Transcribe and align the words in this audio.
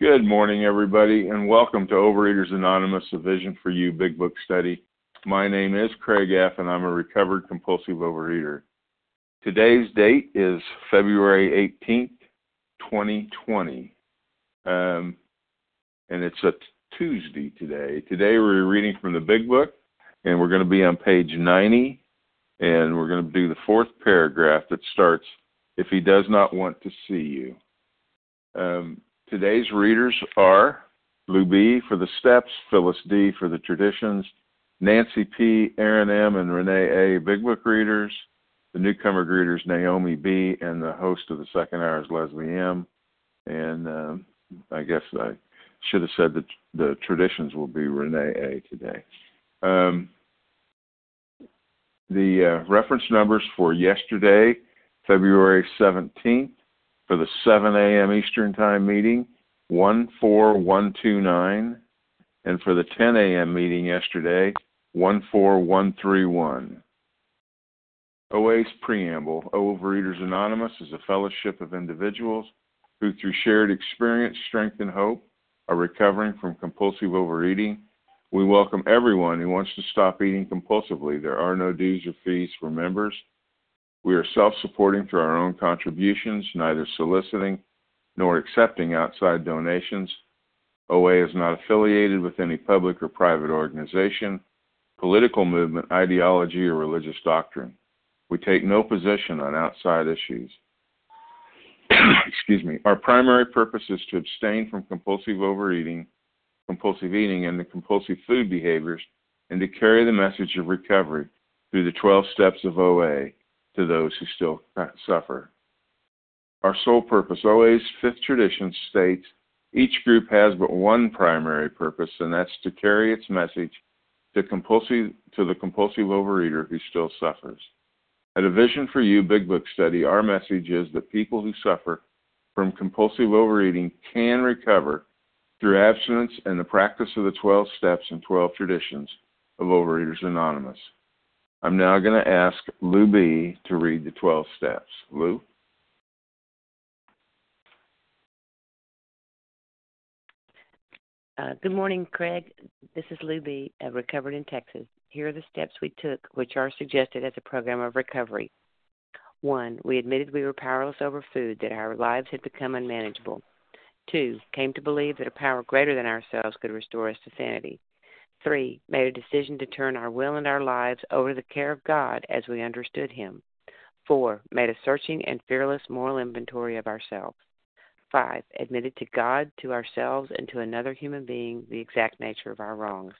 Good 0.00 0.24
morning, 0.24 0.64
everybody, 0.64 1.28
and 1.28 1.48
welcome 1.48 1.88
to 1.88 1.94
Overeaters 1.94 2.54
Anonymous, 2.54 3.02
a 3.12 3.18
Vision 3.18 3.58
for 3.60 3.70
You 3.70 3.90
Big 3.90 4.16
Book 4.16 4.32
Study. 4.44 4.84
My 5.26 5.48
name 5.48 5.76
is 5.76 5.90
Craig 5.98 6.30
F., 6.30 6.52
and 6.58 6.70
I'm 6.70 6.84
a 6.84 6.88
recovered 6.88 7.48
compulsive 7.48 7.96
overeater. 7.96 8.62
Today's 9.42 9.92
date 9.96 10.30
is 10.36 10.62
February 10.92 11.74
18th, 11.84 12.10
2020, 12.88 13.92
um, 14.66 15.16
and 16.10 16.22
it's 16.22 16.44
a 16.44 16.52
Tuesday 16.96 17.50
today. 17.58 18.00
Today 18.02 18.38
we're 18.38 18.66
reading 18.66 18.94
from 19.00 19.14
the 19.14 19.20
Big 19.20 19.48
Book, 19.48 19.74
and 20.24 20.38
we're 20.38 20.46
going 20.46 20.62
to 20.62 20.64
be 20.64 20.84
on 20.84 20.96
page 20.96 21.32
90, 21.32 22.00
and 22.60 22.96
we're 22.96 23.08
going 23.08 23.26
to 23.26 23.32
do 23.32 23.48
the 23.48 23.60
fourth 23.66 23.88
paragraph 24.04 24.62
that 24.70 24.78
starts, 24.92 25.26
If 25.76 25.88
he 25.88 25.98
does 25.98 26.26
not 26.28 26.54
want 26.54 26.80
to 26.82 26.90
see 27.08 27.14
you. 27.14 27.56
Um, 28.54 29.00
today's 29.30 29.70
readers 29.72 30.14
are 30.36 30.84
Lou 31.26 31.44
B. 31.44 31.80
for 31.88 31.96
the 31.96 32.08
steps, 32.18 32.50
Phyllis 32.70 32.96
D. 33.08 33.30
for 33.38 33.48
the 33.48 33.58
traditions, 33.58 34.24
Nancy 34.80 35.24
P., 35.36 35.70
Aaron 35.78 36.10
M., 36.10 36.36
and 36.36 36.52
Renee 36.52 37.16
A. 37.16 37.20
Big 37.20 37.42
Book 37.42 37.64
readers. 37.64 38.12
The 38.74 38.78
newcomer 38.78 39.24
greeters 39.24 39.66
Naomi 39.66 40.14
B. 40.14 40.56
and 40.60 40.82
the 40.82 40.92
host 40.92 41.22
of 41.30 41.38
the 41.38 41.46
second 41.52 41.80
hour 41.80 42.02
is 42.02 42.10
Leslie 42.10 42.54
M. 42.54 42.86
And 43.46 43.88
um, 43.88 44.26
I 44.70 44.82
guess 44.82 45.02
I 45.18 45.32
should 45.90 46.02
have 46.02 46.10
said 46.16 46.34
that 46.34 46.44
the 46.74 46.96
traditions 47.06 47.54
will 47.54 47.66
be 47.66 47.86
Renee 47.86 48.34
A. 48.36 48.60
today. 48.68 49.04
Um, 49.62 50.10
the 52.10 52.62
uh, 52.64 52.70
reference 52.70 53.02
numbers 53.10 53.42
for 53.56 53.72
yesterday, 53.72 54.58
February 55.06 55.64
17th, 55.78 56.50
for 57.08 57.16
the 57.16 57.26
7 57.42 57.74
a.m. 57.74 58.12
Eastern 58.12 58.52
Time 58.52 58.86
meeting, 58.86 59.26
14129, 59.70 61.76
and 62.44 62.60
for 62.60 62.74
the 62.74 62.84
10 62.96 63.16
a.m. 63.16 63.52
meeting 63.52 63.86
yesterday, 63.86 64.54
14131. 64.92 66.80
OA's 68.30 68.66
Preamble 68.82 69.48
Overeaters 69.54 70.22
Anonymous 70.22 70.72
is 70.80 70.92
a 70.92 70.98
fellowship 71.06 71.62
of 71.62 71.72
individuals 71.72 72.44
who, 73.00 73.14
through 73.14 73.32
shared 73.42 73.70
experience, 73.70 74.36
strength, 74.48 74.80
and 74.80 74.90
hope, 74.90 75.26
are 75.68 75.76
recovering 75.76 76.34
from 76.38 76.54
compulsive 76.56 77.14
overeating. 77.14 77.78
We 78.32 78.44
welcome 78.44 78.82
everyone 78.86 79.40
who 79.40 79.48
wants 79.48 79.70
to 79.76 79.82
stop 79.92 80.20
eating 80.20 80.44
compulsively. 80.44 81.22
There 81.22 81.38
are 81.38 81.56
no 81.56 81.72
dues 81.72 82.04
or 82.06 82.12
fees 82.22 82.50
for 82.60 82.70
members. 82.70 83.14
We 84.04 84.14
are 84.14 84.24
self 84.34 84.54
supporting 84.62 85.06
through 85.06 85.20
our 85.20 85.36
own 85.36 85.54
contributions, 85.54 86.46
neither 86.54 86.86
soliciting 86.96 87.58
nor 88.16 88.38
accepting 88.38 88.94
outside 88.94 89.44
donations. 89.44 90.10
OA 90.90 91.24
is 91.24 91.34
not 91.34 91.58
affiliated 91.60 92.20
with 92.20 92.40
any 92.40 92.56
public 92.56 93.02
or 93.02 93.08
private 93.08 93.50
organization, 93.50 94.40
political 94.98 95.44
movement, 95.44 95.90
ideology, 95.92 96.66
or 96.66 96.74
religious 96.74 97.16
doctrine. 97.24 97.74
We 98.30 98.38
take 98.38 98.64
no 98.64 98.82
position 98.82 99.40
on 99.40 99.54
outside 99.54 100.06
issues. 100.06 100.50
Excuse 102.26 102.64
me. 102.64 102.78
Our 102.84 102.96
primary 102.96 103.46
purpose 103.46 103.82
is 103.88 104.00
to 104.10 104.18
abstain 104.18 104.68
from 104.70 104.82
compulsive 104.84 105.40
overeating, 105.40 106.06
compulsive 106.66 107.14
eating, 107.14 107.46
and 107.46 107.58
the 107.58 107.64
compulsive 107.64 108.16
food 108.26 108.50
behaviors, 108.50 109.00
and 109.50 109.60
to 109.60 109.68
carry 109.68 110.04
the 110.04 110.12
message 110.12 110.56
of 110.58 110.66
recovery 110.66 111.26
through 111.70 111.84
the 111.84 111.98
12 111.98 112.24
steps 112.34 112.58
of 112.64 112.78
OA 112.78 113.30
to 113.78 113.86
those 113.86 114.12
who 114.18 114.26
still 114.34 114.60
suffer. 115.06 115.50
Our 116.64 116.74
sole 116.84 117.00
purpose, 117.00 117.38
OA's 117.44 117.80
fifth 118.02 118.20
tradition 118.26 118.74
states 118.90 119.24
each 119.72 120.02
group 120.04 120.28
has 120.30 120.54
but 120.58 120.72
one 120.72 121.10
primary 121.10 121.70
purpose, 121.70 122.10
and 122.20 122.34
that's 122.34 122.50
to 122.64 122.70
carry 122.72 123.12
its 123.12 123.30
message 123.30 123.72
to, 124.34 124.42
compulsive, 124.42 125.12
to 125.36 125.44
the 125.44 125.54
compulsive 125.54 126.06
overeater 126.06 126.68
who 126.68 126.78
still 126.90 127.10
suffers. 127.20 127.60
At 128.36 128.44
a 128.44 128.50
Vision 128.50 128.88
for 128.92 129.00
You 129.00 129.22
Big 129.22 129.46
Book 129.46 129.62
study, 129.74 130.04
our 130.04 130.22
message 130.22 130.70
is 130.70 130.88
that 130.94 131.12
people 131.12 131.42
who 131.42 131.52
suffer 131.62 132.02
from 132.54 132.72
compulsive 132.72 133.32
overeating 133.32 133.92
can 134.12 134.40
recover 134.42 135.06
through 135.60 135.80
abstinence 135.80 136.32
and 136.46 136.58
the 136.58 136.64
practice 136.64 137.10
of 137.16 137.24
the 137.24 137.32
12 137.40 137.66
steps 137.78 138.04
and 138.10 138.22
12 138.22 138.54
traditions 138.54 139.08
of 139.58 139.66
Overeaters 139.66 140.24
Anonymous. 140.24 140.78
I'm 141.62 141.76
now 141.76 141.98
going 141.98 142.22
to 142.22 142.30
ask 142.30 142.56
Lou 142.80 143.06
B. 143.06 143.58
to 143.66 143.76
read 143.76 144.04
the 144.04 144.12
12 144.12 144.46
steps. 144.56 144.90
Lou? 145.10 145.40
Uh, 151.36 151.54
good 151.62 151.72
morning, 151.72 152.06
Craig. 152.12 152.52
This 152.94 153.04
is 153.10 153.18
Lou 153.22 153.40
B., 153.40 153.72
uh, 153.84 153.90
recovered 153.90 154.34
in 154.34 154.44
Texas. 154.44 154.86
Here 155.08 155.28
are 155.28 155.32
the 155.32 155.42
steps 155.50 155.74
we 155.82 155.92
took, 155.98 156.20
which 156.34 156.56
are 156.56 156.70
suggested 156.78 157.24
as 157.24 157.32
a 157.36 157.48
program 157.48 157.80
of 157.80 157.96
recovery. 157.96 158.50
One, 159.40 159.78
we 159.84 159.98
admitted 159.98 160.32
we 160.32 160.42
were 160.42 160.52
powerless 160.52 160.96
over 161.00 161.24
food, 161.32 161.58
that 161.60 161.72
our 161.72 161.96
lives 161.96 162.28
had 162.30 162.42
become 162.42 162.74
unmanageable. 162.74 163.42
Two, 164.10 164.38
came 164.52 164.72
to 164.74 164.82
believe 164.82 165.16
that 165.18 165.26
a 165.26 165.32
power 165.32 165.62
greater 165.64 165.94
than 165.94 166.06
ourselves 166.06 166.56
could 166.60 166.70
restore 166.70 167.08
us 167.08 167.16
to 167.24 167.30
sanity. 167.36 167.80
Three, 168.42 168.80
made 168.88 169.06
a 169.06 169.20
decision 169.20 169.58
to 169.58 169.66
turn 169.66 169.96
our 169.96 170.10
will 170.10 170.36
and 170.36 170.46
our 170.46 170.60
lives 170.60 171.00
over 171.10 171.30
to 171.30 171.34
the 171.34 171.42
care 171.42 171.72
of 171.72 171.82
God 171.84 172.24
as 172.28 172.46
we 172.46 172.62
understood 172.62 173.10
Him. 173.10 173.42
Four, 174.06 174.42
made 174.52 174.70
a 174.70 174.76
searching 174.84 175.24
and 175.24 175.42
fearless 175.48 175.82
moral 175.88 176.18
inventory 176.18 176.76
of 176.76 176.86
ourselves. 176.86 177.36
Five, 178.10 178.44
admitted 178.58 178.96
to 178.96 179.06
God, 179.06 179.50
to 179.60 179.72
ourselves, 179.72 180.30
and 180.38 180.48
to 180.48 180.60
another 180.60 180.94
human 180.94 181.26
being 181.26 181.66
the 181.68 181.80
exact 181.80 182.20
nature 182.20 182.50
of 182.50 182.60
our 182.60 182.76
wrongs. 182.76 183.12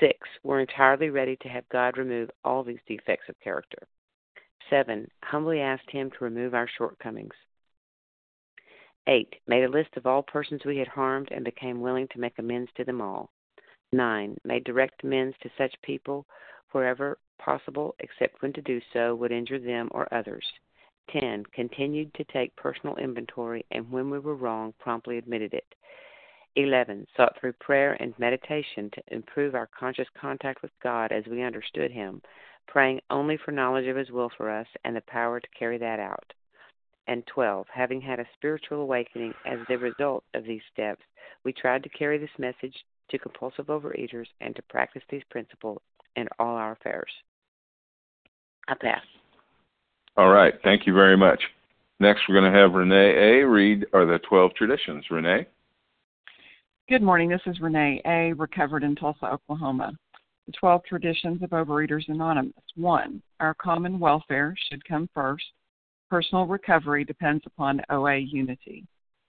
Six, 0.00 0.16
we're 0.42 0.60
entirely 0.60 1.10
ready 1.10 1.36
to 1.36 1.48
have 1.48 1.68
God 1.68 1.98
remove 1.98 2.30
all 2.44 2.62
these 2.62 2.78
defects 2.86 3.28
of 3.28 3.38
character. 3.40 3.86
Seven, 4.70 5.10
humbly 5.22 5.60
asked 5.60 5.90
Him 5.90 6.10
to 6.10 6.24
remove 6.24 6.54
our 6.54 6.68
shortcomings. 6.78 7.34
Eight, 9.06 9.36
made 9.46 9.64
a 9.64 9.68
list 9.68 9.96
of 9.96 10.06
all 10.06 10.22
persons 10.22 10.62
we 10.64 10.78
had 10.78 10.88
harmed 10.88 11.30
and 11.30 11.44
became 11.44 11.82
willing 11.82 12.08
to 12.08 12.20
make 12.20 12.38
amends 12.38 12.70
to 12.76 12.84
them 12.84 13.02
all. 13.02 13.30
9. 13.94 14.36
Made 14.44 14.64
direct 14.64 15.04
amends 15.04 15.36
to 15.42 15.50
such 15.56 15.74
people 15.82 16.26
wherever 16.72 17.18
possible, 17.38 17.94
except 18.00 18.42
when 18.42 18.52
to 18.52 18.62
do 18.62 18.80
so 18.92 19.14
would 19.14 19.32
injure 19.32 19.58
them 19.58 19.88
or 19.92 20.12
others. 20.12 20.44
10. 21.10 21.44
Continued 21.54 22.12
to 22.14 22.24
take 22.24 22.56
personal 22.56 22.96
inventory 22.96 23.64
and 23.70 23.90
when 23.90 24.10
we 24.10 24.18
were 24.18 24.34
wrong, 24.34 24.72
promptly 24.78 25.18
admitted 25.18 25.52
it. 25.54 25.74
11. 26.56 27.06
Sought 27.16 27.36
through 27.38 27.52
prayer 27.54 27.96
and 28.00 28.18
meditation 28.18 28.90
to 28.94 29.02
improve 29.08 29.54
our 29.54 29.68
conscious 29.78 30.08
contact 30.18 30.62
with 30.62 30.70
God 30.82 31.12
as 31.12 31.24
we 31.26 31.42
understood 31.42 31.90
Him, 31.90 32.22
praying 32.66 33.00
only 33.10 33.36
for 33.36 33.52
knowledge 33.52 33.86
of 33.86 33.96
His 33.96 34.10
will 34.10 34.30
for 34.36 34.50
us 34.50 34.66
and 34.84 34.94
the 34.96 35.02
power 35.02 35.40
to 35.40 35.48
carry 35.58 35.78
that 35.78 36.00
out. 36.00 36.32
And 37.06 37.26
12. 37.26 37.66
Having 37.72 38.00
had 38.00 38.20
a 38.20 38.26
spiritual 38.36 38.80
awakening 38.80 39.34
as 39.44 39.58
the 39.68 39.76
result 39.76 40.24
of 40.32 40.44
these 40.44 40.62
steps, 40.72 41.02
we 41.44 41.52
tried 41.52 41.82
to 41.82 41.88
carry 41.90 42.18
this 42.18 42.30
message 42.38 42.74
to 43.10 43.18
compulsive 43.18 43.66
overeaters 43.66 44.26
and 44.40 44.54
to 44.56 44.62
practice 44.62 45.02
these 45.10 45.22
principles 45.30 45.80
in 46.16 46.26
all 46.38 46.56
our 46.56 46.72
affairs. 46.72 47.10
I 48.68 48.74
pass. 48.74 49.02
All 50.16 50.30
right. 50.30 50.54
Thank 50.62 50.86
you 50.86 50.94
very 50.94 51.16
much. 51.16 51.42
Next, 52.00 52.22
we're 52.28 52.40
going 52.40 52.52
to 52.52 52.58
have 52.58 52.72
Renee 52.72 53.40
A. 53.40 53.46
read 53.46 53.86
are 53.92 54.06
the 54.06 54.18
12 54.28 54.54
traditions. 54.54 55.04
Renee? 55.10 55.46
Good 56.88 57.02
morning. 57.02 57.28
This 57.28 57.40
is 57.46 57.60
Renee 57.60 58.02
A., 58.04 58.32
recovered 58.34 58.82
in 58.82 58.94
Tulsa, 58.94 59.26
Oklahoma. 59.26 59.92
The 60.46 60.52
12 60.52 60.82
traditions 60.84 61.42
of 61.42 61.50
Overeaters 61.50 62.08
Anonymous. 62.08 62.52
One, 62.76 63.22
our 63.40 63.54
common 63.54 63.98
welfare 63.98 64.54
should 64.68 64.84
come 64.86 65.08
first. 65.14 65.44
Personal 66.10 66.46
recovery 66.46 67.04
depends 67.04 67.42
upon 67.46 67.80
OA 67.90 68.18
unity. 68.18 68.84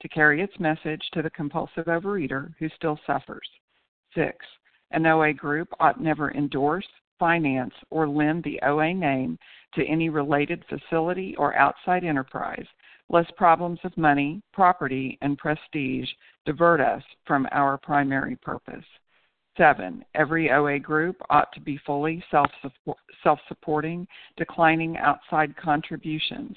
to 0.00 0.08
carry 0.08 0.40
its 0.40 0.58
message 0.58 1.02
to 1.12 1.22
the 1.22 1.30
compulsive 1.30 1.86
overeater 1.86 2.54
who 2.58 2.68
still 2.70 2.98
suffers. 3.06 3.48
6. 4.14 4.34
An 4.92 5.06
OA 5.06 5.32
group 5.32 5.68
ought 5.78 6.00
never 6.00 6.32
endorse, 6.32 6.88
finance, 7.18 7.74
or 7.90 8.08
lend 8.08 8.42
the 8.42 8.60
OA 8.62 8.92
name 8.92 9.38
to 9.74 9.86
any 9.86 10.08
related 10.08 10.64
facility 10.68 11.36
or 11.36 11.54
outside 11.54 12.02
enterprise, 12.02 12.66
lest 13.08 13.34
problems 13.36 13.78
of 13.84 13.96
money, 13.96 14.42
property, 14.52 15.18
and 15.20 15.38
prestige 15.38 16.08
divert 16.46 16.80
us 16.80 17.02
from 17.26 17.46
our 17.52 17.78
primary 17.78 18.36
purpose. 18.36 18.84
Seven, 19.56 20.04
every 20.14 20.50
OA 20.50 20.78
group 20.78 21.16
ought 21.28 21.52
to 21.52 21.60
be 21.60 21.78
fully 21.84 22.24
self 22.30 23.40
supporting, 23.48 24.06
declining 24.36 24.96
outside 24.96 25.54
contributions. 25.56 26.56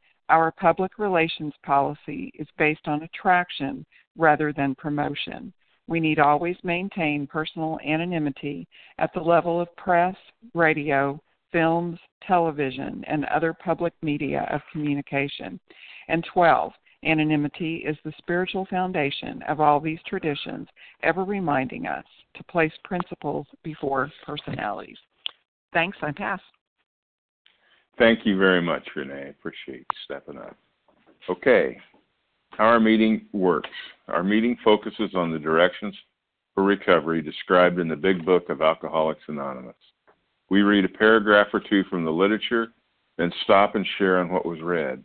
Our 0.31 0.49
public 0.49 0.97
relations 0.97 1.53
policy 1.61 2.31
is 2.39 2.47
based 2.57 2.87
on 2.87 3.03
attraction 3.03 3.85
rather 4.17 4.53
than 4.53 4.75
promotion. 4.75 5.51
We 5.87 5.99
need 5.99 6.19
always 6.19 6.55
maintain 6.63 7.27
personal 7.27 7.77
anonymity 7.85 8.65
at 8.97 9.13
the 9.13 9.19
level 9.19 9.59
of 9.59 9.75
press, 9.75 10.15
radio, 10.53 11.21
films, 11.51 11.99
television, 12.25 13.03
and 13.07 13.25
other 13.25 13.53
public 13.53 13.93
media 14.01 14.47
of 14.49 14.61
communication. 14.71 15.59
And 16.07 16.25
12. 16.33 16.71
Anonymity 17.03 17.83
is 17.85 17.97
the 18.05 18.13
spiritual 18.17 18.65
foundation 18.69 19.41
of 19.49 19.59
all 19.59 19.81
these 19.81 19.99
traditions, 20.07 20.69
ever 21.03 21.25
reminding 21.25 21.87
us 21.87 22.05
to 22.35 22.43
place 22.45 22.71
principles 22.85 23.47
before 23.63 24.09
personalities. 24.25 24.97
Thanks, 25.73 25.97
I 26.01 26.13
pass. 26.13 26.39
Thank 28.01 28.25
you 28.25 28.35
very 28.35 28.63
much, 28.63 28.81
Renee. 28.95 29.29
Appreciate 29.29 29.81
you 29.81 29.97
stepping 30.05 30.39
up. 30.39 30.57
Okay, 31.29 31.77
our 32.57 32.79
meeting 32.79 33.27
works. 33.31 33.69
Our 34.07 34.23
meeting 34.23 34.57
focuses 34.63 35.11
on 35.13 35.31
the 35.31 35.37
directions 35.37 35.95
for 36.55 36.63
recovery 36.63 37.21
described 37.21 37.77
in 37.77 37.87
the 37.87 37.95
Big 37.95 38.25
Book 38.25 38.49
of 38.49 38.63
Alcoholics 38.63 39.21
Anonymous. 39.27 39.75
We 40.49 40.63
read 40.63 40.83
a 40.83 40.89
paragraph 40.89 41.49
or 41.53 41.59
two 41.59 41.83
from 41.91 42.03
the 42.03 42.09
literature, 42.09 42.69
then 43.19 43.31
stop 43.43 43.75
and 43.75 43.85
share 43.99 44.17
on 44.17 44.29
what 44.29 44.47
was 44.47 44.61
read. 44.61 45.03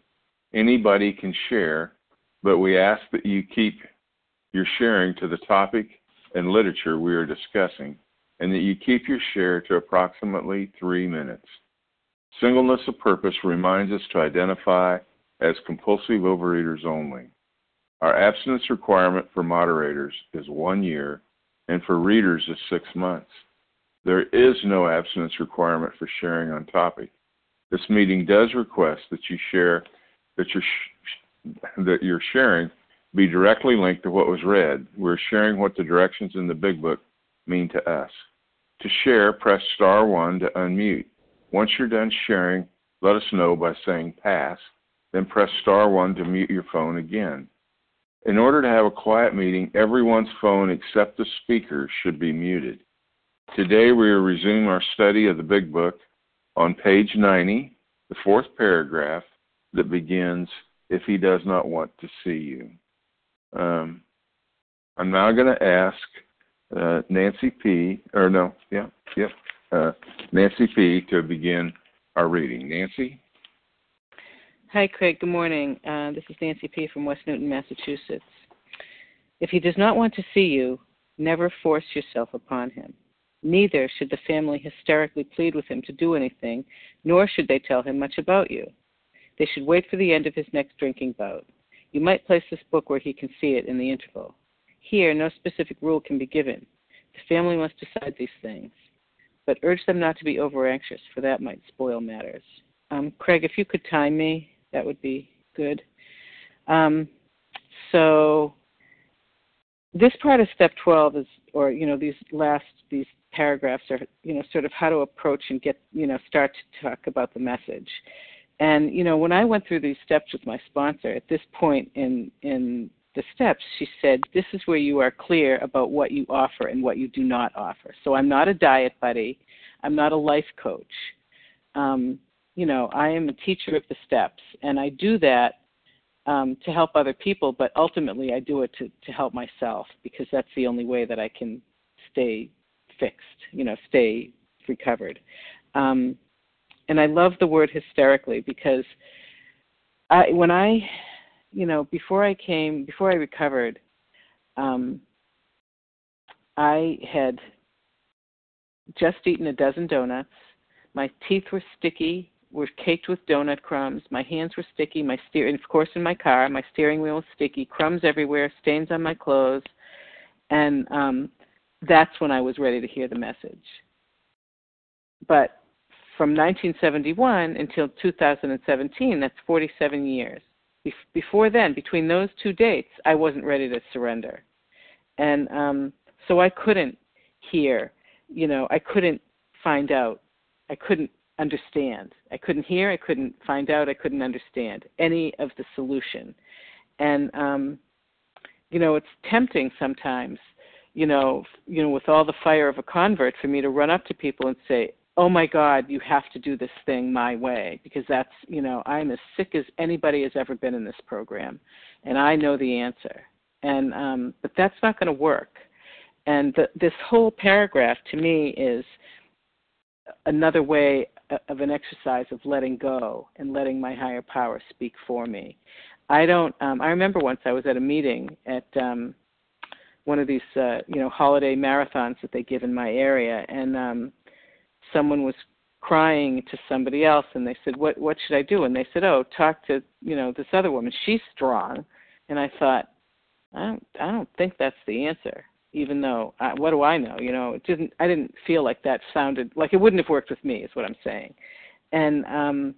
Anybody 0.54 1.12
can 1.12 1.34
share, 1.50 1.92
but 2.42 2.56
we 2.56 2.78
ask 2.78 3.02
that 3.12 3.26
you 3.26 3.42
keep 3.42 3.78
your 4.54 4.64
sharing 4.78 5.14
to 5.16 5.28
the 5.28 5.36
topic 5.46 5.86
and 6.34 6.50
literature 6.50 6.98
we 6.98 7.14
are 7.14 7.26
discussing, 7.26 7.98
and 8.40 8.50
that 8.54 8.60
you 8.60 8.74
keep 8.74 9.06
your 9.06 9.20
share 9.34 9.60
to 9.60 9.74
approximately 9.74 10.72
three 10.80 11.06
minutes. 11.06 11.44
Singleness 12.40 12.80
of 12.86 12.98
purpose 12.98 13.34
reminds 13.44 13.92
us 13.92 14.00
to 14.12 14.20
identify 14.20 14.98
as 15.40 15.54
compulsive 15.66 16.20
overeaters 16.20 16.84
only. 16.84 17.28
Our 18.02 18.16
abstinence 18.16 18.68
requirement 18.68 19.26
for 19.32 19.42
moderators 19.42 20.14
is 20.34 20.48
one 20.48 20.82
year, 20.82 21.22
and 21.68 21.82
for 21.84 21.98
readers 21.98 22.42
is 22.48 22.58
six 22.68 22.84
months. 22.94 23.30
There 24.04 24.24
is 24.24 24.56
no 24.64 24.88
abstinence 24.88 25.32
requirement 25.40 25.92
for 25.98 26.08
sharing 26.20 26.50
on 26.50 26.66
topic. 26.66 27.10
This 27.70 27.80
meeting 27.88 28.24
does 28.24 28.54
request 28.54 29.02
that 29.10 29.28
you 29.28 29.38
share 29.50 29.84
that 30.36 30.46
your 30.54 30.62
that 31.84 32.02
your 32.02 32.20
sharing 32.32 32.70
be 33.14 33.26
directly 33.26 33.76
linked 33.76 34.02
to 34.02 34.10
what 34.10 34.28
was 34.28 34.42
read. 34.44 34.86
We're 34.96 35.18
sharing 35.30 35.58
what 35.58 35.76
the 35.76 35.84
directions 35.84 36.32
in 36.34 36.46
the 36.46 36.54
Big 36.54 36.82
Book 36.82 37.00
mean 37.46 37.68
to 37.70 37.90
us. 37.90 38.10
To 38.82 38.88
share, 39.04 39.32
press 39.32 39.62
star 39.74 40.06
one 40.06 40.38
to 40.40 40.50
unmute. 40.50 41.06
Once 41.52 41.70
you're 41.78 41.88
done 41.88 42.10
sharing, 42.26 42.66
let 43.02 43.16
us 43.16 43.22
know 43.32 43.54
by 43.54 43.72
saying 43.84 44.14
pass, 44.22 44.58
then 45.12 45.24
press 45.24 45.50
star 45.62 45.88
one 45.90 46.14
to 46.14 46.24
mute 46.24 46.50
your 46.50 46.64
phone 46.72 46.98
again. 46.98 47.48
In 48.26 48.38
order 48.38 48.60
to 48.60 48.68
have 48.68 48.86
a 48.86 48.90
quiet 48.90 49.34
meeting, 49.34 49.70
everyone's 49.74 50.28
phone 50.40 50.70
except 50.70 51.16
the 51.16 51.26
speaker 51.42 51.88
should 52.02 52.18
be 52.18 52.32
muted. 52.32 52.80
Today 53.54 53.92
we 53.92 54.10
are 54.10 54.20
resuming 54.20 54.66
our 54.66 54.82
study 54.94 55.28
of 55.28 55.36
the 55.36 55.42
Big 55.42 55.72
Book 55.72 56.00
on 56.56 56.74
page 56.74 57.12
90, 57.14 57.76
the 58.08 58.16
fourth 58.24 58.46
paragraph 58.56 59.22
that 59.72 59.90
begins, 59.90 60.48
If 60.90 61.02
he 61.02 61.16
does 61.16 61.40
not 61.44 61.68
want 61.68 61.90
to 62.00 62.08
see 62.24 62.38
you. 62.38 62.70
Um, 63.56 64.02
I'm 64.96 65.10
now 65.10 65.30
going 65.32 65.54
to 65.54 65.62
ask 65.62 65.96
uh, 66.76 67.02
Nancy 67.08 67.50
P., 67.50 68.02
or 68.14 68.28
no, 68.28 68.54
yeah, 68.70 68.86
yeah, 69.16 69.28
uh, 69.72 69.92
Nancy 70.32 70.68
P. 70.74 71.00
to 71.10 71.22
begin 71.22 71.72
our 72.16 72.28
reading. 72.28 72.68
Nancy? 72.68 73.20
Hi, 74.72 74.86
Craig. 74.86 75.20
Good 75.20 75.28
morning. 75.28 75.78
Uh, 75.86 76.12
this 76.12 76.24
is 76.28 76.36
Nancy 76.40 76.68
P. 76.68 76.88
from 76.92 77.04
West 77.04 77.20
Newton, 77.26 77.48
Massachusetts. 77.48 78.24
If 79.40 79.50
he 79.50 79.60
does 79.60 79.76
not 79.76 79.96
want 79.96 80.14
to 80.14 80.24
see 80.34 80.46
you, 80.46 80.78
never 81.18 81.52
force 81.62 81.84
yourself 81.94 82.30
upon 82.32 82.70
him. 82.70 82.92
Neither 83.42 83.88
should 83.96 84.10
the 84.10 84.18
family 84.26 84.58
hysterically 84.58 85.24
plead 85.24 85.54
with 85.54 85.66
him 85.66 85.82
to 85.82 85.92
do 85.92 86.14
anything, 86.14 86.64
nor 87.04 87.28
should 87.28 87.46
they 87.46 87.58
tell 87.58 87.82
him 87.82 87.98
much 87.98 88.18
about 88.18 88.50
you. 88.50 88.66
They 89.38 89.46
should 89.52 89.66
wait 89.66 89.88
for 89.90 89.96
the 89.96 90.12
end 90.12 90.26
of 90.26 90.34
his 90.34 90.46
next 90.52 90.76
drinking 90.78 91.12
bout. 91.18 91.44
You 91.92 92.00
might 92.00 92.26
place 92.26 92.42
this 92.50 92.60
book 92.70 92.90
where 92.90 92.98
he 92.98 93.12
can 93.12 93.28
see 93.40 93.52
it 93.52 93.66
in 93.66 93.78
the 93.78 93.90
interval. 93.90 94.34
Here, 94.80 95.14
no 95.14 95.30
specific 95.36 95.76
rule 95.80 96.00
can 96.00 96.18
be 96.18 96.26
given. 96.26 96.64
The 97.14 97.34
family 97.34 97.56
must 97.56 97.74
decide 97.78 98.14
these 98.18 98.28
things. 98.42 98.72
But 99.46 99.58
urge 99.62 99.80
them 99.86 100.00
not 100.00 100.18
to 100.18 100.24
be 100.24 100.38
over 100.38 100.66
anxious, 100.66 101.00
for 101.14 101.20
that 101.20 101.40
might 101.40 101.60
spoil 101.68 102.00
matters. 102.00 102.42
Um, 102.90 103.12
Craig, 103.18 103.44
if 103.44 103.52
you 103.56 103.64
could 103.64 103.82
time 103.90 104.16
me, 104.16 104.50
that 104.72 104.84
would 104.84 105.00
be 105.00 105.30
good. 105.54 105.80
Um, 106.66 107.08
so, 107.92 108.54
this 109.94 110.12
part 110.20 110.40
of 110.40 110.48
step 110.54 110.72
12 110.82 111.16
is, 111.16 111.26
or, 111.52 111.70
you 111.70 111.86
know, 111.86 111.96
these 111.96 112.14
last, 112.32 112.64
these 112.90 113.06
paragraphs 113.36 113.84
are 113.90 114.00
you 114.22 114.34
know 114.34 114.42
sort 114.50 114.64
of 114.64 114.72
how 114.72 114.88
to 114.88 114.96
approach 114.96 115.42
and 115.50 115.60
get 115.60 115.78
you 115.92 116.06
know 116.06 116.18
start 116.26 116.50
to 116.54 116.88
talk 116.88 116.98
about 117.06 117.32
the 117.34 117.40
message 117.40 117.88
and 118.60 118.92
you 118.92 119.04
know 119.04 119.16
when 119.18 119.30
i 119.30 119.44
went 119.44 119.66
through 119.68 119.78
these 119.78 119.96
steps 120.04 120.32
with 120.32 120.44
my 120.46 120.58
sponsor 120.66 121.12
at 121.12 121.28
this 121.28 121.40
point 121.52 121.88
in 121.94 122.30
in 122.42 122.90
the 123.16 123.24
steps 123.34 123.62
she 123.78 123.88
said 124.00 124.20
this 124.32 124.44
is 124.52 124.60
where 124.66 124.76
you 124.76 125.00
are 125.00 125.10
clear 125.10 125.58
about 125.58 125.90
what 125.90 126.12
you 126.12 126.24
offer 126.28 126.68
and 126.68 126.82
what 126.82 126.98
you 126.98 127.08
do 127.08 127.24
not 127.24 127.50
offer. 127.56 127.94
So 128.04 128.14
i'm 128.14 128.28
not 128.28 128.48
a 128.48 128.54
diet 128.54 128.92
buddy. 129.00 129.38
I'm 129.82 129.96
not 129.96 130.12
a 130.12 130.16
life 130.16 130.46
coach. 130.62 130.84
Um, 131.74 132.18
you 132.54 132.64
know 132.64 132.88
i 132.94 133.08
am 133.08 133.28
a 133.28 133.34
teacher 133.34 133.76
of 133.76 133.82
the 133.90 133.96
steps 134.06 134.42
and 134.62 134.80
i 134.80 134.88
do 134.88 135.18
that 135.18 135.56
um, 136.24 136.56
to 136.64 136.72
help 136.72 136.92
other 136.94 137.12
people 137.12 137.52
but 137.52 137.70
ultimately 137.76 138.32
i 138.32 138.40
do 138.40 138.62
it 138.62 138.70
to, 138.78 138.90
to 139.04 139.12
help 139.12 139.34
myself 139.34 139.86
because 140.02 140.26
that's 140.32 140.48
the 140.56 140.66
only 140.66 140.86
way 140.86 141.04
that 141.04 141.20
i 141.20 141.28
can 141.28 141.60
stay 142.10 142.48
fixed, 142.98 143.24
you 143.52 143.64
know, 143.64 143.76
stay 143.88 144.32
recovered. 144.68 145.18
Um, 145.74 146.16
and 146.88 147.00
I 147.00 147.06
love 147.06 147.32
the 147.40 147.46
word 147.46 147.70
hysterically 147.70 148.40
because 148.40 148.84
I, 150.10 150.30
when 150.30 150.50
I, 150.50 150.88
you 151.56 151.64
know, 151.64 151.84
before 151.84 152.22
I 152.22 152.34
came, 152.34 152.84
before 152.84 153.10
I 153.10 153.14
recovered, 153.14 153.78
um, 154.58 155.00
I 156.58 156.98
had 157.10 157.40
just 158.98 159.16
eaten 159.24 159.46
a 159.46 159.54
dozen 159.54 159.86
donuts. 159.86 160.28
My 160.92 161.10
teeth 161.26 161.44
were 161.50 161.62
sticky, 161.78 162.30
were 162.52 162.68
caked 162.84 163.08
with 163.08 163.24
donut 163.26 163.62
crumbs. 163.62 164.02
My 164.10 164.22
hands 164.22 164.52
were 164.54 164.66
sticky. 164.74 165.02
My 165.02 165.18
steer, 165.30 165.48
and 165.48 165.58
of 165.58 165.66
course, 165.66 165.88
in 165.94 166.02
my 166.02 166.14
car, 166.14 166.46
my 166.50 166.62
steering 166.74 167.00
wheel 167.00 167.14
was 167.14 167.24
sticky. 167.34 167.64
Crumbs 167.64 168.02
everywhere, 168.04 168.52
stains 168.60 168.88
on 168.90 169.02
my 169.02 169.14
clothes, 169.14 169.64
and 170.50 170.86
um, 170.90 171.30
that's 171.88 172.20
when 172.20 172.30
I 172.30 172.40
was 172.42 172.58
ready 172.58 172.82
to 172.82 172.86
hear 172.86 173.08
the 173.08 173.18
message. 173.18 173.64
But 175.26 175.62
from 176.18 176.36
1971 176.36 177.56
until 177.56 177.88
2017, 178.02 179.20
that's 179.20 179.34
47 179.46 180.06
years. 180.06 180.42
Before 181.12 181.50
then, 181.50 181.74
between 181.74 182.08
those 182.08 182.28
two 182.42 182.52
dates, 182.52 182.90
I 183.04 183.14
wasn't 183.14 183.44
ready 183.44 183.68
to 183.68 183.80
surrender. 183.92 184.44
And 185.18 185.48
um, 185.50 185.92
so 186.28 186.40
I 186.40 186.50
couldn't 186.50 186.96
hear, 187.50 187.92
you 188.28 188.46
know, 188.46 188.66
I 188.70 188.78
couldn't 188.78 189.20
find 189.62 189.90
out, 189.90 190.20
I 190.70 190.74
couldn't 190.74 191.10
understand. 191.38 192.14
I 192.32 192.36
couldn't 192.36 192.66
hear, 192.66 192.90
I 192.90 192.96
couldn't 192.96 193.34
find 193.46 193.70
out, 193.70 193.88
I 193.88 193.94
couldn't 193.94 194.22
understand 194.22 194.84
any 194.98 195.32
of 195.38 195.50
the 195.56 195.64
solution. 195.74 196.34
And, 196.98 197.34
um, 197.34 197.78
you 198.70 198.78
know, 198.78 198.96
it's 198.96 199.06
tempting 199.30 199.70
sometimes 199.78 200.38
you 200.96 201.04
know, 201.04 201.44
you 201.66 201.82
know, 201.82 201.90
with 201.90 202.08
all 202.08 202.24
the 202.24 202.32
fire 202.42 202.68
of 202.68 202.78
a 202.78 202.82
convert, 202.82 203.34
for 203.40 203.48
me 203.48 203.60
to 203.60 203.68
run 203.68 203.90
up 203.90 204.06
to 204.06 204.14
people 204.14 204.48
and 204.48 204.56
say, 204.66 204.94
"Oh 205.16 205.28
my 205.28 205.46
God, 205.46 205.86
you 205.88 206.00
have 206.00 206.28
to 206.32 206.38
do 206.38 206.56
this 206.56 206.70
thing 206.84 207.12
my 207.12 207.36
way," 207.36 207.80
because 207.82 208.04
that's, 208.08 208.32
you 208.48 208.62
know, 208.62 208.82
I'm 208.86 209.10
as 209.10 209.18
sick 209.36 209.54
as 209.54 209.64
anybody 209.78 210.22
has 210.22 210.32
ever 210.34 210.54
been 210.54 210.74
in 210.74 210.84
this 210.84 211.00
program, 211.06 211.58
and 212.04 212.18
I 212.18 212.36
know 212.36 212.56
the 212.56 212.78
answer. 212.78 213.22
and 213.62 213.92
um, 213.94 214.34
but 214.42 214.52
that's 214.56 214.74
not 214.82 214.98
going 214.98 215.06
to 215.06 215.12
work. 215.12 215.56
And 216.26 216.52
the, 216.54 216.68
this 216.78 216.92
whole 217.08 217.30
paragraph 217.30 217.98
to 218.10 218.16
me 218.16 218.48
is 218.50 218.84
another 220.26 220.62
way 220.62 221.08
of 221.48 221.60
an 221.60 221.70
exercise 221.70 222.26
of 222.30 222.40
letting 222.44 222.76
go 222.76 223.28
and 223.36 223.52
letting 223.52 223.80
my 223.80 223.94
higher 223.94 224.22
power 224.22 224.60
speak 224.70 224.94
for 225.06 225.26
me. 225.26 225.56
I 226.08 226.26
don't. 226.26 226.54
Um, 226.60 226.80
I 226.80 226.88
remember 226.88 227.18
once 227.18 227.40
I 227.44 227.52
was 227.52 227.66
at 227.66 227.76
a 227.76 227.80
meeting 227.80 228.36
at 228.46 228.66
um, 228.80 229.14
one 230.04 230.20
of 230.20 230.28
these, 230.28 230.40
uh, 230.54 230.78
you 230.86 231.00
know, 231.00 231.08
holiday 231.08 231.56
marathons 231.56 232.16
that 232.22 232.30
they 232.32 232.44
give 232.44 232.62
in 232.62 232.72
my 232.72 232.90
area, 232.92 233.44
and 233.48 233.76
um, 233.76 234.12
someone 234.96 235.22
was 235.22 235.34
crying 235.80 236.42
to 236.50 236.58
somebody 236.68 237.04
else, 237.04 237.26
and 237.34 237.46
they 237.46 237.56
said, 237.64 237.76
"What 237.76 237.98
what 237.98 238.16
should 238.26 238.36
I 238.36 238.42
do?" 238.42 238.64
And 238.64 238.74
they 238.74 238.86
said, 238.92 239.04
"Oh, 239.04 239.24
talk 239.36 239.66
to 239.66 239.82
you 240.02 240.16
know 240.16 240.32
this 240.36 240.46
other 240.52 240.70
woman. 240.70 240.92
She's 241.04 241.20
strong." 241.34 241.84
And 242.28 242.40
I 242.40 242.50
thought, 242.58 242.88
I 243.54 243.60
don't 243.60 243.86
I 244.00 244.10
don't 244.10 244.28
think 244.36 244.54
that's 244.58 244.76
the 244.86 245.06
answer 245.06 245.44
even 245.76 246.00
though 246.00 246.32
uh, 246.40 246.52
what 246.56 246.70
do 246.70 246.82
I 246.82 246.96
know? 246.96 247.16
You 247.20 247.32
know, 247.32 247.52
it 247.52 247.62
didn't. 247.64 247.92
I 248.00 248.08
didn't 248.08 248.34
feel 248.46 248.64
like 248.64 248.82
that 248.82 249.00
sounded 249.12 249.52
like 249.56 249.74
it 249.74 249.76
wouldn't 249.76 250.00
have 250.00 250.08
worked 250.08 250.30
with 250.30 250.42
me. 250.42 250.64
Is 250.64 250.70
what 250.74 250.86
I'm 250.86 250.96
saying, 251.04 251.34
and 251.92 252.24
um, 252.24 252.74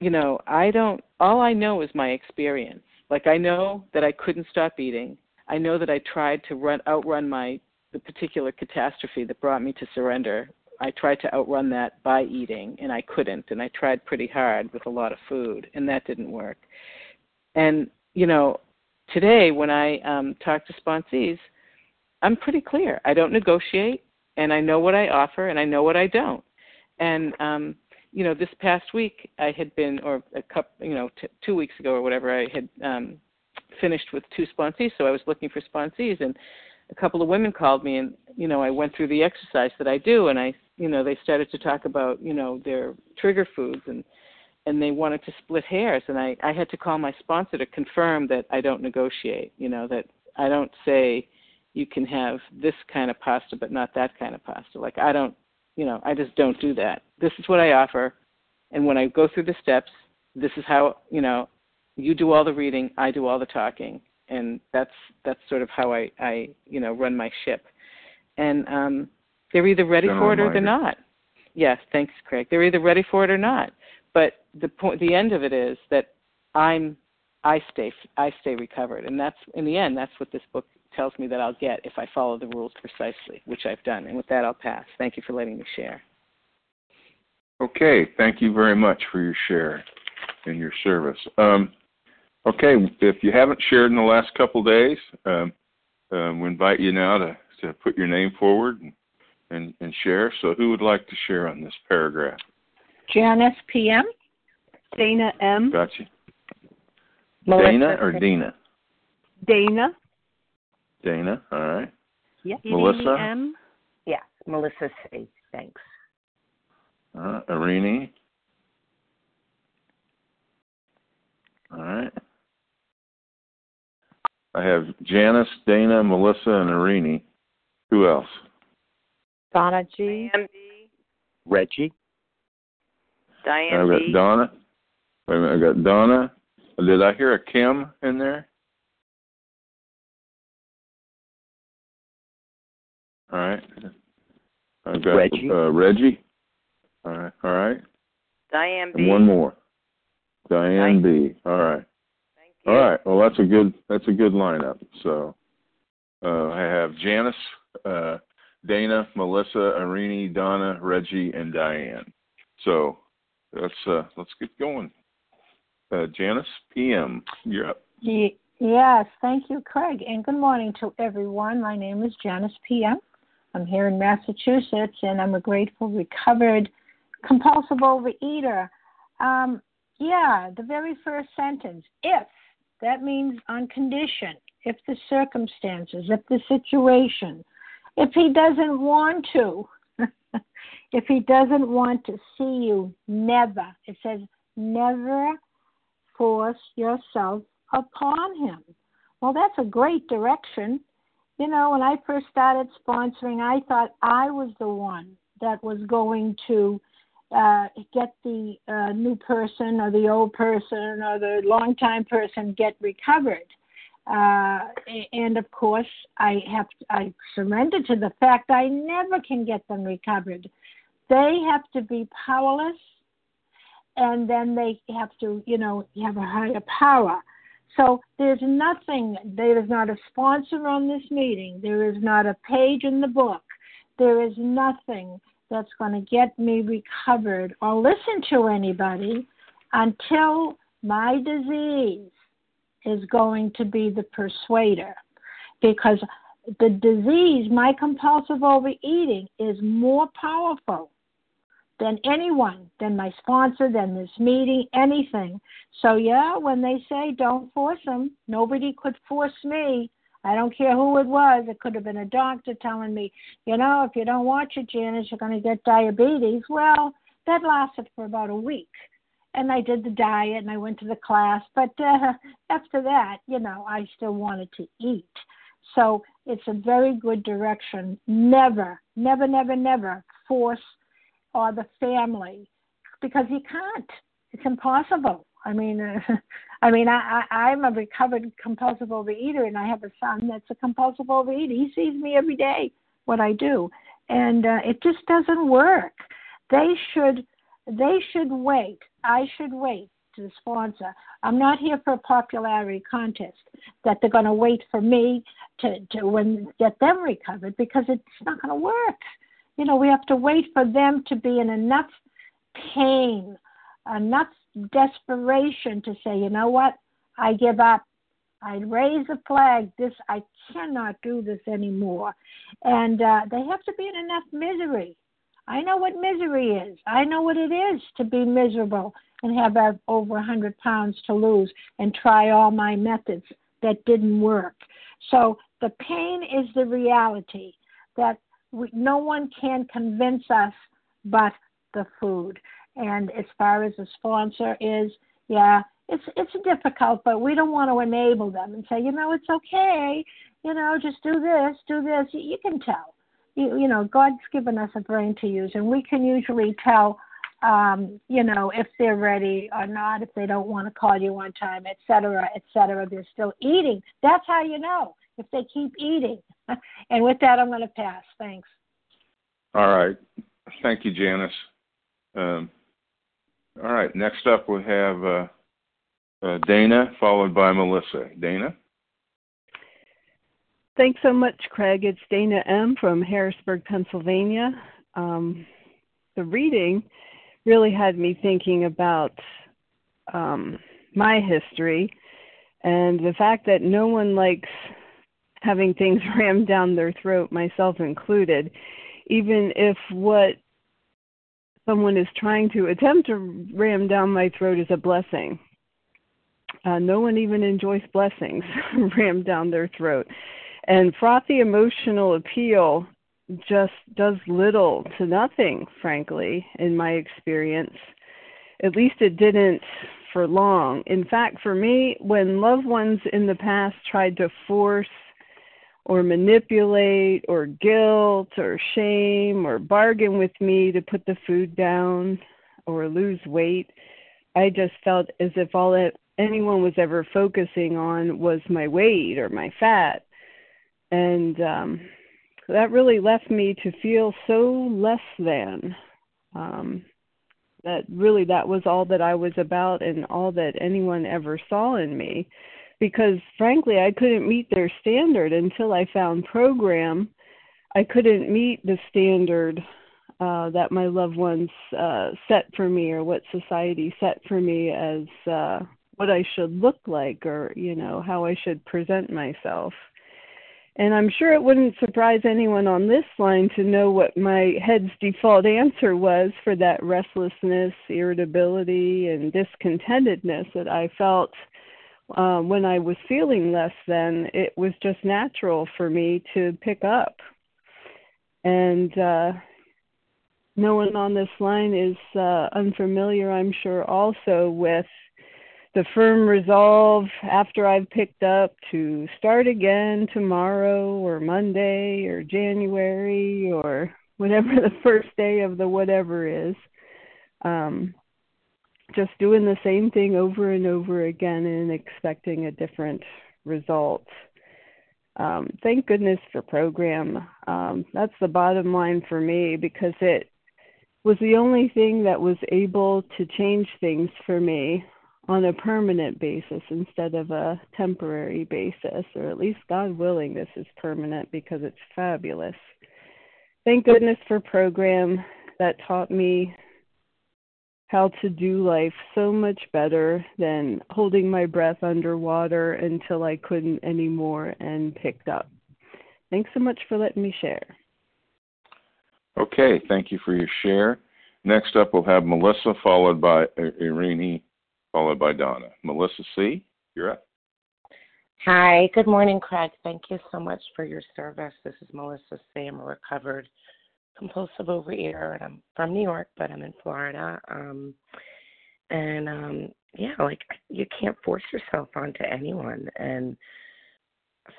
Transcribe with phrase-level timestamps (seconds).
[0.00, 1.02] you know, I don't.
[1.18, 2.82] All I know is my experience.
[3.08, 5.16] Like I know that I couldn't stop eating.
[5.48, 7.58] I know that I tried to run outrun my
[7.92, 10.50] the particular catastrophe that brought me to surrender.
[10.80, 13.46] I tried to outrun that by eating, and I couldn't.
[13.50, 16.58] And I tried pretty hard with a lot of food, and that didn't work.
[17.54, 18.60] And you know,
[19.12, 21.38] today when I um, talk to sponsees,
[22.22, 23.00] I'm pretty clear.
[23.04, 24.04] I don't negotiate,
[24.36, 26.42] and I know what I offer, and I know what I don't.
[26.98, 27.76] And um,
[28.12, 31.54] you know, this past week I had been, or a couple, you know, t- two
[31.54, 33.16] weeks ago or whatever, I had um,
[33.80, 34.92] finished with two sponsees.
[34.96, 36.36] So I was looking for sponsees, and
[36.90, 39.88] a couple of women called me, and you know, I went through the exercise that
[39.88, 43.48] I do, and I, you know, they started to talk about, you know, their trigger
[43.56, 44.04] foods and
[44.66, 47.66] and they wanted to split hairs and I, I had to call my sponsor to
[47.66, 51.28] confirm that I don't negotiate, you know, that I don't say,
[51.72, 54.80] you can have this kind of pasta but not that kind of pasta.
[54.80, 55.34] Like I don't,
[55.76, 57.02] you know, I just don't do that.
[57.20, 58.14] This is what I offer,
[58.72, 59.90] and when I go through the steps,
[60.34, 61.48] this is how you know,
[61.96, 64.90] you do all the reading, I do all the talking, and that's
[65.24, 67.66] that's sort of how I I you know run my ship,
[68.36, 69.08] and um,
[69.52, 70.98] they're either ready for it or they're not.
[71.54, 72.48] Yes, thanks, Craig.
[72.50, 73.72] They're either ready for it or not.
[74.12, 76.14] But the point, the end of it is that
[76.54, 76.96] I'm
[77.44, 81.12] I stay I stay recovered, and that's in the end that's what this book tells
[81.18, 84.06] me that I'll get if I follow the rules precisely, which I've done.
[84.06, 84.84] And with that, I'll pass.
[84.98, 86.02] Thank you for letting me share.
[87.60, 89.84] Okay, thank you very much for your share
[90.46, 91.18] and your service.
[91.38, 91.72] Um,
[92.46, 95.52] okay, if you haven't shared in the last couple days, um,
[96.12, 98.92] um, we invite you now to, to put your name forward and,
[99.50, 100.32] and, and share.
[100.40, 102.38] So, who would like to share on this paragraph?
[103.12, 104.04] Janice PM.
[104.96, 105.70] Dana M.
[105.70, 106.04] Gotcha.
[107.46, 108.54] Melissa Dana or Dina?
[109.46, 109.90] Dana.
[111.04, 111.92] Dana, all right.
[112.42, 112.56] Yeah.
[112.64, 113.16] Melissa?
[113.20, 113.54] M?
[114.06, 115.28] Yeah, Melissa C.
[115.52, 115.80] Thanks.
[117.16, 118.10] Uh, Arini.
[121.72, 122.12] All right.
[124.56, 127.22] I have Janice, Dana, Melissa, and Arini.
[127.90, 128.26] Who else?
[129.52, 130.30] Donna G.
[131.44, 131.92] Reggie.
[133.44, 134.12] Diane I've got B.
[134.12, 134.50] Donna.
[135.28, 136.32] Wait a minute, I got Donna.
[136.78, 138.48] Did I hear a Kim in there?
[143.30, 143.62] All right.
[144.86, 145.50] I've got Reggie.
[145.50, 146.24] Uh, Reggie.
[147.04, 147.32] All right.
[147.44, 147.80] All right.
[148.50, 149.02] Diane B.
[149.02, 149.54] And one more.
[150.48, 151.34] Diane B.
[151.44, 151.84] All right.
[152.66, 153.04] All right.
[153.06, 154.78] Well, that's a good that's a good lineup.
[155.02, 155.34] So
[156.24, 157.34] uh, I have Janice,
[157.84, 158.18] uh,
[158.66, 162.12] Dana, Melissa, Arini, Donna, Reggie, and Diane.
[162.64, 162.98] So
[163.52, 164.90] let's uh, let's get going.
[165.92, 167.82] Uh, Janice, PM, you're up.
[168.00, 171.60] Ye- Yes, thank you, Craig, and good morning to everyone.
[171.60, 172.96] My name is Janice PM.
[173.54, 176.70] I'm here in Massachusetts, and I'm a grateful, recovered,
[177.26, 178.70] compulsive overeater.
[179.20, 179.60] Um,
[179.98, 182.26] yeah, the very first sentence, if,
[182.86, 187.44] that means on condition, if the circumstances, if the situation,
[187.96, 189.68] if he doesn't want to,
[190.92, 193.66] if he doesn't want to see you, never.
[193.86, 194.20] It says,
[194.56, 195.32] never
[196.16, 198.62] force yourself upon him.
[199.20, 200.78] Well, that's a great direction.
[201.40, 205.78] You know, when I first started sponsoring, I thought I was the one that was
[205.88, 206.80] going to
[207.34, 212.76] uh, get the uh, new person or the old person or the longtime person get
[212.80, 213.46] recovered.
[214.06, 214.60] Uh,
[215.12, 215.86] and of course,
[216.18, 220.48] I have I surrender to the fact I never can get them recovered.
[221.08, 222.76] They have to be powerless,
[223.96, 227.20] and then they have to, you know, have a higher power.
[227.76, 232.36] So there's nothing, there is not a sponsor on this meeting, there is not a
[232.48, 233.42] page in the book,
[233.98, 239.26] there is nothing that's going to get me recovered or listen to anybody
[239.72, 242.10] until my disease
[242.84, 244.94] is going to be the persuader.
[245.62, 245.98] Because
[246.60, 250.90] the disease, my compulsive overeating, is more powerful
[251.78, 255.40] than anyone, than my sponsor, than this meeting, anything.
[255.82, 259.90] So, yeah, when they say don't force them, nobody could force me.
[260.26, 261.44] I don't care who it was.
[261.48, 263.12] It could have been a doctor telling me,
[263.46, 266.42] you know, if you don't watch it, Janice, you're going to get diabetes.
[266.48, 266.92] Well,
[267.28, 268.68] that lasted for about a week.
[269.34, 271.42] And I did the diet and I went to the class.
[271.54, 272.14] But uh,
[272.50, 275.04] after that, you know, I still wanted to eat.
[275.74, 277.98] So it's a very good direction.
[278.06, 280.58] Never, never, never, never force
[281.34, 282.48] or the family
[283.00, 283.90] because you can't.
[284.32, 285.25] It's impossible.
[285.46, 285.80] I mean,
[286.62, 290.50] I mean, I, I I'm a recovered compulsive overeater, and I have a son that's
[290.50, 291.52] a compulsive overeater.
[291.52, 292.72] He sees me every day
[293.04, 293.70] what I do,
[294.08, 295.92] and uh, it just doesn't work.
[296.50, 297.24] They should,
[297.66, 298.78] they should wait.
[299.04, 300.94] I should wait to sponsor.
[301.22, 303.36] I'm not here for a popularity contest
[303.84, 305.24] that they're going to wait for me
[305.60, 309.00] to to when get them recovered because it's not going to work.
[309.56, 311.90] You know, we have to wait for them to be in enough
[312.74, 313.38] pain,
[313.94, 314.28] enough
[314.72, 316.74] desperation to say, you know what,
[317.18, 317.82] I give up.
[318.42, 319.70] I raise a flag.
[319.78, 322.14] This I cannot do this anymore,
[322.64, 324.96] and uh, they have to be in enough misery.
[325.48, 326.78] I know what misery is.
[326.86, 331.14] I know what it is to be miserable and have over a hundred pounds to
[331.14, 333.24] lose and try all my methods
[333.62, 334.54] that didn't work.
[335.10, 337.52] So the pain is the reality
[337.96, 338.18] that
[338.52, 340.52] we, no one can convince us
[341.04, 341.32] but
[341.74, 342.38] the food.
[342.76, 344.90] And as far as the sponsor is,
[345.28, 349.12] yeah, it's it's difficult, but we don't want to enable them and say, you know,
[349.12, 350.04] it's okay,
[350.44, 352.06] you know, just do this, do this.
[352.12, 352.94] You, you can tell,
[353.34, 356.98] you you know, God's given us a brain to use, and we can usually tell,
[357.42, 361.18] um, you know, if they're ready or not, if they don't want to call you
[361.18, 362.86] on time, et cetera, et cetera.
[362.88, 363.80] They're still eating.
[364.02, 366.20] That's how you know if they keep eating.
[366.90, 368.02] and with that, I'm going to pass.
[368.18, 368.48] Thanks.
[369.54, 369.96] All right.
[370.62, 371.32] Thank you, Janice.
[372.14, 372.50] Um,
[373.62, 373.94] all right.
[373.94, 375.26] Next up, we have uh,
[376.22, 378.10] uh, Dana, followed by Melissa.
[378.20, 378.54] Dana?
[380.76, 381.84] Thanks so much, Craig.
[381.84, 382.76] It's Dana M.
[382.78, 384.50] from Harrisburg, Pennsylvania.
[384.94, 385.46] Um,
[386.16, 386.82] the reading
[387.46, 389.12] really had me thinking about
[390.12, 390.58] um,
[390.94, 391.90] my history
[392.64, 394.48] and the fact that no one likes
[395.40, 398.50] having things rammed down their throat, myself included,
[399.06, 400.34] even if what
[401.66, 405.38] someone is trying to attempt to ram down my throat is a blessing.
[406.64, 408.44] Uh, no one even enjoys blessings
[408.96, 410.06] rammed down their throat.
[410.68, 412.86] And frothy emotional appeal
[413.48, 417.74] just does little to nothing, frankly, in my experience.
[418.62, 419.62] At least it didn't
[420.12, 420.82] for long.
[420.86, 424.86] In fact, for me, when loved ones in the past tried to force
[425.86, 432.18] or manipulate or guilt or shame or bargain with me to put the food down
[432.66, 433.70] or lose weight.
[434.34, 439.16] I just felt as if all that anyone was ever focusing on was my weight
[439.16, 440.04] or my fat.
[440.90, 441.80] And um,
[442.48, 445.74] that really left me to feel so less than.
[446.34, 446.84] Um,
[447.62, 451.76] that really that was all that I was about and all that anyone ever saw
[451.76, 452.28] in me
[452.80, 457.08] because frankly I couldn't meet their standard until I found program.
[457.74, 459.62] I couldn't meet the standard
[460.20, 464.70] uh, that my loved ones uh, set for me or what society set for me
[464.70, 465.60] as uh,
[465.96, 469.72] what I should look like or you know how I should present myself.
[470.78, 474.90] And I'm sure it wouldn't surprise anyone on this line to know what my head's
[475.00, 481.32] default answer was for that restlessness, irritability, and discontentedness that I felt
[482.14, 486.84] uh, when I was feeling less than, it was just natural for me to pick
[486.84, 487.16] up.
[488.44, 489.32] And uh,
[490.54, 494.86] no one on this line is uh, unfamiliar, I'm sure, also with
[495.74, 503.52] the firm resolve after I've picked up to start again tomorrow or Monday or January
[503.52, 506.54] or whatever the first day of the whatever is.
[507.42, 507.94] Um,
[508.94, 513.02] just doing the same thing over and over again and expecting a different
[513.44, 514.06] result.
[515.16, 517.26] Um, thank goodness for program.
[517.46, 520.30] Um, that's the bottom line for me because it
[521.04, 524.84] was the only thing that was able to change things for me
[525.28, 530.48] on a permanent basis instead of a temporary basis, or at least God willing, this
[530.56, 532.54] is permanent because it's fabulous.
[533.64, 535.24] Thank goodness for program
[535.58, 536.54] that taught me
[537.88, 543.82] how to do life so much better than holding my breath underwater until I couldn't
[543.84, 545.48] anymore and picked up.
[546.30, 547.76] Thanks so much for letting me share.
[549.38, 550.98] Okay, thank you for your share.
[551.44, 554.40] Next up, we'll have Melissa, followed by uh, Irene,
[554.90, 555.68] followed by Donna.
[555.84, 556.64] Melissa C.,
[556.96, 557.26] you're up.
[558.44, 559.70] Hi, good morning, Craig.
[559.84, 561.52] Thank you so much for your service.
[561.64, 562.66] This is Melissa C.
[562.66, 563.48] I'm a recovered
[564.18, 567.38] compulsive overeater, and I'm from New York, but I'm in Florida.
[567.50, 567.94] Um,
[568.90, 573.36] and um, yeah, like you can't force yourself onto anyone, and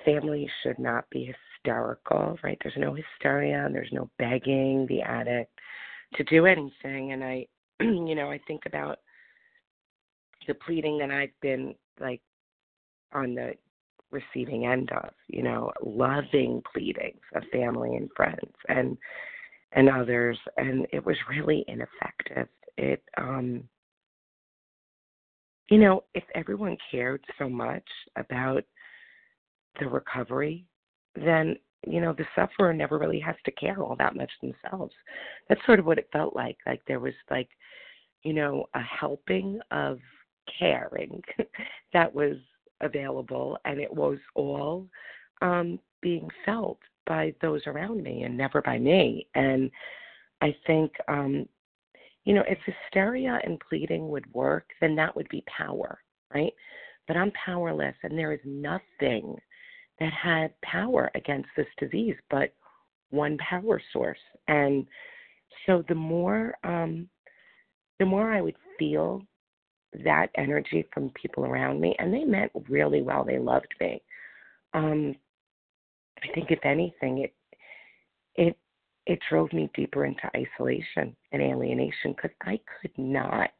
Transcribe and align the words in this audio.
family 0.05 0.49
should 0.63 0.79
not 0.79 1.09
be 1.09 1.33
hysterical, 1.63 2.37
right? 2.43 2.57
There's 2.61 2.75
no 2.77 2.93
hysteria, 2.95 3.65
and 3.65 3.73
there's 3.73 3.91
no 3.91 4.09
begging 4.19 4.85
the 4.87 5.01
addict 5.01 5.51
to 6.15 6.23
do 6.25 6.45
anything. 6.45 7.13
And 7.13 7.23
I, 7.23 7.47
you 7.79 8.15
know, 8.15 8.29
I 8.29 8.39
think 8.47 8.63
about 8.65 8.99
the 10.47 10.53
pleading 10.53 10.97
that 10.99 11.11
I've 11.11 11.39
been 11.41 11.75
like 11.99 12.21
on 13.13 13.35
the 13.35 13.53
receiving 14.11 14.65
end 14.65 14.91
of, 14.91 15.09
you 15.27 15.43
know, 15.43 15.71
loving 15.83 16.61
pleadings 16.73 17.21
of 17.35 17.43
family 17.51 17.95
and 17.95 18.09
friends 18.15 18.53
and 18.69 18.97
and 19.73 19.89
others 19.89 20.37
and 20.57 20.87
it 20.91 21.05
was 21.05 21.17
really 21.29 21.65
ineffective. 21.67 22.47
It 22.77 23.03
um 23.17 23.63
you 25.69 25.77
know, 25.77 26.03
if 26.13 26.23
everyone 26.33 26.77
cared 26.89 27.23
so 27.37 27.49
much 27.49 27.87
about 28.15 28.63
the 29.79 29.87
recovery, 29.87 30.65
then 31.15 31.57
you 31.85 32.01
know 32.01 32.13
the 32.13 32.25
sufferer 32.35 32.73
never 32.73 32.97
really 32.97 33.19
has 33.19 33.35
to 33.45 33.51
care 33.51 33.81
all 33.81 33.95
that 33.97 34.15
much 34.15 34.31
themselves. 34.41 34.93
That's 35.47 35.63
sort 35.65 35.79
of 35.79 35.85
what 35.85 35.97
it 35.97 36.09
felt 36.11 36.35
like. 36.35 36.57
Like 36.65 36.81
there 36.87 36.99
was 36.99 37.13
like, 37.29 37.49
you 38.23 38.33
know, 38.33 38.65
a 38.73 38.81
helping 38.81 39.59
of 39.71 39.99
caring 40.57 41.21
that 41.93 42.13
was 42.13 42.37
available, 42.81 43.57
and 43.65 43.79
it 43.79 43.93
was 43.93 44.17
all 44.35 44.87
um, 45.41 45.79
being 46.01 46.27
felt 46.45 46.79
by 47.05 47.33
those 47.41 47.61
around 47.65 48.03
me 48.03 48.23
and 48.23 48.37
never 48.37 48.61
by 48.61 48.77
me. 48.77 49.27
And 49.35 49.71
I 50.41 50.55
think, 50.65 50.91
um, 51.07 51.47
you 52.25 52.33
know, 52.33 52.43
if 52.47 52.59
hysteria 52.65 53.39
and 53.43 53.61
pleading 53.67 54.09
would 54.09 54.31
work, 54.33 54.69
then 54.81 54.95
that 54.95 55.15
would 55.15 55.29
be 55.29 55.43
power, 55.47 55.99
right? 56.33 56.53
But 57.07 57.17
I'm 57.17 57.31
powerless, 57.31 57.95
and 58.03 58.17
there 58.17 58.33
is 58.33 58.41
nothing 58.43 59.35
that 59.99 60.13
had 60.13 60.59
power 60.61 61.09
against 61.15 61.49
this 61.55 61.67
disease 61.79 62.15
but 62.29 62.53
one 63.09 63.37
power 63.37 63.81
source. 63.93 64.19
And 64.47 64.85
so 65.65 65.83
the 65.87 65.95
more, 65.95 66.55
um, 66.63 67.09
the 67.99 68.05
more 68.05 68.31
I 68.31 68.41
would 68.41 68.57
feel 68.77 69.23
that 70.03 70.27
energy 70.35 70.85
from 70.93 71.09
people 71.11 71.45
around 71.45 71.79
me, 71.79 71.95
and 71.97 72.13
they 72.13 72.25
meant 72.25 72.51
really 72.67 73.01
well. 73.01 73.23
They 73.23 73.39
loved 73.39 73.73
me. 73.79 74.01
Um, 74.73 75.15
I 76.27 76.33
think 76.33 76.51
if 76.51 76.59
anything, 76.63 77.19
it 77.19 77.33
it 78.35 78.57
it 79.05 79.19
drove 79.29 79.51
me 79.53 79.69
deeper 79.73 80.05
into 80.05 80.29
isolation 80.35 81.15
and 81.31 81.41
alienation 81.41 82.13
because 82.15 82.31
I 82.41 82.59
could 82.81 82.91
not 82.97 83.51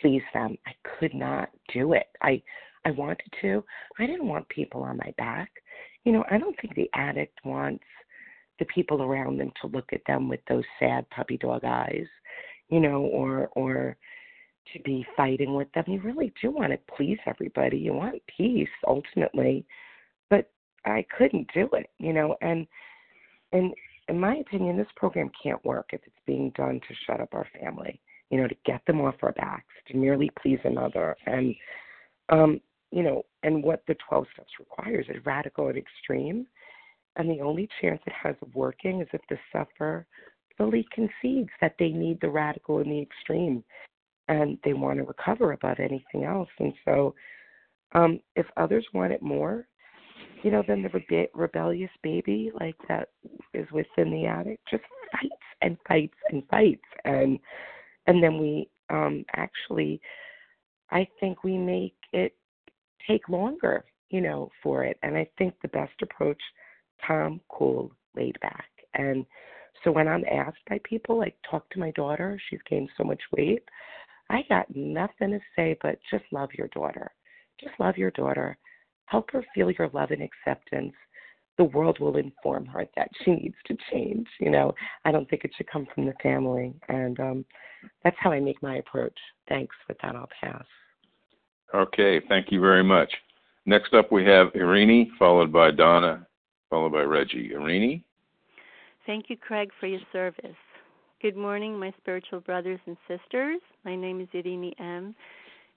please 0.00 0.22
them. 0.34 0.56
I 0.66 0.72
could 0.98 1.14
not 1.14 1.50
do 1.72 1.92
it. 1.92 2.06
I 2.20 2.42
I 2.84 2.90
wanted 2.90 3.20
to. 3.42 3.64
I 3.98 4.06
didn't 4.06 4.26
want 4.26 4.48
people 4.48 4.82
on 4.82 4.96
my 4.96 5.14
back. 5.16 5.50
You 6.04 6.12
know, 6.12 6.24
I 6.30 6.38
don't 6.38 6.56
think 6.60 6.74
the 6.74 6.90
addict 6.94 7.38
wants 7.44 7.84
the 8.58 8.64
people 8.66 9.02
around 9.02 9.38
them 9.38 9.52
to 9.60 9.68
look 9.68 9.92
at 9.92 10.02
them 10.06 10.28
with 10.28 10.40
those 10.48 10.64
sad 10.78 11.08
puppy 11.10 11.36
dog 11.36 11.64
eyes, 11.64 12.06
you 12.68 12.80
know, 12.80 13.02
or 13.02 13.48
or 13.52 13.96
to 14.72 14.82
be 14.82 15.06
fighting 15.16 15.54
with 15.54 15.70
them. 15.72 15.84
You 15.86 16.00
really 16.00 16.32
do 16.40 16.50
want 16.50 16.72
to 16.72 16.94
please 16.96 17.18
everybody. 17.26 17.78
You 17.78 17.92
want 17.92 18.22
peace 18.36 18.68
ultimately, 18.86 19.64
I 20.84 21.04
couldn't 21.16 21.48
do 21.54 21.68
it, 21.72 21.90
you 21.98 22.12
know. 22.12 22.36
And 22.40 22.66
and 23.52 23.72
in 24.08 24.18
my 24.18 24.36
opinion, 24.36 24.76
this 24.76 24.86
program 24.96 25.30
can't 25.42 25.64
work 25.64 25.90
if 25.92 26.00
it's 26.06 26.16
being 26.26 26.52
done 26.56 26.80
to 26.80 26.94
shut 27.06 27.20
up 27.20 27.34
our 27.34 27.46
family, 27.60 28.00
you 28.30 28.40
know, 28.40 28.48
to 28.48 28.56
get 28.64 28.84
them 28.86 29.00
off 29.00 29.14
our 29.22 29.32
backs, 29.32 29.74
to 29.88 29.96
merely 29.96 30.30
please 30.40 30.58
another, 30.64 31.16
and 31.26 31.54
um, 32.28 32.60
you 32.90 33.02
know, 33.02 33.24
and 33.42 33.62
what 33.62 33.82
the 33.88 33.96
12 34.08 34.26
steps 34.34 34.52
requires 34.58 35.06
is 35.08 35.24
radical 35.24 35.68
and 35.68 35.78
extreme. 35.78 36.46
And 37.16 37.28
the 37.28 37.42
only 37.42 37.68
chance 37.80 38.00
it 38.06 38.12
has 38.12 38.36
of 38.40 38.54
working 38.54 39.00
is 39.00 39.08
if 39.12 39.20
the 39.28 39.38
sufferer 39.52 40.06
fully 40.56 40.86
concedes 40.94 41.50
that 41.60 41.74
they 41.78 41.88
need 41.88 42.20
the 42.20 42.30
radical 42.30 42.78
and 42.78 42.90
the 42.90 43.00
extreme 43.00 43.64
and 44.28 44.58
they 44.64 44.72
want 44.72 44.98
to 44.98 45.04
recover 45.04 45.52
above 45.52 45.78
anything 45.78 46.24
else. 46.24 46.48
And 46.58 46.72
so, 46.84 47.14
um, 47.94 48.20
if 48.36 48.46
others 48.56 48.86
want 48.94 49.12
it 49.12 49.22
more, 49.22 49.66
you 50.42 50.50
know, 50.50 50.62
then 50.66 50.82
the 50.82 50.88
rebe- 50.88 51.28
rebellious 51.34 51.90
baby 52.02 52.50
like 52.58 52.76
that 52.88 53.08
is 53.54 53.66
within 53.72 54.10
the 54.10 54.26
addict, 54.26 54.62
just 54.70 54.84
fights 55.12 55.34
and 55.62 55.76
fights 55.86 56.18
and 56.30 56.42
fights, 56.50 56.84
and 57.04 57.38
and 58.06 58.22
then 58.22 58.38
we 58.38 58.68
um, 58.90 59.24
actually, 59.36 60.00
I 60.90 61.06
think 61.20 61.44
we 61.44 61.56
make 61.56 61.94
it 62.12 62.34
take 63.06 63.28
longer, 63.28 63.84
you 64.10 64.20
know, 64.20 64.50
for 64.62 64.84
it. 64.84 64.98
And 65.02 65.16
I 65.16 65.28
think 65.38 65.54
the 65.62 65.68
best 65.68 65.92
approach, 66.02 66.40
calm, 67.06 67.40
cool, 67.48 67.92
laid 68.16 68.38
back, 68.40 68.68
and 68.94 69.24
so 69.84 69.90
when 69.90 70.06
I'm 70.06 70.24
asked 70.30 70.64
by 70.68 70.78
people, 70.84 71.18
like 71.18 71.34
talk 71.50 71.68
to 71.70 71.80
my 71.80 71.90
daughter, 71.92 72.40
she's 72.48 72.60
gained 72.68 72.90
so 72.96 73.04
much 73.04 73.20
weight. 73.36 73.64
I 74.30 74.42
got 74.48 74.66
nothing 74.74 75.30
to 75.30 75.40
say 75.56 75.76
but 75.82 75.98
just 76.10 76.24
love 76.30 76.50
your 76.56 76.68
daughter. 76.68 77.10
Just 77.60 77.74
love 77.80 77.96
your 77.96 78.12
daughter. 78.12 78.56
Help 79.12 79.30
her 79.30 79.44
feel 79.54 79.70
your 79.70 79.90
love 79.92 80.10
and 80.10 80.22
acceptance. 80.22 80.94
The 81.58 81.64
world 81.64 82.00
will 82.00 82.16
inform 82.16 82.64
her 82.64 82.86
that 82.96 83.10
she 83.22 83.32
needs 83.32 83.54
to 83.66 83.76
change. 83.92 84.26
You 84.40 84.48
know, 84.48 84.74
I 85.04 85.12
don't 85.12 85.28
think 85.28 85.44
it 85.44 85.50
should 85.54 85.70
come 85.70 85.86
from 85.94 86.06
the 86.06 86.14
family. 86.22 86.72
And 86.88 87.20
um, 87.20 87.44
that's 88.02 88.16
how 88.18 88.32
I 88.32 88.40
make 88.40 88.62
my 88.62 88.76
approach. 88.76 89.16
Thanks. 89.50 89.76
With 89.86 89.98
that, 90.02 90.16
I'll 90.16 90.30
pass. 90.42 90.64
Okay. 91.74 92.22
Thank 92.26 92.50
you 92.50 92.58
very 92.58 92.82
much. 92.82 93.12
Next 93.66 93.92
up, 93.92 94.10
we 94.10 94.24
have 94.24 94.48
Irene, 94.56 95.12
followed 95.18 95.52
by 95.52 95.72
Donna, 95.72 96.26
followed 96.70 96.92
by 96.92 97.02
Reggie. 97.02 97.52
Irene? 97.54 98.02
Thank 99.04 99.26
you, 99.28 99.36
Craig, 99.36 99.70
for 99.78 99.88
your 99.88 100.00
service. 100.10 100.56
Good 101.20 101.36
morning, 101.36 101.78
my 101.78 101.92
spiritual 102.00 102.40
brothers 102.40 102.80
and 102.86 102.96
sisters. 103.06 103.60
My 103.84 103.94
name 103.94 104.22
is 104.22 104.28
Irene 104.34 104.72
M., 104.80 105.14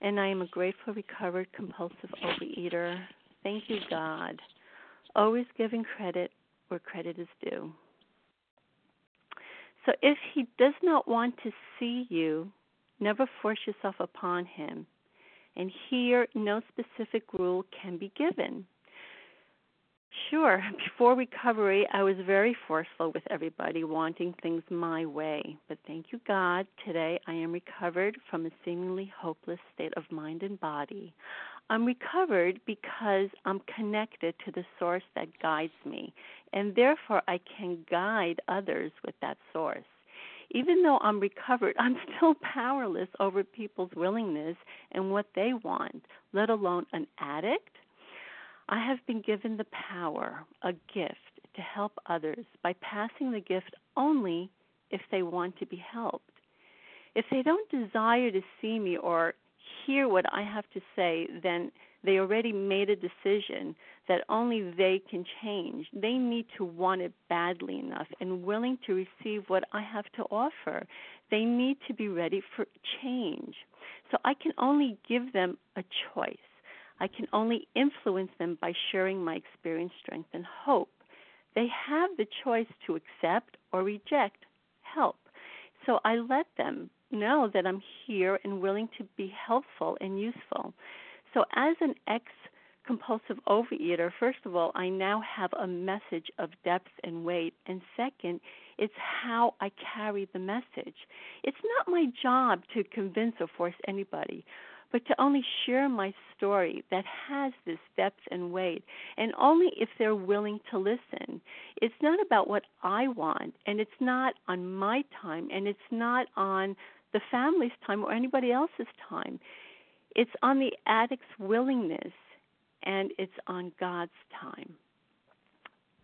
and 0.01 0.19
I 0.19 0.27
am 0.27 0.41
a 0.41 0.47
grateful, 0.47 0.93
recovered, 0.93 1.47
compulsive 1.53 2.09
overeater. 2.23 2.97
Thank 3.45 3.65
you, 3.67 3.77
God. 3.91 4.41
Always 5.15 5.45
giving 5.55 5.83
credit 5.83 6.31
where 6.69 6.79
credit 6.79 7.19
is 7.19 7.27
due. 7.43 7.71
So 9.85 9.91
if 10.01 10.17
He 10.33 10.47
does 10.57 10.73
not 10.81 11.07
want 11.07 11.35
to 11.43 11.51
see 11.79 12.07
you, 12.09 12.51
never 12.99 13.27
force 13.43 13.59
yourself 13.67 13.93
upon 13.99 14.45
Him. 14.45 14.87
And 15.55 15.71
here, 15.89 16.27
no 16.33 16.59
specific 16.73 17.33
rule 17.33 17.63
can 17.83 17.99
be 17.99 18.11
given. 18.17 18.65
Sure. 20.31 20.63
Before 20.83 21.13
recovery, 21.13 21.87
I 21.93 22.01
was 22.01 22.15
very 22.25 22.57
forceful 22.67 23.11
with 23.13 23.23
everybody, 23.29 23.83
wanting 23.83 24.33
things 24.41 24.63
my 24.71 25.05
way. 25.05 25.55
But 25.69 25.77
thank 25.85 26.07
you, 26.11 26.19
God, 26.27 26.65
today 26.83 27.19
I 27.27 27.33
am 27.33 27.51
recovered 27.51 28.17
from 28.29 28.47
a 28.47 28.49
seemingly 28.63 29.13
hopeless 29.15 29.59
state 29.73 29.93
of 29.95 30.03
mind 30.09 30.41
and 30.41 30.59
body. 30.59 31.13
I'm 31.69 31.85
recovered 31.85 32.59
because 32.65 33.29
I'm 33.45 33.61
connected 33.75 34.35
to 34.45 34.51
the 34.51 34.65
source 34.77 35.03
that 35.15 35.39
guides 35.41 35.73
me, 35.85 36.13
and 36.53 36.75
therefore 36.75 37.21
I 37.27 37.39
can 37.57 37.85
guide 37.89 38.39
others 38.47 38.91
with 39.03 39.15
that 39.21 39.37
source. 39.51 39.85
Even 40.51 40.83
though 40.83 40.99
I'm 41.01 41.19
recovered, 41.19 41.75
I'm 41.79 41.97
still 42.15 42.35
powerless 42.35 43.09
over 43.19 43.43
people's 43.43 43.91
willingness 43.95 44.57
and 44.91 45.11
what 45.11 45.25
they 45.35 45.53
want, 45.63 46.03
let 46.33 46.49
alone 46.49 46.85
an 46.93 47.07
addict 47.19 47.69
I 48.67 48.83
have 48.83 49.05
been 49.05 49.21
given 49.21 49.57
the 49.57 49.65
power, 49.65 50.43
a 50.63 50.73
gift, 50.93 51.15
to 51.55 51.61
help 51.61 51.93
others 52.07 52.45
by 52.63 52.73
passing 52.81 53.31
the 53.31 53.39
gift 53.39 53.75
only 53.95 54.49
if 54.89 55.01
they 55.11 55.21
want 55.21 55.57
to 55.59 55.65
be 55.65 55.77
helped. 55.77 56.31
If 57.15 57.25
they 57.31 57.43
don't 57.43 57.69
desire 57.69 58.31
to 58.31 58.41
see 58.61 58.79
me 58.79 58.97
or 58.97 59.35
hear 59.85 60.07
what 60.07 60.25
I 60.33 60.43
have 60.43 60.65
to 60.73 60.81
say, 60.95 61.27
then 61.43 61.71
they 62.03 62.19
already 62.19 62.51
made 62.51 62.89
a 62.89 62.95
decision 62.95 63.75
that 64.07 64.21
only 64.29 64.71
they 64.77 65.01
can 65.09 65.25
change. 65.41 65.87
They 65.93 66.13
need 66.13 66.45
to 66.57 66.65
want 66.65 67.01
it 67.01 67.13
badly 67.29 67.79
enough 67.79 68.07
and 68.19 68.43
willing 68.43 68.77
to 68.85 68.93
receive 68.93 69.43
what 69.47 69.63
I 69.73 69.81
have 69.81 70.05
to 70.17 70.23
offer. 70.23 70.85
They 71.31 71.43
need 71.43 71.77
to 71.87 71.93
be 71.93 72.07
ready 72.07 72.41
for 72.55 72.65
change. 73.01 73.55
So 74.11 74.17
I 74.23 74.33
can 74.35 74.51
only 74.59 74.97
give 75.07 75.33
them 75.33 75.57
a 75.75 75.83
choice. 76.13 76.37
I 76.99 77.07
can 77.07 77.27
only 77.33 77.67
influence 77.75 78.31
them 78.39 78.57
by 78.61 78.73
sharing 78.91 79.23
my 79.23 79.35
experience, 79.35 79.91
strength, 80.01 80.29
and 80.33 80.45
hope. 80.45 80.89
They 81.55 81.67
have 81.89 82.11
the 82.17 82.27
choice 82.43 82.67
to 82.85 82.95
accept 82.95 83.57
or 83.73 83.83
reject 83.83 84.45
help. 84.81 85.17
So 85.85 85.99
I 86.05 86.15
let 86.15 86.47
them 86.57 86.89
know 87.11 87.49
that 87.53 87.65
I'm 87.65 87.81
here 88.05 88.39
and 88.43 88.61
willing 88.61 88.89
to 88.97 89.05
be 89.17 89.31
helpful 89.47 89.97
and 90.01 90.19
useful. 90.19 90.73
So 91.33 91.43
as 91.55 91.75
an 91.81 91.95
ex 92.07 92.25
compulsive 92.85 93.37
overeater, 93.47 94.11
first 94.19 94.37
of 94.45 94.55
all, 94.55 94.71
I 94.75 94.89
now 94.89 95.21
have 95.35 95.51
a 95.59 95.65
message 95.67 96.27
of 96.37 96.51
depth 96.63 96.91
and 97.03 97.25
weight. 97.25 97.53
And 97.65 97.81
second, 97.97 98.39
it's 98.77 98.93
how 99.23 99.55
I 99.59 99.71
carry 99.95 100.29
the 100.33 100.39
message. 100.39 100.95
It's 101.43 101.57
not 101.77 101.91
my 101.91 102.05
job 102.21 102.61
to 102.73 102.83
convince 102.83 103.35
or 103.39 103.47
force 103.57 103.73
anybody, 103.87 104.45
but 104.91 105.05
to 105.07 105.21
only 105.21 105.43
share 105.65 105.89
my 105.89 106.13
story 106.37 106.83
that 106.91 107.05
has 107.27 107.53
this 107.65 107.79
depth 107.97 108.19
and 108.31 108.51
weight, 108.51 108.83
and 109.17 109.33
only 109.39 109.71
if 109.77 109.89
they're 109.97 110.15
willing 110.15 110.59
to 110.71 110.77
listen. 110.77 111.41
It's 111.81 111.95
not 112.01 112.19
about 112.25 112.47
what 112.47 112.63
I 112.83 113.07
want, 113.07 113.55
and 113.65 113.79
it's 113.79 113.91
not 113.99 114.35
on 114.47 114.73
my 114.73 115.03
time, 115.21 115.49
and 115.51 115.67
it's 115.67 115.79
not 115.91 116.27
on 116.37 116.75
the 117.15 117.21
family's 117.31 117.71
time 117.87 118.03
or 118.03 118.11
anybody 118.11 118.51
else's 118.51 118.91
time. 119.09 119.39
It's 120.17 120.31
on 120.43 120.59
the 120.59 120.73
addict's 120.85 121.23
willingness 121.39 122.11
and 122.83 123.11
it's 123.17 123.31
on 123.47 123.71
God's 123.79 124.11
time. 124.41 124.73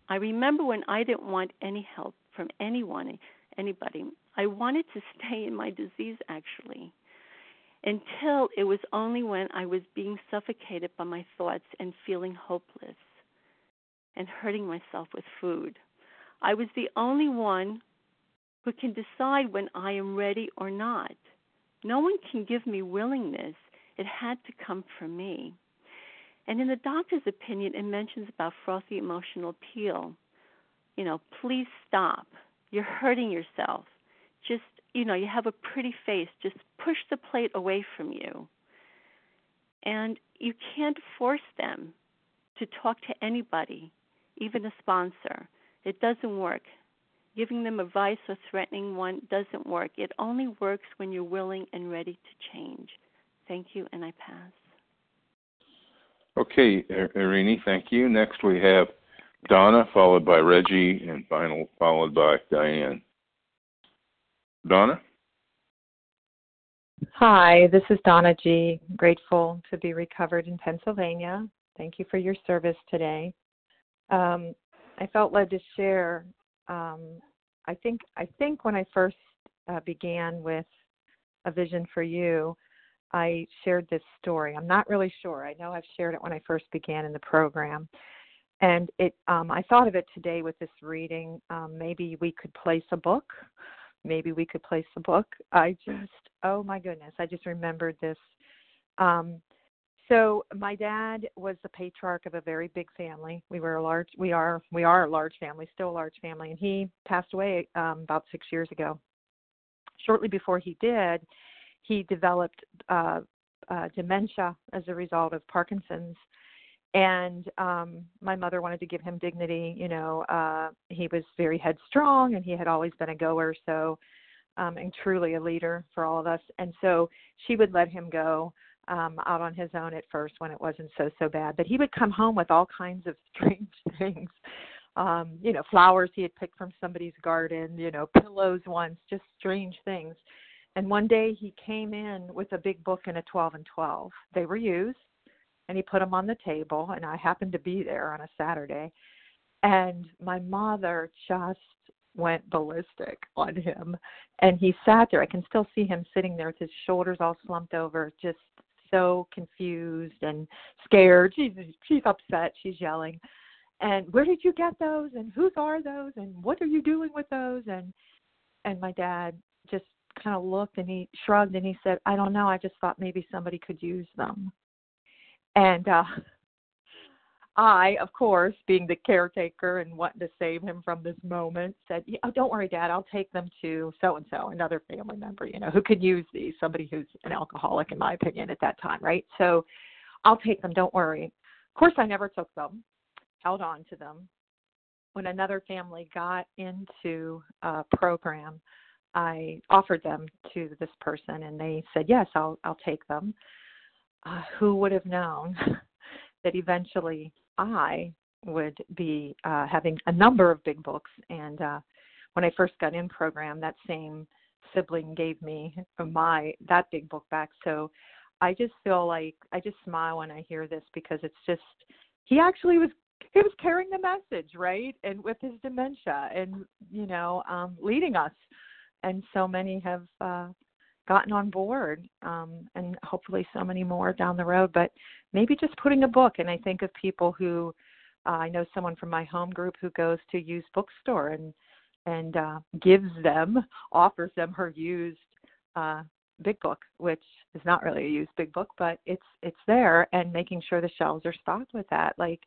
I 0.08 0.16
remember 0.16 0.64
when 0.64 0.82
I 0.88 1.04
didn't 1.04 1.24
want 1.30 1.50
any 1.60 1.86
help 1.94 2.14
from 2.34 2.48
anyone, 2.60 3.18
anybody. 3.58 4.06
I 4.38 4.46
wanted 4.46 4.86
to 4.94 5.02
stay 5.18 5.44
in 5.44 5.54
my 5.54 5.68
disease 5.68 6.16
actually 6.30 6.90
until 7.84 8.48
it 8.56 8.64
was 8.64 8.78
only 8.94 9.22
when 9.22 9.48
I 9.52 9.66
was 9.66 9.82
being 9.94 10.18
suffocated 10.30 10.92
by 10.96 11.04
my 11.04 11.26
thoughts 11.36 11.66
and 11.78 11.92
feeling 12.06 12.34
hopeless 12.34 12.96
and 14.16 14.26
hurting 14.28 14.66
myself 14.66 15.08
with 15.14 15.24
food. 15.42 15.78
I 16.40 16.54
was 16.54 16.68
the 16.74 16.88
only 16.96 17.28
one 17.28 17.82
who 18.64 18.72
can 18.72 18.94
decide 18.94 19.52
when 19.52 19.68
I 19.74 19.92
am 19.92 20.16
ready 20.16 20.48
or 20.56 20.70
not. 20.70 21.12
No 21.84 22.00
one 22.00 22.16
can 22.30 22.44
give 22.44 22.66
me 22.66 22.82
willingness. 22.82 23.54
It 23.98 24.06
had 24.06 24.38
to 24.46 24.64
come 24.64 24.84
from 24.98 25.16
me. 25.16 25.54
And 26.46 26.60
in 26.60 26.68
the 26.68 26.76
doctor's 26.76 27.22
opinion, 27.26 27.74
it 27.74 27.82
mentions 27.82 28.28
about 28.28 28.52
frothy 28.64 28.98
emotional 28.98 29.50
appeal. 29.50 30.12
You 30.96 31.04
know, 31.04 31.20
please 31.40 31.66
stop. 31.88 32.26
You're 32.70 32.82
hurting 32.82 33.30
yourself. 33.30 33.84
Just, 34.46 34.62
you 34.92 35.04
know, 35.04 35.14
you 35.14 35.26
have 35.32 35.46
a 35.46 35.52
pretty 35.52 35.94
face. 36.04 36.28
Just 36.42 36.56
push 36.84 36.96
the 37.10 37.16
plate 37.16 37.52
away 37.54 37.84
from 37.96 38.12
you. 38.12 38.48
And 39.84 40.18
you 40.38 40.54
can't 40.74 40.98
force 41.18 41.40
them 41.58 41.92
to 42.58 42.66
talk 42.82 43.00
to 43.02 43.24
anybody, 43.24 43.92
even 44.38 44.66
a 44.66 44.72
sponsor. 44.80 45.48
It 45.84 46.00
doesn't 46.00 46.38
work. 46.38 46.62
Giving 47.36 47.64
them 47.64 47.80
advice 47.80 48.18
or 48.28 48.36
threatening 48.50 48.94
one 48.94 49.22
doesn't 49.30 49.66
work. 49.66 49.90
It 49.96 50.12
only 50.18 50.48
works 50.60 50.86
when 50.98 51.10
you're 51.10 51.24
willing 51.24 51.66
and 51.72 51.90
ready 51.90 52.12
to 52.12 52.52
change. 52.52 52.88
Thank 53.48 53.68
you, 53.72 53.86
and 53.92 54.04
I 54.04 54.12
pass. 54.18 54.52
Okay, 56.36 56.82
Irini, 57.16 57.58
thank 57.64 57.86
you. 57.90 58.08
Next 58.08 58.42
we 58.42 58.60
have 58.60 58.88
Donna, 59.48 59.86
followed 59.92 60.24
by 60.24 60.38
Reggie, 60.38 61.06
and 61.08 61.26
final 61.26 61.68
followed 61.78 62.14
by 62.14 62.36
Diane. 62.50 63.02
Donna? 64.66 65.00
Hi, 67.14 67.68
this 67.72 67.82
is 67.90 67.98
Donna 68.04 68.34
G. 68.42 68.80
Grateful 68.96 69.60
to 69.70 69.76
be 69.78 69.92
recovered 69.92 70.46
in 70.46 70.56
Pennsylvania. 70.58 71.46
Thank 71.76 71.98
you 71.98 72.04
for 72.10 72.16
your 72.16 72.36
service 72.46 72.76
today. 72.90 73.34
Um, 74.10 74.54
I 74.98 75.06
felt 75.12 75.32
led 75.32 75.50
to 75.50 75.58
share. 75.76 76.24
Um, 76.68 77.00
I 77.66 77.74
think 77.74 78.00
I 78.16 78.26
think 78.38 78.64
when 78.64 78.74
I 78.74 78.84
first 78.92 79.16
uh, 79.68 79.80
began 79.84 80.42
with 80.42 80.66
a 81.44 81.50
vision 81.50 81.86
for 81.92 82.02
you, 82.02 82.56
I 83.12 83.46
shared 83.64 83.86
this 83.90 84.02
story. 84.20 84.56
I'm 84.56 84.66
not 84.66 84.88
really 84.88 85.12
sure. 85.22 85.46
I 85.46 85.54
know 85.58 85.72
I've 85.72 85.82
shared 85.96 86.14
it 86.14 86.22
when 86.22 86.32
I 86.32 86.40
first 86.46 86.64
began 86.72 87.04
in 87.04 87.12
the 87.12 87.20
program. 87.20 87.88
And 88.60 88.88
it 88.98 89.14
um, 89.28 89.50
I 89.50 89.62
thought 89.62 89.88
of 89.88 89.96
it 89.96 90.06
today 90.14 90.42
with 90.42 90.58
this 90.58 90.70
reading. 90.82 91.40
Um, 91.50 91.76
maybe 91.76 92.16
we 92.20 92.32
could 92.32 92.54
place 92.54 92.84
a 92.92 92.96
book. 92.96 93.24
Maybe 94.04 94.32
we 94.32 94.46
could 94.46 94.62
place 94.62 94.86
a 94.96 95.00
book. 95.00 95.26
I 95.52 95.76
just 95.84 96.10
oh 96.44 96.62
my 96.62 96.78
goodness, 96.78 97.12
I 97.18 97.26
just 97.26 97.46
remembered 97.46 97.96
this. 98.00 98.18
Um, 98.98 99.40
so 100.12 100.44
my 100.54 100.74
dad 100.74 101.26
was 101.36 101.56
the 101.62 101.70
patriarch 101.70 102.26
of 102.26 102.34
a 102.34 102.42
very 102.42 102.68
big 102.74 102.88
family. 102.98 103.42
We 103.48 103.60
were 103.60 103.76
a 103.76 103.82
large 103.82 104.08
we 104.18 104.30
are 104.30 104.60
we 104.70 104.84
are 104.84 105.06
a 105.06 105.10
large 105.10 105.32
family, 105.40 105.66
still 105.72 105.88
a 105.88 105.90
large 105.90 106.16
family, 106.20 106.50
and 106.50 106.58
he 106.58 106.88
passed 107.08 107.32
away 107.32 107.66
um, 107.74 108.00
about 108.02 108.24
six 108.30 108.46
years 108.52 108.68
ago. 108.70 108.98
Shortly 110.04 110.28
before 110.28 110.58
he 110.58 110.76
did, 110.82 111.22
he 111.80 112.02
developed 112.02 112.62
uh, 112.90 113.20
uh, 113.70 113.88
dementia 113.96 114.54
as 114.74 114.82
a 114.86 114.94
result 114.94 115.32
of 115.32 115.46
Parkinson's. 115.48 116.16
And 116.92 117.48
um, 117.56 118.02
my 118.20 118.36
mother 118.36 118.60
wanted 118.60 118.80
to 118.80 118.86
give 118.86 119.00
him 119.00 119.16
dignity. 119.16 119.74
You 119.78 119.88
know, 119.88 120.26
uh, 120.28 120.70
he 120.90 121.08
was 121.10 121.22
very 121.38 121.56
headstrong 121.56 122.34
and 122.34 122.44
he 122.44 122.52
had 122.52 122.68
always 122.68 122.92
been 122.98 123.08
a 123.08 123.14
goer, 123.14 123.54
so, 123.64 123.98
um, 124.58 124.76
and 124.76 124.92
truly 125.02 125.34
a 125.34 125.40
leader 125.40 125.84
for 125.94 126.04
all 126.04 126.20
of 126.20 126.26
us. 126.26 126.40
And 126.58 126.74
so 126.82 127.08
she 127.46 127.56
would 127.56 127.72
let 127.72 127.88
him 127.88 128.10
go 128.10 128.52
um, 128.92 129.18
out 129.26 129.40
on 129.40 129.54
his 129.54 129.70
own 129.74 129.94
at 129.94 130.04
first 130.10 130.34
when 130.38 130.50
it 130.50 130.60
wasn't 130.60 130.90
so, 130.96 131.10
so 131.18 131.28
bad. 131.28 131.56
But 131.56 131.66
he 131.66 131.76
would 131.76 131.92
come 131.92 132.10
home 132.10 132.34
with 132.34 132.50
all 132.50 132.68
kinds 132.76 133.06
of 133.06 133.16
strange 133.34 133.72
things. 133.98 134.30
Um, 134.94 135.38
you 135.40 135.52
know, 135.52 135.62
flowers 135.70 136.10
he 136.14 136.22
had 136.22 136.34
picked 136.34 136.56
from 136.58 136.70
somebody's 136.80 137.14
garden, 137.22 137.78
you 137.78 137.90
know, 137.90 138.08
pillows 138.20 138.60
once, 138.66 138.96
just 139.08 139.22
strange 139.38 139.74
things 139.84 140.14
and 140.76 140.88
one 140.88 141.06
day 141.06 141.34
he 141.34 141.54
came 141.64 141.92
in 141.92 142.32
with 142.32 142.52
a 142.52 142.58
big 142.58 142.82
book 142.84 143.02
and 143.06 143.18
a 143.18 143.22
12 143.22 143.54
and 143.54 143.66
12. 143.74 144.10
They 144.34 144.46
were 144.46 144.56
used, 144.56 144.98
and 145.68 145.76
he 145.76 145.82
put 145.82 146.00
them 146.00 146.14
on 146.14 146.26
the 146.26 146.36
table, 146.44 146.90
and 146.94 147.04
I 147.04 147.16
happened 147.16 147.52
to 147.52 147.58
be 147.58 147.82
there 147.82 148.12
on 148.12 148.22
a 148.22 148.28
Saturday. 148.38 148.90
And 149.62 150.06
my 150.20 150.38
mother 150.40 151.10
just 151.28 151.58
went 152.16 152.48
ballistic 152.50 153.18
on 153.36 153.54
him. 153.54 153.96
And 154.40 154.58
he 154.58 154.74
sat 154.84 155.08
there. 155.10 155.22
I 155.22 155.26
can 155.26 155.44
still 155.46 155.66
see 155.74 155.84
him 155.84 156.04
sitting 156.14 156.36
there 156.36 156.48
with 156.48 156.58
his 156.58 156.70
shoulders 156.86 157.18
all 157.20 157.36
slumped 157.46 157.74
over, 157.74 158.12
just 158.20 158.38
so 158.92 159.26
confused 159.32 160.22
and 160.22 160.46
scared. 160.84 161.32
She's 161.34 161.52
she's 161.86 162.02
upset. 162.04 162.52
She's 162.62 162.80
yelling. 162.80 163.18
And 163.80 164.10
where 164.12 164.24
did 164.24 164.44
you 164.44 164.52
get 164.52 164.78
those? 164.78 165.10
And 165.14 165.32
whose 165.34 165.52
are 165.56 165.82
those? 165.82 166.12
And 166.16 166.32
what 166.42 166.62
are 166.62 166.66
you 166.66 166.82
doing 166.82 167.10
with 167.14 167.28
those? 167.30 167.64
And 167.66 167.92
and 168.64 168.80
my 168.80 168.92
dad 168.92 169.34
just 169.70 169.84
kind 170.22 170.36
of 170.36 170.44
looked 170.44 170.78
and 170.78 170.88
he 170.88 171.08
shrugged 171.24 171.54
and 171.56 171.66
he 171.66 171.76
said, 171.82 171.98
I 172.06 172.16
don't 172.16 172.32
know. 172.32 172.48
I 172.48 172.58
just 172.58 172.74
thought 172.80 172.98
maybe 172.98 173.26
somebody 173.32 173.58
could 173.58 173.82
use 173.82 174.06
them. 174.16 174.52
And 175.56 175.88
uh, 175.88 176.04
I, 177.56 177.96
of 178.00 178.10
course, 178.14 178.54
being 178.66 178.86
the 178.86 178.96
caretaker 178.96 179.80
and 179.80 179.96
wanting 179.96 180.20
to 180.20 180.30
save 180.38 180.62
him 180.62 180.80
from 180.82 181.02
this 181.02 181.16
moment, 181.22 181.76
said, 181.86 182.02
oh, 182.24 182.30
Don't 182.30 182.50
worry, 182.50 182.68
Dad. 182.68 182.90
I'll 182.90 183.06
take 183.12 183.30
them 183.32 183.50
to 183.60 183.92
so 184.00 184.16
and 184.16 184.24
so, 184.30 184.48
another 184.48 184.82
family 184.88 185.16
member, 185.16 185.46
you 185.46 185.60
know, 185.60 185.70
who 185.70 185.82
could 185.82 186.02
use 186.02 186.24
these, 186.32 186.54
somebody 186.58 186.88
who's 186.90 187.06
an 187.24 187.32
alcoholic, 187.32 187.92
in 187.92 187.98
my 187.98 188.14
opinion, 188.14 188.48
at 188.48 188.60
that 188.62 188.80
time, 188.80 189.00
right? 189.02 189.26
So 189.36 189.66
I'll 190.24 190.38
take 190.38 190.62
them. 190.62 190.72
Don't 190.72 190.94
worry. 190.94 191.24
Of 191.24 191.78
course, 191.78 191.92
I 191.98 192.06
never 192.06 192.28
took 192.28 192.52
them, 192.54 192.82
held 193.38 193.60
on 193.60 193.84
to 193.90 193.96
them. 193.96 194.28
When 195.12 195.26
another 195.26 195.62
family 195.68 196.08
got 196.14 196.46
into 196.56 197.42
a 197.60 197.84
program, 197.96 198.62
I 199.14 199.60
offered 199.68 200.02
them 200.02 200.26
to 200.54 200.70
this 200.80 200.88
person, 201.02 201.42
and 201.42 201.60
they 201.60 201.84
said, 201.92 202.06
"Yes, 202.08 202.26
I'll 202.34 202.58
I'll 202.64 202.78
take 202.82 203.06
them." 203.08 203.34
Uh, 204.24 204.40
who 204.58 204.76
would 204.76 204.92
have 204.92 205.04
known 205.04 205.56
that 206.44 206.54
eventually 206.54 207.32
I 207.58 208.12
would 208.44 208.76
be 208.96 209.36
uh, 209.44 209.66
having 209.66 209.98
a 210.06 210.12
number 210.12 210.50
of 210.50 210.62
big 210.64 210.82
books? 210.82 211.10
And 211.30 211.60
uh, 211.60 211.80
when 212.34 212.44
I 212.44 212.52
first 212.56 212.74
got 212.80 212.94
in 212.94 213.08
program, 213.08 213.60
that 213.60 213.74
same 213.86 214.26
sibling 214.74 215.14
gave 215.14 215.40
me 215.42 215.74
my 215.98 216.54
that 216.68 216.90
big 216.90 217.08
book 217.08 217.24
back. 217.30 217.50
So 217.64 217.90
I 218.40 218.54
just 218.54 218.72
feel 218.82 219.06
like 219.06 219.36
I 219.52 219.60
just 219.60 219.76
smile 219.84 220.18
when 220.18 220.30
I 220.30 220.44
hear 220.48 220.66
this 220.66 220.82
because 220.94 221.20
it's 221.22 221.34
just 221.46 221.60
he 222.24 222.38
actually 222.38 222.78
was 222.78 222.90
he 223.32 223.40
was 223.40 223.52
carrying 223.60 223.88
the 223.90 223.98
message 223.98 224.50
right 224.56 224.96
and 225.04 225.22
with 225.22 225.36
his 225.40 225.52
dementia 225.62 226.28
and 226.34 226.64
you 226.90 227.06
know 227.06 227.42
um 227.48 227.76
leading 227.80 228.16
us 228.16 228.32
and 229.04 229.22
so 229.32 229.46
many 229.46 229.80
have 229.80 230.02
uh, 230.20 230.48
gotten 231.08 231.32
on 231.32 231.50
board, 231.50 232.08
um, 232.22 232.68
and 232.74 232.96
hopefully 233.02 233.46
so 233.52 233.64
many 233.64 233.84
more 233.84 234.12
down 234.12 234.36
the 234.36 234.44
road. 234.44 234.72
But 234.72 234.92
maybe 235.32 235.56
just 235.56 235.76
putting 235.76 236.04
a 236.04 236.08
book, 236.08 236.34
and 236.38 236.48
I 236.48 236.58
think 236.58 236.82
of 236.82 236.90
people 236.94 237.32
who 237.32 237.74
uh, 238.26 238.30
I 238.30 238.48
know 238.48 238.64
someone 238.72 238.96
from 238.96 239.10
my 239.10 239.24
home 239.24 239.50
group 239.50 239.74
who 239.80 239.90
goes 239.90 240.18
to 240.30 240.40
used 240.40 240.68
bookstore 240.74 241.28
and 241.28 241.52
and 242.04 242.36
uh, 242.36 242.58
gives 242.80 243.10
them, 243.22 243.64
offers 243.92 244.30
them 244.36 244.52
her 244.52 244.70
used 244.70 245.18
uh, 245.76 246.02
big 246.42 246.58
book, 246.60 246.80
which 246.98 247.22
is 247.54 247.62
not 247.64 247.82
really 247.82 248.04
a 248.04 248.08
used 248.08 248.30
big 248.36 248.52
book, 248.52 248.68
but 248.78 248.98
it's 249.06 249.22
it's 249.42 249.56
there, 249.66 250.08
and 250.12 250.32
making 250.32 250.62
sure 250.68 250.80
the 250.80 250.90
shelves 250.98 251.26
are 251.26 251.34
stocked 251.42 251.74
with 251.74 251.86
that. 251.90 252.14
Like, 252.18 252.40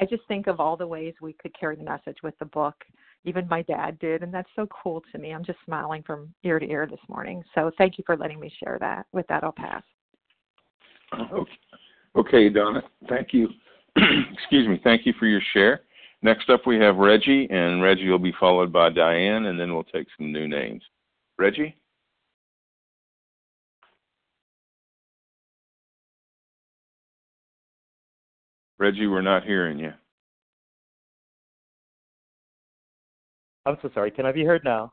I 0.00 0.04
just 0.04 0.22
think 0.28 0.46
of 0.46 0.60
all 0.60 0.76
the 0.76 0.86
ways 0.86 1.14
we 1.20 1.32
could 1.34 1.58
carry 1.58 1.76
the 1.76 1.84
message 1.84 2.18
with 2.22 2.38
the 2.38 2.46
book 2.46 2.76
even 3.24 3.48
my 3.48 3.62
dad 3.62 3.98
did, 3.98 4.22
and 4.22 4.32
that's 4.32 4.48
so 4.54 4.66
cool 4.66 5.02
to 5.12 5.18
me. 5.18 5.32
I'm 5.32 5.44
just 5.44 5.58
smiling 5.64 6.02
from 6.02 6.32
ear 6.44 6.58
to 6.58 6.70
ear 6.70 6.86
this 6.86 7.00
morning. 7.08 7.42
So 7.54 7.70
thank 7.78 7.98
you 7.98 8.04
for 8.06 8.16
letting 8.16 8.38
me 8.38 8.52
share 8.62 8.78
that. 8.80 9.06
With 9.12 9.26
that, 9.28 9.42
I'll 9.44 9.52
pass. 9.52 9.82
Okay, 11.32 11.52
okay 12.16 12.48
Donna. 12.48 12.82
Thank 13.08 13.32
you. 13.32 13.48
Excuse 13.96 14.68
me. 14.68 14.80
Thank 14.82 15.06
you 15.06 15.14
for 15.18 15.26
your 15.26 15.42
share. 15.52 15.82
Next 16.22 16.48
up, 16.48 16.66
we 16.66 16.76
have 16.78 16.96
Reggie, 16.96 17.46
and 17.50 17.82
Reggie 17.82 18.08
will 18.08 18.18
be 18.18 18.32
followed 18.40 18.72
by 18.72 18.88
Diane, 18.88 19.46
and 19.46 19.60
then 19.60 19.74
we'll 19.74 19.84
take 19.84 20.06
some 20.16 20.32
new 20.32 20.48
names. 20.48 20.82
Reggie? 21.38 21.76
Reggie, 28.78 29.06
we're 29.06 29.20
not 29.20 29.44
hearing 29.44 29.78
you. 29.78 29.92
I'm 33.66 33.76
so 33.82 33.90
sorry. 33.94 34.10
Can 34.10 34.26
I 34.26 34.32
be 34.32 34.44
heard 34.44 34.62
now? 34.64 34.92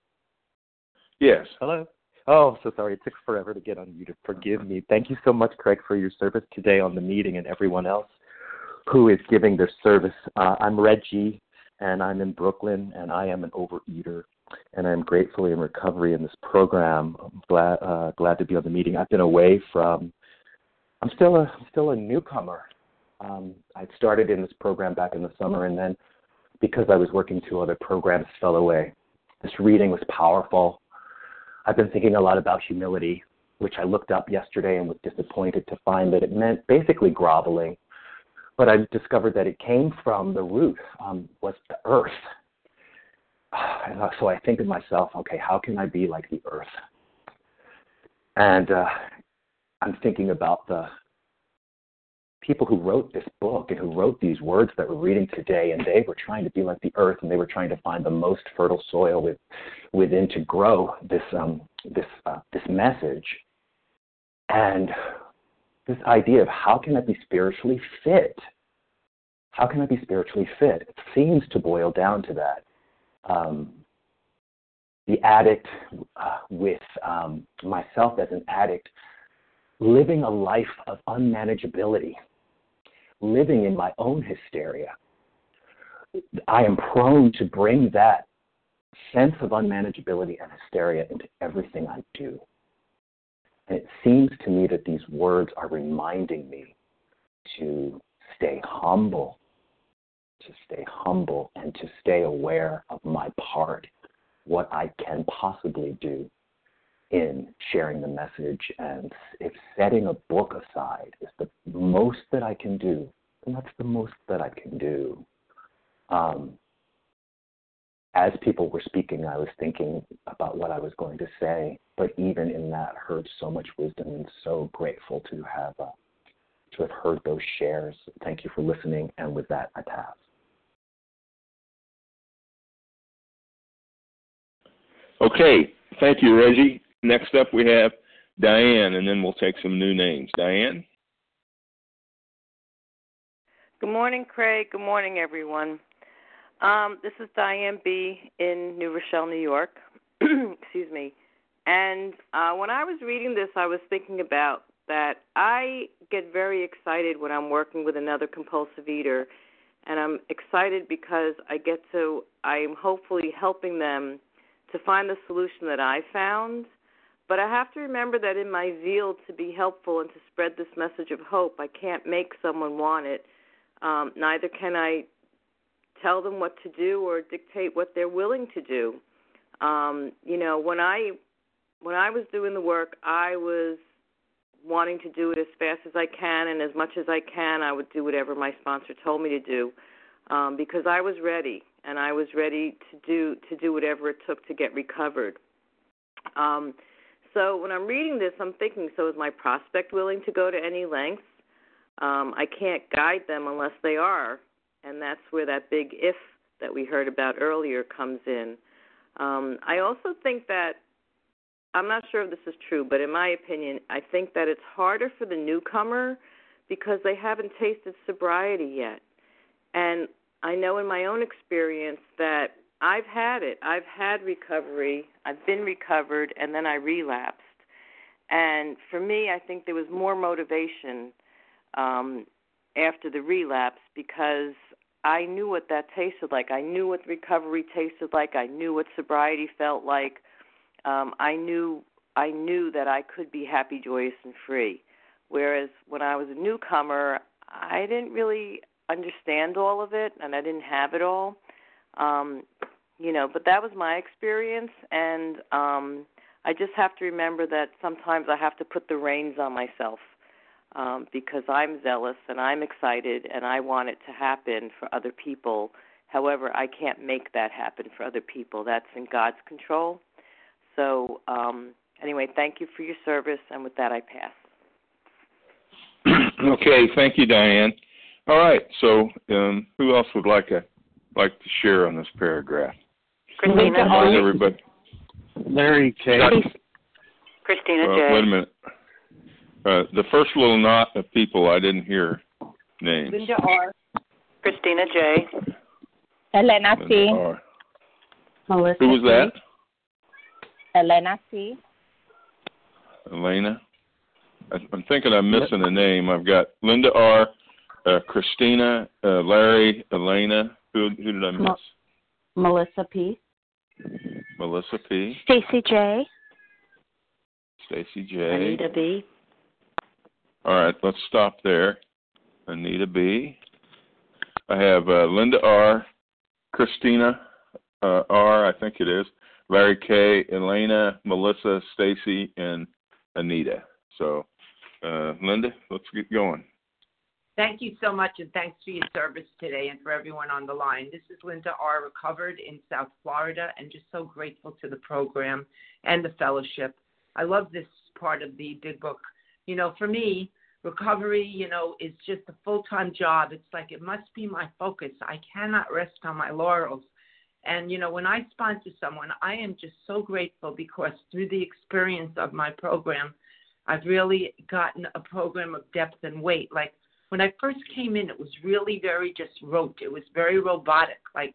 Yes. 1.20 1.46
Hello? 1.60 1.86
Oh, 2.28 2.58
so 2.64 2.72
sorry. 2.76 2.94
It 2.94 3.02
took 3.04 3.14
forever 3.26 3.54
to 3.54 3.60
get 3.60 3.78
on 3.78 3.94
you 3.98 4.06
to 4.06 4.16
forgive 4.24 4.66
me. 4.66 4.84
Thank 4.90 5.10
you 5.10 5.18
so 5.26 5.34
much, 5.34 5.52
Craig, 5.58 5.80
for 5.88 5.96
your 5.96 6.12
service 6.20 6.44
today 6.54 6.80
on 6.80 6.96
the 6.96 7.02
meeting 7.02 7.38
and 7.38 7.48
everyone 7.48 7.86
else 7.86 8.08
who 8.88 9.10
is 9.10 9.20
giving 9.30 9.58
their 9.58 9.70
service. 9.84 10.14
Uh, 10.36 10.56
I'm 10.60 10.80
Reggie, 10.80 11.42
and 11.80 12.02
I'm 12.02 12.22
in 12.22 12.32
Brooklyn, 12.32 12.94
and 12.96 13.12
I 13.12 13.26
am 13.28 13.44
an 13.44 13.52
overeater, 13.52 14.24
and 14.74 14.88
I'm 14.88 15.02
gratefully 15.02 15.52
in 15.52 15.60
recovery 15.60 16.14
in 16.14 16.24
this 16.24 16.36
program. 16.42 17.18
I'm 17.22 17.42
glad 17.48 17.76
uh, 17.82 18.12
glad 18.18 18.38
to 18.40 18.46
be 18.46 18.56
on 18.56 18.64
the 18.64 18.70
meeting. 18.70 18.96
I've 18.96 19.10
been 19.10 19.20
away 19.20 19.62
from. 19.74 20.14
I'm 21.02 21.12
still 21.16 21.36
a 21.36 21.42
I'm 21.42 21.66
still 21.72 21.92
a 21.92 21.96
newcomer. 21.96 22.62
Um, 23.20 23.54
I 23.76 23.86
started 23.98 24.30
in 24.30 24.42
this 24.42 24.54
program 24.60 24.94
back 24.94 25.14
in 25.14 25.22
the 25.22 25.32
summer, 25.40 25.66
and 25.66 25.78
then 25.78 25.96
because 26.62 26.86
I 26.90 26.96
was 26.96 27.10
working 27.12 27.42
two 27.50 27.60
other 27.60 27.78
programs, 27.82 28.28
fell 28.40 28.56
away. 28.56 28.94
This 29.42 29.52
reading 29.60 29.92
was 29.92 30.02
powerful. 30.08 30.82
I've 31.66 31.76
been 31.76 31.90
thinking 31.90 32.16
a 32.16 32.22
lot 32.22 32.38
about 32.38 32.62
humility, 32.62 33.24
which 33.58 33.76
I 33.78 33.84
looked 33.84 34.12
up 34.12 34.30
yesterday 34.30 34.78
and 34.78 34.88
was 34.88 34.98
disappointed 35.04 35.66
to 35.68 35.78
find 35.84 36.14
that 36.14 36.24
it 36.24 36.32
meant 36.32 36.66
basically 36.68 37.10
groveling. 37.10 37.76
But 38.58 38.70
I 38.70 38.78
discovered 38.92 39.34
that 39.34 39.48
it 39.48 39.58
came 39.60 39.94
from 40.04 40.34
the 40.34 40.44
root, 40.44 40.78
um, 41.04 41.28
was 41.42 41.56
the 41.68 41.78
earth. 41.86 42.12
And 43.88 44.00
so 44.20 44.28
I 44.28 44.40
think 44.40 44.60
to 44.60 44.64
myself, 44.64 45.10
okay, 45.16 45.38
how 45.38 45.60
can 45.60 45.78
I 45.78 45.86
be 45.86 46.08
like 46.08 46.30
the 46.30 46.42
earth? 46.46 46.68
And 48.38 48.72
uh, 48.72 48.86
I'm 49.82 49.98
thinking 50.02 50.30
about 50.30 50.68
the 50.68 50.86
people 52.42 52.66
who 52.66 52.78
wrote 52.78 53.14
this 53.14 53.24
book 53.40 53.70
and 53.70 53.80
who 53.80 53.94
wrote 53.94 54.20
these 54.20 54.42
words 54.42 54.72
that 54.78 54.90
we're 54.90 54.96
reading 54.96 55.28
today, 55.36 55.72
and 55.72 55.86
they 55.86 56.04
were 56.08 56.16
trying 56.26 56.44
to 56.44 56.50
be 56.52 56.64
like 56.64 56.80
the 56.82 56.92
earth, 56.96 57.18
and 57.22 57.32
they 57.32 57.38
were 57.38 57.46
trying 57.46 57.70
to 57.70 57.78
find 57.78 58.04
the 58.04 58.10
most 58.10 58.42
fertile 58.58 58.84
soil 58.90 59.22
with, 59.22 59.38
within 59.94 60.28
to 60.30 60.42
grow 60.42 60.96
this 61.08 61.22
um, 61.38 61.62
this 61.86 62.06
uh, 62.26 62.40
this 62.52 62.64
message. 62.68 63.26
And 64.50 64.90
this 65.88 65.98
idea 66.06 66.42
of 66.42 66.48
how 66.48 66.78
can 66.78 66.98
I 66.98 67.02
be 67.02 67.18
spiritually 67.24 67.80
fit? 68.04 68.38
How 69.52 69.68
can 69.68 69.82
I 69.82 69.86
be 69.86 70.00
spiritually 70.02 70.48
fit? 70.60 70.84
It 70.88 70.96
seems 71.14 71.44
to 71.52 71.60
boil 71.60 71.92
down 71.92 72.24
to 72.24 72.34
that. 72.34 72.64
Um, 73.26 73.72
the 75.08 75.22
addict, 75.24 75.68
uh, 76.16 76.40
with 76.50 76.82
um, 77.06 77.46
myself 77.64 78.20
as 78.20 78.28
an 78.32 78.44
addict, 78.48 78.90
living 79.80 80.24
a 80.24 80.30
life 80.30 80.68
of 80.88 81.00
unmanageability, 81.10 82.16
living 83.22 83.66
in 83.66 83.76
my 83.76 83.94
own 83.98 84.22
hysteria. 84.22 84.94
I 86.48 86.64
am 86.64 86.76
prone 86.76 87.32
to 87.38 87.46
bring 87.46 87.90
that 87.94 88.28
sense 89.14 89.36
of 89.42 89.52
unmanageability 89.52 90.38
and 90.42 90.52
hysteria 90.62 91.06
into 91.10 91.26
everything 91.40 91.88
I 91.88 92.04
do. 92.14 92.40
And 93.68 93.78
it 93.78 93.88
seems 94.04 94.30
to 94.44 94.50
me 94.50 94.68
that 94.68 94.84
these 94.86 95.02
words 95.10 95.52
are 95.56 95.68
reminding 95.68 96.50
me 96.50 96.76
to 97.60 98.02
stay 98.36 98.62
humble, 98.66 99.38
to 100.46 100.54
stay 100.66 100.86
humble, 100.90 101.52
and 101.56 101.74
to 101.76 101.90
stay 102.02 102.24
aware 102.24 102.84
of 102.90 103.00
my 103.06 103.30
part, 103.40 103.88
what 104.46 104.72
I 104.74 104.92
can 105.06 105.24
possibly 105.26 105.98
do 106.02 106.30
in 107.12 107.54
sharing 107.72 108.02
the 108.02 108.08
message. 108.08 108.62
And 108.80 109.12
if 109.40 109.52
setting 109.78 110.08
a 110.08 110.14
book 110.30 110.54
aside 110.54 111.14
is 111.22 111.30
the 111.38 111.50
most 111.72 112.20
that 112.32 112.44
I 112.44 112.54
can 112.54 112.78
do, 112.78 113.08
then 113.46 113.54
that's 113.54 113.74
the 113.78 113.84
most 113.84 114.14
that 114.28 114.42
I 114.42 114.50
can 114.50 114.78
do. 114.78 115.26
Um, 116.10 116.54
as 118.14 118.34
people 118.42 118.70
were 118.70 118.82
speaking, 118.86 119.26
I 119.26 119.38
was 119.38 119.48
thinking 119.60 120.04
about 120.28 120.58
what 120.58 120.72
I 120.72 120.80
was 120.80 120.92
going 120.98 121.18
to 121.20 121.28
say, 121.40 121.80
but 121.96 122.12
even 122.18 122.52
in 122.52 122.70
that, 122.72 122.96
heard 122.96 123.28
so 123.40 123.50
much 123.50 123.68
wisdom 123.78 124.08
and 124.10 124.28
so 124.44 124.70
grateful 124.74 125.22
to 125.30 125.44
have 125.44 125.74
uh, 125.80 125.92
to 126.76 126.82
have 126.82 126.92
heard 126.92 127.20
those 127.24 127.40
shares. 127.58 127.96
Thank 128.24 128.44
you 128.44 128.52
for 128.54 128.62
listening, 128.62 129.12
and 129.18 129.34
with 129.34 129.48
that, 129.48 129.72
I 129.76 129.82
pass. 129.82 130.14
Okay, 135.22 135.74
thank 136.00 136.22
you, 136.22 136.36
Reggie. 136.36 136.82
Next 137.04 137.34
up, 137.34 137.54
we 137.54 137.66
have 137.68 137.92
Diane, 138.40 138.94
and 138.94 139.08
then 139.08 139.24
we'll 139.24 139.34
take 139.34 139.56
some 139.62 139.80
new 139.80 139.94
names. 139.94 140.30
Diane? 140.38 140.86
Good 143.80 143.90
morning, 143.90 144.26
Craig. 144.26 144.68
Good 144.72 144.82
morning, 144.82 145.18
everyone. 145.18 145.80
Um, 146.62 147.00
this 147.02 147.14
is 147.20 147.28
Diane 147.36 147.80
B. 147.84 148.32
in 148.38 148.78
New 148.78 148.94
Rochelle, 148.94 149.26
New 149.26 149.42
York. 149.42 149.78
Excuse 150.22 150.92
me. 150.92 151.14
And 151.66 152.14
uh, 152.34 152.52
when 152.52 152.70
I 152.70 152.84
was 152.84 153.00
reading 153.02 153.34
this, 153.34 153.50
I 153.56 153.66
was 153.66 153.80
thinking 153.90 154.20
about 154.20 154.66
that 154.88 155.16
I 155.36 155.86
get 156.12 156.32
very 156.32 156.64
excited 156.64 157.20
when 157.20 157.32
I'm 157.32 157.50
working 157.50 157.84
with 157.84 157.98
another 157.98 158.28
compulsive 158.28 158.88
eater. 158.88 159.28
And 159.88 160.00
I'm 160.00 160.20
excited 160.30 160.88
because 160.88 161.34
I 161.50 161.58
get 161.58 161.82
to, 161.94 162.24
I'm 162.44 162.76
hopefully 162.78 163.32
helping 163.36 163.80
them 163.80 164.20
to 164.72 164.80
find 164.80 165.10
the 165.10 165.16
solution 165.26 165.66
that 165.68 165.80
I 165.80 166.02
found 166.14 166.66
but 167.32 167.40
I 167.40 167.48
have 167.48 167.72
to 167.76 167.80
remember 167.80 168.20
that 168.20 168.36
in 168.36 168.52
my 168.52 168.74
zeal 168.84 169.16
to 169.26 169.32
be 169.32 169.54
helpful 169.56 170.02
and 170.02 170.10
to 170.10 170.16
spread 170.34 170.52
this 170.58 170.68
message 170.76 171.12
of 171.12 171.22
hope, 171.22 171.56
I 171.60 171.68
can't 171.68 172.06
make 172.06 172.34
someone 172.42 172.78
want 172.78 173.06
it. 173.06 173.26
Um, 173.82 174.12
neither 174.18 174.50
can 174.50 174.76
I 174.76 175.06
tell 176.02 176.22
them 176.22 176.42
what 176.42 176.58
to 176.64 176.70
do 176.78 177.08
or 177.08 177.22
dictate 177.22 177.74
what 177.74 177.94
they're 177.96 178.10
willing 178.10 178.48
to 178.54 178.62
do. 178.62 178.96
Um, 179.66 180.12
you 180.26 180.36
know, 180.38 180.60
when 180.60 180.82
I 180.82 181.12
when 181.82 181.96
I 181.96 182.10
was 182.10 182.26
doing 182.34 182.54
the 182.54 182.60
work, 182.60 182.98
I 183.02 183.38
was 183.38 183.78
wanting 184.68 185.00
to 185.00 185.10
do 185.10 185.32
it 185.32 185.38
as 185.38 185.48
fast 185.58 185.80
as 185.86 185.94
I 185.96 186.08
can 186.08 186.50
and 186.50 186.62
as 186.62 186.76
much 186.76 186.98
as 187.00 187.06
I 187.08 187.22
can. 187.22 187.62
I 187.62 187.72
would 187.72 187.90
do 187.94 188.04
whatever 188.04 188.36
my 188.36 188.54
sponsor 188.60 188.94
told 189.06 189.22
me 189.22 189.30
to 189.30 189.40
do 189.40 189.72
um, 190.32 190.58
because 190.58 190.84
I 190.86 191.00
was 191.00 191.16
ready 191.24 191.64
and 191.86 191.98
I 191.98 192.12
was 192.12 192.28
ready 192.36 192.76
to 192.92 192.98
do 193.08 193.38
to 193.50 193.56
do 193.56 193.72
whatever 193.72 194.10
it 194.10 194.18
took 194.28 194.46
to 194.48 194.54
get 194.54 194.74
recovered. 194.74 195.38
Um, 196.36 196.74
so 197.34 197.58
when 197.62 197.72
I'm 197.72 197.86
reading 197.86 198.20
this, 198.20 198.34
I'm 198.40 198.54
thinking, 198.54 198.90
so 198.96 199.08
is 199.10 199.16
my 199.18 199.30
prospect 199.30 199.94
willing 199.94 200.22
to 200.26 200.32
go 200.32 200.52
to 200.52 200.58
any 200.58 200.86
lengths? 200.86 201.24
Um, 202.00 202.34
I 202.36 202.46
can't 202.46 202.84
guide 202.90 203.22
them 203.28 203.48
unless 203.48 203.72
they 203.84 203.98
are, 203.98 204.40
and 204.84 205.02
that's 205.02 205.22
where 205.30 205.46
that 205.46 205.70
big 205.70 205.90
if 205.94 206.16
that 206.60 206.74
we 206.74 206.86
heard 206.86 207.08
about 207.08 207.36
earlier 207.40 207.84
comes 207.84 208.20
in. 208.26 208.56
Um, 209.18 209.58
I 209.68 209.80
also 209.80 210.16
think 210.24 210.48
that 210.48 210.74
I'm 211.74 211.88
not 211.88 212.04
sure 212.12 212.24
if 212.24 212.30
this 212.30 212.40
is 212.48 212.54
true, 212.68 212.86
but 212.88 213.02
in 213.02 213.12
my 213.12 213.30
opinion, 213.30 213.80
I 213.90 214.00
think 214.00 214.34
that 214.34 214.48
it's 214.48 214.62
harder 214.76 215.12
for 215.18 215.26
the 215.26 215.36
newcomer 215.36 216.18
because 216.70 217.00
they 217.04 217.16
haven't 217.16 217.52
tasted 217.60 217.96
sobriety 218.06 218.74
yet. 218.78 219.02
And 219.74 220.08
I 220.44 220.56
know 220.56 220.78
in 220.80 220.88
my 220.88 221.06
own 221.06 221.22
experience 221.22 222.00
that 222.18 222.56
I've 222.82 223.06
had 223.06 223.44
it. 223.44 223.60
I've 223.62 223.86
had 223.86 224.24
recovery. 224.24 225.06
I've 225.26 225.46
been 225.46 225.62
recovered, 225.62 226.34
and 226.40 226.54
then 226.54 226.66
I 226.66 226.76
relapsed. 226.76 227.42
And 228.30 228.78
for 228.90 229.00
me, 229.00 229.30
I 229.30 229.40
think 229.40 229.66
there 229.66 229.76
was 229.76 229.86
more 229.92 230.16
motivation 230.16 231.12
um, 231.76 232.26
after 232.76 233.10
the 233.10 233.22
relapse 233.22 233.82
because 233.96 234.54
I 235.04 235.26
knew 235.26 235.50
what 235.50 235.68
that 235.70 235.88
tasted 235.96 236.32
like. 236.32 236.50
I 236.50 236.62
knew 236.62 236.88
what 236.88 237.06
recovery 237.06 237.66
tasted 237.76 238.10
like. 238.14 238.36
I 238.36 238.48
knew 238.48 238.74
what 238.74 238.88
sobriety 238.96 239.48
felt 239.58 239.84
like. 239.84 240.22
Um, 240.86 241.14
I 241.20 241.36
knew 241.36 241.84
I 242.16 242.30
knew 242.30 242.72
that 242.72 242.88
I 242.88 243.04
could 243.04 243.32
be 243.32 243.46
happy, 243.46 243.80
joyous, 243.84 244.14
and 244.26 244.34
free. 244.46 244.82
Whereas 245.30 245.70
when 245.88 246.02
I 246.02 246.16
was 246.18 246.28
a 246.30 246.34
newcomer, 246.34 247.20
I 247.48 247.86
didn't 247.86 248.12
really 248.12 248.62
understand 248.90 249.56
all 249.56 249.82
of 249.82 249.94
it, 249.94 250.14
and 250.22 250.36
I 250.36 250.42
didn't 250.42 250.64
have 250.64 250.94
it 250.94 251.02
all. 251.02 251.38
Um, 251.98 252.44
you 253.00 253.12
know, 253.12 253.28
but 253.32 253.46
that 253.46 253.62
was 253.62 253.72
my 253.76 253.96
experience, 253.96 254.72
and 254.92 255.38
um, 255.52 256.06
I 256.46 256.54
just 256.54 256.74
have 256.76 256.96
to 256.98 257.06
remember 257.06 257.48
that 257.48 257.70
sometimes 257.82 258.28
I 258.30 258.36
have 258.36 258.58
to 258.58 258.66
put 258.66 258.88
the 258.88 258.98
reins 258.98 259.36
on 259.40 259.54
myself 259.54 260.00
um, 260.76 261.08
because 261.12 261.44
I'm 261.50 261.82
zealous 261.82 262.18
and 262.30 262.40
I'm 262.40 262.62
excited 262.62 263.28
and 263.34 263.46
I 263.46 263.60
want 263.60 263.90
it 263.90 263.98
to 264.06 264.12
happen 264.14 264.70
for 264.80 264.88
other 264.94 265.12
people, 265.12 265.72
However, 266.12 266.56
I 266.56 266.68
can't 266.68 267.02
make 267.02 267.32
that 267.32 267.52
happen 267.52 267.86
for 267.96 268.04
other 268.04 268.20
people. 268.20 268.66
That's 268.66 268.86
in 268.98 269.08
God's 269.10 269.38
control. 269.48 270.02
So, 270.76 271.22
um, 271.30 271.70
anyway, 272.04 272.28
thank 272.36 272.60
you 272.60 272.68
for 272.76 272.84
your 272.84 272.98
service, 273.06 273.40
and 273.50 273.64
with 273.64 273.76
that, 273.76 273.94
I 273.94 274.02
pass. 274.02 274.32
okay, 276.44 276.90
thank 276.96 277.18
you, 277.18 277.26
Diane. 277.26 277.72
All 278.28 278.38
right, 278.38 278.62
so 278.82 279.08
um, 279.30 279.68
who 279.78 279.96
else 279.96 280.08
would 280.14 280.26
like 280.26 280.52
a 280.52 280.66
like 281.16 281.38
to 281.40 281.50
share 281.62 281.88
on 281.88 281.96
this 281.96 282.08
paragraph? 282.18 282.76
Christina 283.38 283.72
J. 283.72 284.18
everybody. 284.18 284.58
Larry 285.48 285.96
K. 286.04 286.20
Christina 287.44 287.84
uh, 287.84 287.96
J. 287.96 288.14
Wait 288.14 288.24
a 288.24 288.28
minute. 288.28 288.54
Uh, 289.64 289.84
the 289.94 290.04
first 290.12 290.32
little 290.36 290.58
knot 290.58 290.90
of 290.96 291.10
people 291.12 291.50
I 291.50 291.60
didn't 291.60 291.86
hear 291.86 292.22
names. 292.82 293.12
Linda 293.12 293.36
R. 293.48 293.72
Christina 294.42 294.86
J. 294.94 295.28
Elena 296.34 296.76
C. 296.88 297.10
R. 297.14 297.42
Melissa 298.50 298.78
Who 298.80 298.90
was 298.90 299.02
that? 299.04 299.32
Elena 300.76 301.20
C. 301.30 301.58
Elena. 303.12 303.62
I- 304.52 304.68
I'm 304.74 304.84
thinking 304.84 305.14
I'm 305.14 305.30
missing 305.30 305.64
a 305.64 305.70
name. 305.70 306.10
I've 306.10 306.26
got 306.26 306.48
Linda 306.62 306.92
R. 306.94 307.28
Uh, 307.86 308.00
Christina, 308.08 308.88
uh, 309.04 309.22
Larry, 309.22 309.84
Elena. 309.92 310.56
Who, 310.74 310.90
who 310.90 311.12
did 311.12 311.24
I 311.24 311.32
miss? 311.32 311.50
Melissa 312.36 312.86
P. 312.92 313.20
Melissa 314.40 314.80
P. 314.90 315.18
Stacy 315.24 315.62
J. 315.68 316.06
Stacy 317.66 318.04
J. 318.04 318.36
Anita 318.36 318.70
B. 318.74 319.06
All 320.46 320.56
right, 320.56 320.76
let's 320.82 320.98
stop 321.08 321.38
there. 321.44 321.78
Anita 322.48 322.88
B. 322.88 323.38
I 324.50 324.62
have 324.62 324.90
uh, 324.90 325.06
Linda 325.06 325.40
R. 325.42 325.86
Christina 326.54 327.22
uh, 327.82 328.04
R. 328.10 328.46
I 328.46 328.54
think 328.60 328.76
it 328.80 328.88
is. 328.88 329.06
Larry 329.50 329.78
K. 329.78 330.26
Elena, 330.34 331.00
Melissa, 331.04 331.62
Stacy, 331.74 332.34
and 332.38 332.66
Anita. 333.16 333.64
So, 333.98 334.26
uh, 334.84 335.14
Linda, 335.22 335.50
let's 335.70 335.84
get 335.94 336.12
going. 336.12 336.44
Thank 337.38 337.62
you 337.62 337.78
so 337.82 337.94
much, 337.94 338.12
and 338.20 338.32
thanks 338.34 338.58
for 338.64 338.72
your 338.72 338.86
service 338.94 339.28
today 339.40 339.70
and 339.70 339.80
for 339.82 339.92
everyone 339.92 340.30
on 340.30 340.46
the 340.46 340.54
line. 340.54 340.90
This 340.92 341.02
is 341.10 341.18
Linda 341.24 341.52
R. 341.62 341.84
Recovered 341.84 342.40
in 342.40 342.60
South 342.70 342.90
Florida, 343.04 343.50
and 343.58 343.72
just 343.72 343.86
so 343.92 344.04
grateful 344.04 344.58
to 344.62 344.68
the 344.68 344.76
program 344.78 345.46
and 345.86 346.04
the 346.04 346.14
fellowship. 346.20 346.76
I 347.16 347.24
love 347.24 347.48
this 347.52 347.68
part 347.98 348.22
of 348.22 348.36
the 348.36 348.60
big 348.62 348.82
book. 348.82 349.00
You 349.46 349.56
know, 349.56 349.74
for 349.78 349.88
me, 349.88 350.30
recovery, 350.64 351.26
you 351.26 351.48
know, 351.48 351.76
is 351.80 351.94
just 352.06 352.22
a 352.28 352.36
full 352.44 352.64
time 352.64 352.92
job. 352.94 353.32
It's 353.32 353.54
like 353.54 353.72
it 353.72 353.82
must 353.82 354.14
be 354.14 354.28
my 354.28 354.50
focus. 354.60 354.92
I 355.02 355.20
cannot 355.34 355.72
rest 355.74 356.00
on 356.04 356.18
my 356.18 356.32
laurels. 356.32 356.84
And, 357.46 357.72
you 357.72 357.80
know, 357.80 357.92
when 357.92 358.06
I 358.06 358.26
sponsor 358.32 358.70
someone, 358.80 359.10
I 359.22 359.36
am 359.36 359.56
just 359.60 359.74
so 359.88 360.02
grateful 360.02 360.54
because 360.56 360.92
through 361.12 361.30
the 361.30 361.42
experience 361.42 362.12
of 362.18 362.34
my 362.34 362.52
program, 362.52 363.16
I've 363.68 363.86
really 363.86 364.34
gotten 364.50 364.86
a 364.96 365.00
program 365.00 365.56
of 365.56 365.64
depth 365.74 366.04
and 366.04 366.22
weight. 366.22 366.50
Like 366.54 366.74
when 367.12 367.20
I 367.20 367.34
first 367.42 367.60
came 367.76 367.98
in, 367.98 368.10
it 368.10 368.18
was 368.18 368.30
really 368.42 368.80
very 368.82 369.14
just 369.18 369.34
rote. 369.44 369.78
It 369.82 369.92
was 369.92 370.04
very 370.16 370.40
robotic. 370.40 371.02
Like 371.14 371.34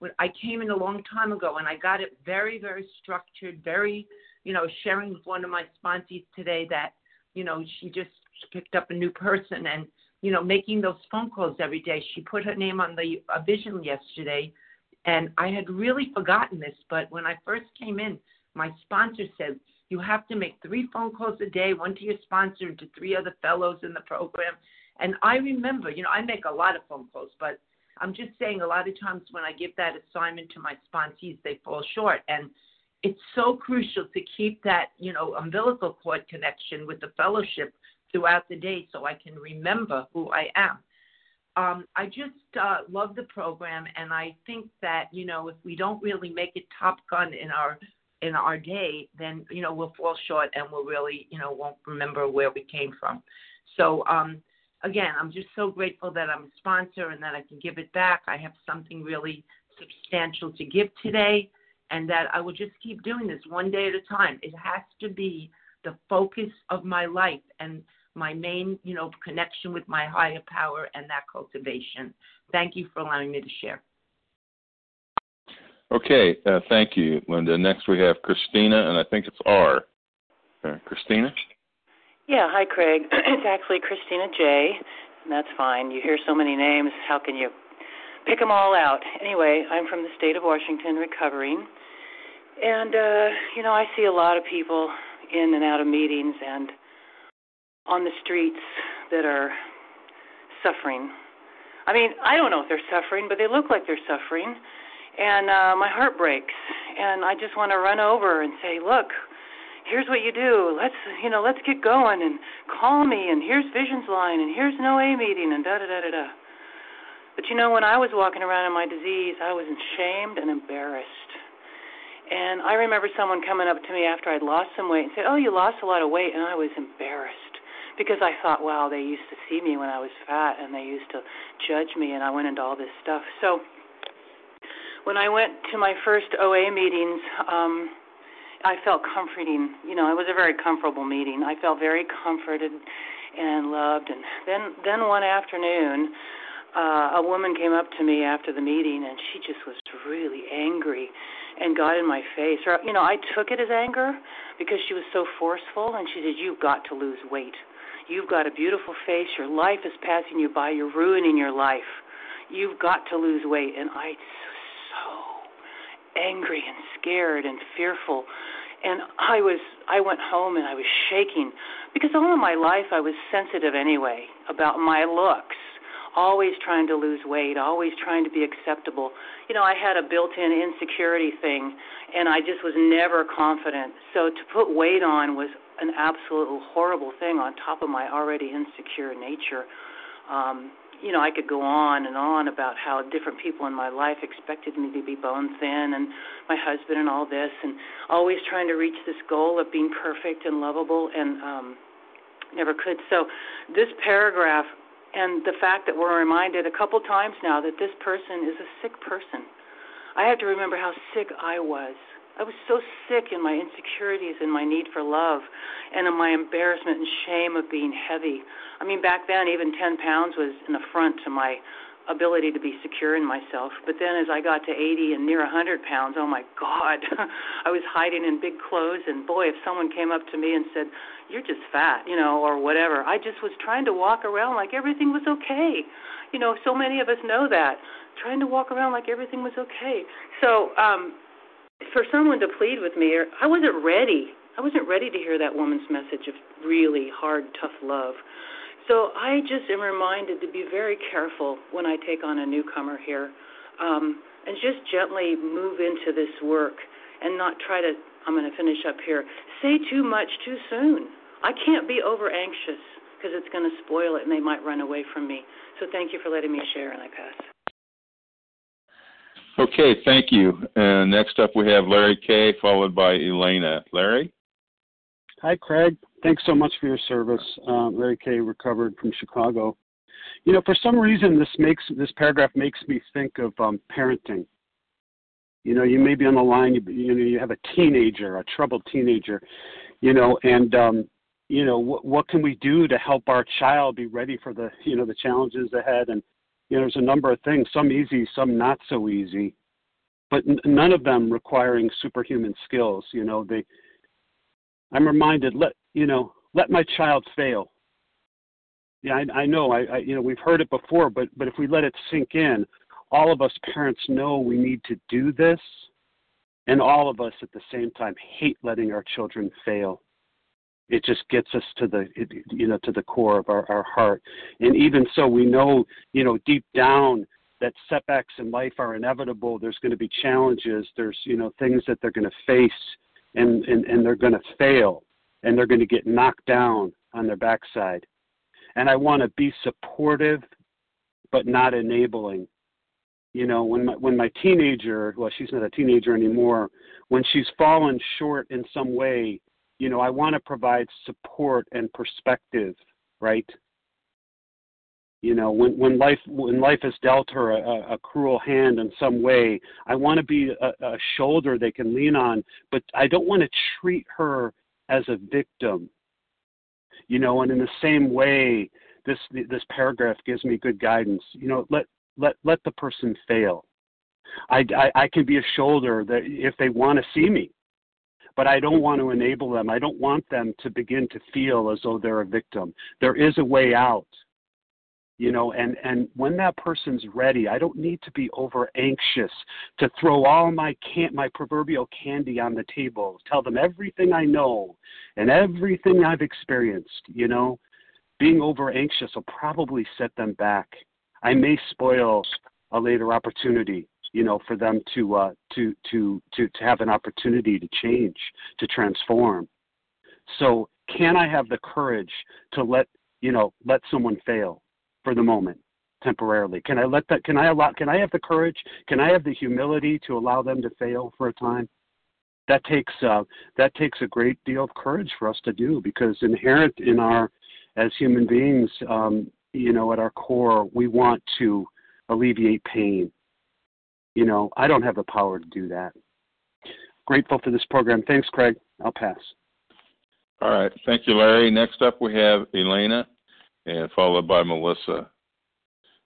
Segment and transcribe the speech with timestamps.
[0.00, 3.62] when I came in a long time ago and I got it very, very structured,
[3.62, 4.08] very,
[4.42, 6.94] you know, sharing with one of my sponsees today that,
[7.34, 8.10] you know, she just
[8.52, 9.86] picked up a new person and,
[10.22, 12.04] you know, making those phone calls every day.
[12.16, 14.52] She put her name on the uh, vision yesterday
[15.04, 18.18] and I had really forgotten this, but when I first came in,
[18.54, 22.16] my sponsor said, you have to make three phone calls a day, one to your
[22.22, 24.54] sponsor and to three other fellows in the program.
[25.02, 27.58] And I remember, you know, I make a lot of phone calls, but
[27.98, 31.38] I'm just saying a lot of times when I give that assignment to my sponsees,
[31.44, 32.20] they fall short.
[32.28, 32.48] And
[33.02, 37.74] it's so crucial to keep that, you know, umbilical cord connection with the fellowship
[38.12, 40.78] throughout the day so I can remember who I am.
[41.56, 45.76] Um, I just uh, love the program, and I think that you know if we
[45.76, 47.78] don't really make it top gun in our
[48.22, 51.76] in our day, then you know we'll fall short and we'll really you know won't
[51.86, 53.22] remember where we came from.
[53.76, 54.38] So um,
[54.82, 57.92] again, I'm just so grateful that I'm a sponsor and that I can give it
[57.92, 58.22] back.
[58.26, 59.44] I have something really
[59.78, 61.50] substantial to give today,
[61.90, 64.38] and that I will just keep doing this one day at a time.
[64.42, 65.50] It has to be
[65.84, 67.82] the focus of my life and
[68.14, 72.12] my main, you know, connection with my higher power and that cultivation.
[72.52, 73.82] Thank you for allowing me to share.
[75.90, 77.56] Okay, uh, thank you, Linda.
[77.58, 79.84] Next we have Christina, and I think it's R.
[80.64, 81.34] Uh, Christina?
[82.28, 83.02] Yeah, hi, Craig.
[83.12, 84.78] It's actually Christina J.
[85.28, 85.90] That's fine.
[85.90, 86.90] You hear so many names.
[87.08, 87.50] How can you
[88.26, 89.00] pick them all out?
[89.20, 91.66] Anyway, I'm from the state of Washington recovering.
[92.62, 94.88] And, uh, you know, I see a lot of people
[95.32, 96.70] in and out of meetings and
[97.86, 98.60] on the streets
[99.10, 99.50] that are
[100.62, 101.10] suffering.
[101.86, 104.54] I mean, I don't know if they're suffering, but they look like they're suffering.
[105.18, 106.54] And uh, my heart breaks.
[106.98, 109.06] And I just want to run over and say, look,
[109.88, 110.76] here's what you do.
[110.76, 112.38] Let's you know, let's get going and
[112.80, 116.00] call me and here's Visions Line and here's an OA meeting and da da da
[116.00, 116.26] da da.
[117.36, 120.50] But you know, when I was walking around in my disease, I was ashamed and
[120.50, 121.32] embarrassed.
[122.30, 125.24] And I remember someone coming up to me after I'd lost some weight and said,
[125.26, 127.56] "Oh, you lost a lot of weight," and I was embarrassed
[127.98, 130.84] because I thought, "Wow, they used to see me when I was fat and they
[130.84, 131.22] used to
[131.68, 133.22] judge me," and I went into all this stuff.
[133.40, 133.60] So
[135.04, 137.90] when I went to my first OA meetings, um,
[138.64, 139.74] I felt comforting.
[139.86, 141.42] You know, it was a very comfortable meeting.
[141.44, 142.70] I felt very comforted
[143.38, 144.10] and loved.
[144.10, 146.12] And then, then one afternoon,
[146.76, 149.76] uh, a woman came up to me after the meeting, and she just was
[150.08, 151.08] really angry
[151.60, 152.60] and got in my face.
[152.66, 154.16] Or, you know, I took it as anger
[154.58, 157.56] because she was so forceful, and she said, "You've got to lose weight.
[158.08, 159.28] You've got a beautiful face.
[159.36, 160.70] Your life is passing you by.
[160.70, 161.88] You're ruining your life.
[162.48, 164.16] You've got to lose weight." And I
[166.16, 168.24] angry and scared and fearful.
[168.84, 171.52] And I was I went home and I was shaking
[171.94, 175.56] because all of my life I was sensitive anyway about my looks
[176.14, 179.12] always trying to lose weight always trying to be acceptable.
[179.48, 181.76] You know I had a built-in insecurity thing
[182.14, 183.94] and I just was never confident.
[184.12, 185.48] So to put weight on was
[185.80, 189.64] an absolute horrible thing on top of my already insecure nature.
[190.28, 193.88] Um you know, I could go on and on about how different people in my
[193.88, 196.08] life expected me to be bone thin and
[196.48, 197.74] my husband and all this and
[198.08, 201.76] always trying to reach this goal of being perfect and lovable and um
[202.54, 202.98] never could.
[203.10, 203.26] So
[203.74, 204.66] this paragraph
[205.14, 208.68] and the fact that we're reminded a couple times now that this person is a
[208.80, 209.44] sick person.
[210.16, 211.94] I have to remember how sick I was
[212.38, 215.42] I was so sick in my insecurities and my need for love
[215.94, 218.40] and in my embarrassment and shame of being heavy.
[218.80, 221.56] I mean, back then, even 10 pounds was an affront to my
[222.08, 223.70] ability to be secure in myself.
[223.86, 226.98] But then as I got to 80 and near 100 pounds, oh my God,
[227.64, 229.04] I was hiding in big clothes.
[229.06, 230.86] And boy, if someone came up to me and said,
[231.28, 234.74] You're just fat, you know, or whatever, I just was trying to walk around like
[234.74, 235.82] everything was okay.
[236.32, 237.76] You know, so many of us know that.
[238.20, 240.02] Trying to walk around like everything was okay.
[240.40, 241.14] So, um,
[241.92, 244.32] for someone to plead with me, or I wasn't ready.
[244.58, 248.14] I wasn't ready to hear that woman's message of really hard, tough love.
[248.88, 252.98] So I just am reminded to be very careful when I take on a newcomer
[252.98, 253.30] here,
[253.80, 256.74] um, and just gently move into this work,
[257.22, 257.92] and not try to.
[258.26, 259.24] I'm going to finish up here.
[259.62, 261.08] Say too much too soon.
[261.42, 262.82] I can't be over anxious
[263.16, 265.42] because it's going to spoil it, and they might run away from me.
[265.80, 267.51] So thank you for letting me share, and I pass.
[269.58, 270.66] Okay, thank you.
[270.76, 273.84] And next up we have Larry K, followed by Elena.
[273.92, 274.32] Larry?
[275.42, 275.96] Hi, Craig.
[276.22, 277.42] Thanks so much for your service.
[277.66, 279.76] Um, Larry K, recovered from Chicago.
[280.44, 284.46] You know, for some reason, this makes this paragraph makes me think of um, parenting.
[285.64, 286.74] You know, you may be on the line.
[286.74, 289.42] You, you know, you have a teenager, a troubled teenager.
[290.00, 291.08] You know, and um,
[291.48, 294.70] you know, what, what can we do to help our child be ready for the
[294.84, 296.22] you know the challenges ahead and
[296.72, 299.54] you know, there's a number of things, some easy, some not so easy,
[300.30, 303.04] but n- none of them requiring superhuman skills.
[303.12, 303.62] You know, they.
[304.94, 307.72] I'm reminded, let you know, let my child fail.
[309.02, 309.70] Yeah, I, I know.
[309.70, 312.34] I, I, you know, we've heard it before, but but if we let it sink
[312.34, 312.64] in,
[313.10, 315.60] all of us parents know we need to do this,
[316.68, 320.00] and all of us at the same time hate letting our children fail
[320.92, 322.06] it just gets us to the
[322.50, 324.22] you know to the core of our, our heart.
[324.60, 327.26] And even so we know you know deep down
[327.62, 329.58] that setbacks in life are inevitable.
[329.58, 330.86] There's going to be challenges.
[330.96, 332.70] There's you know things that they're going to face
[333.34, 335.02] and and, and they're going to fail
[335.42, 338.06] and they're going to get knocked down on their backside.
[338.76, 340.42] And i want to be supportive
[341.32, 342.46] but not enabling.
[343.32, 346.68] You know when my when my teenager well she's not a teenager anymore.
[347.08, 349.40] When she's fallen short in some way
[349.82, 352.76] you know, I want to provide support and perspective,
[353.20, 353.44] right?
[355.22, 358.92] You know, when when life when life has dealt her a, a cruel hand in
[359.00, 363.08] some way, I want to be a, a shoulder they can lean on, but I
[363.08, 363.48] don't want to
[363.80, 364.54] treat her
[364.88, 365.90] as a victim.
[367.08, 368.70] You know, and in the same way,
[369.04, 371.24] this this paragraph gives me good guidance.
[371.32, 373.64] You know, let let let the person fail.
[374.48, 377.50] I, I, I can be a shoulder that if they want to see me,
[378.36, 379.70] but I don't want to enable them.
[379.70, 382.74] I don't want them to begin to feel as though they're a victim.
[383.00, 384.06] There is a way out.
[385.18, 389.30] You know, and and when that person's ready, I don't need to be over anxious
[389.78, 394.24] to throw all my can my proverbial candy on the table, tell them everything I
[394.24, 394.76] know
[395.16, 397.58] and everything I've experienced, you know.
[398.18, 400.68] Being over anxious will probably set them back.
[401.22, 402.22] I may spoil
[402.72, 406.88] a later opportunity you know, for them to uh, to to to to have an
[406.88, 408.16] opportunity to change,
[408.58, 409.48] to transform.
[410.38, 412.12] So, can I have the courage
[412.52, 412.86] to let
[413.20, 414.62] you know let someone fail
[415.04, 415.58] for the moment,
[416.02, 416.60] temporarily?
[416.60, 417.24] Can I let that?
[417.24, 417.72] Can I allow?
[417.72, 418.56] Can I have the courage?
[418.86, 421.68] Can I have the humility to allow them to fail for a time?
[422.48, 423.22] That takes uh,
[423.56, 427.30] that takes a great deal of courage for us to do because inherent in our
[427.76, 431.64] as human beings, um, you know, at our core, we want to
[432.10, 433.10] alleviate pain
[434.14, 435.92] you know, I don't have the power to do that.
[437.06, 438.02] Grateful for this program.
[438.06, 438.56] Thanks, Craig.
[438.84, 439.18] I'll pass.
[440.40, 440.72] All right.
[440.86, 441.50] Thank you, Larry.
[441.50, 443.06] Next up, we have Elena,
[443.66, 445.08] and followed by Melissa.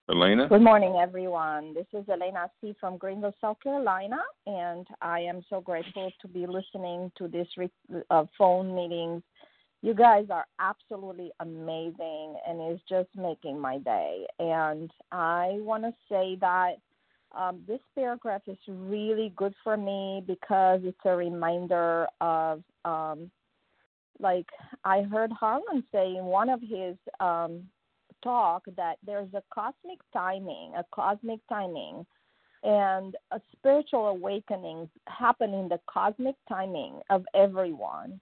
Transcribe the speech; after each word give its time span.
Elena? 0.08 0.46
Good 0.48 0.62
morning, 0.62 1.00
everyone. 1.02 1.74
This 1.74 1.86
is 1.92 2.08
Elena 2.08 2.48
C. 2.60 2.76
from 2.78 2.96
Greenville, 2.96 3.34
South 3.40 3.56
Carolina, 3.60 4.18
and 4.46 4.86
I 5.02 5.20
am 5.20 5.42
so 5.50 5.60
grateful 5.60 6.12
to 6.22 6.28
be 6.28 6.46
listening 6.46 7.10
to 7.18 7.26
this 7.26 7.48
re- 7.56 8.02
uh, 8.10 8.24
phone 8.38 8.72
meetings. 8.72 9.24
You 9.82 9.94
guys 9.94 10.26
are 10.30 10.46
absolutely 10.60 11.32
amazing, 11.40 12.36
and 12.48 12.60
it's 12.60 12.82
just 12.88 13.08
making 13.16 13.58
my 13.58 13.78
day. 13.78 14.26
And 14.38 14.92
I 15.10 15.58
want 15.60 15.82
to 15.82 15.92
say 16.08 16.36
that 16.40 16.76
um, 17.36 17.60
this 17.66 17.80
paragraph 17.94 18.42
is 18.46 18.58
really 18.66 19.32
good 19.36 19.54
for 19.62 19.76
me 19.76 20.22
because 20.26 20.80
it's 20.84 20.98
a 21.04 21.14
reminder 21.14 22.06
of, 22.20 22.62
um, 22.84 23.30
like 24.18 24.46
I 24.84 25.02
heard 25.02 25.30
Harlan 25.32 25.84
say 25.92 26.16
in 26.16 26.24
one 26.24 26.48
of 26.48 26.60
his 26.60 26.96
um, 27.20 27.64
talk 28.24 28.64
that 28.76 28.96
there's 29.04 29.32
a 29.34 29.42
cosmic 29.52 29.98
timing, 30.12 30.72
a 30.76 30.84
cosmic 30.92 31.40
timing, 31.48 32.06
and 32.62 33.14
a 33.30 33.40
spiritual 33.52 34.08
awakening 34.08 34.88
happen 35.06 35.52
in 35.52 35.68
the 35.68 35.78
cosmic 35.86 36.36
timing 36.48 37.00
of 37.10 37.24
everyone. 37.34 38.20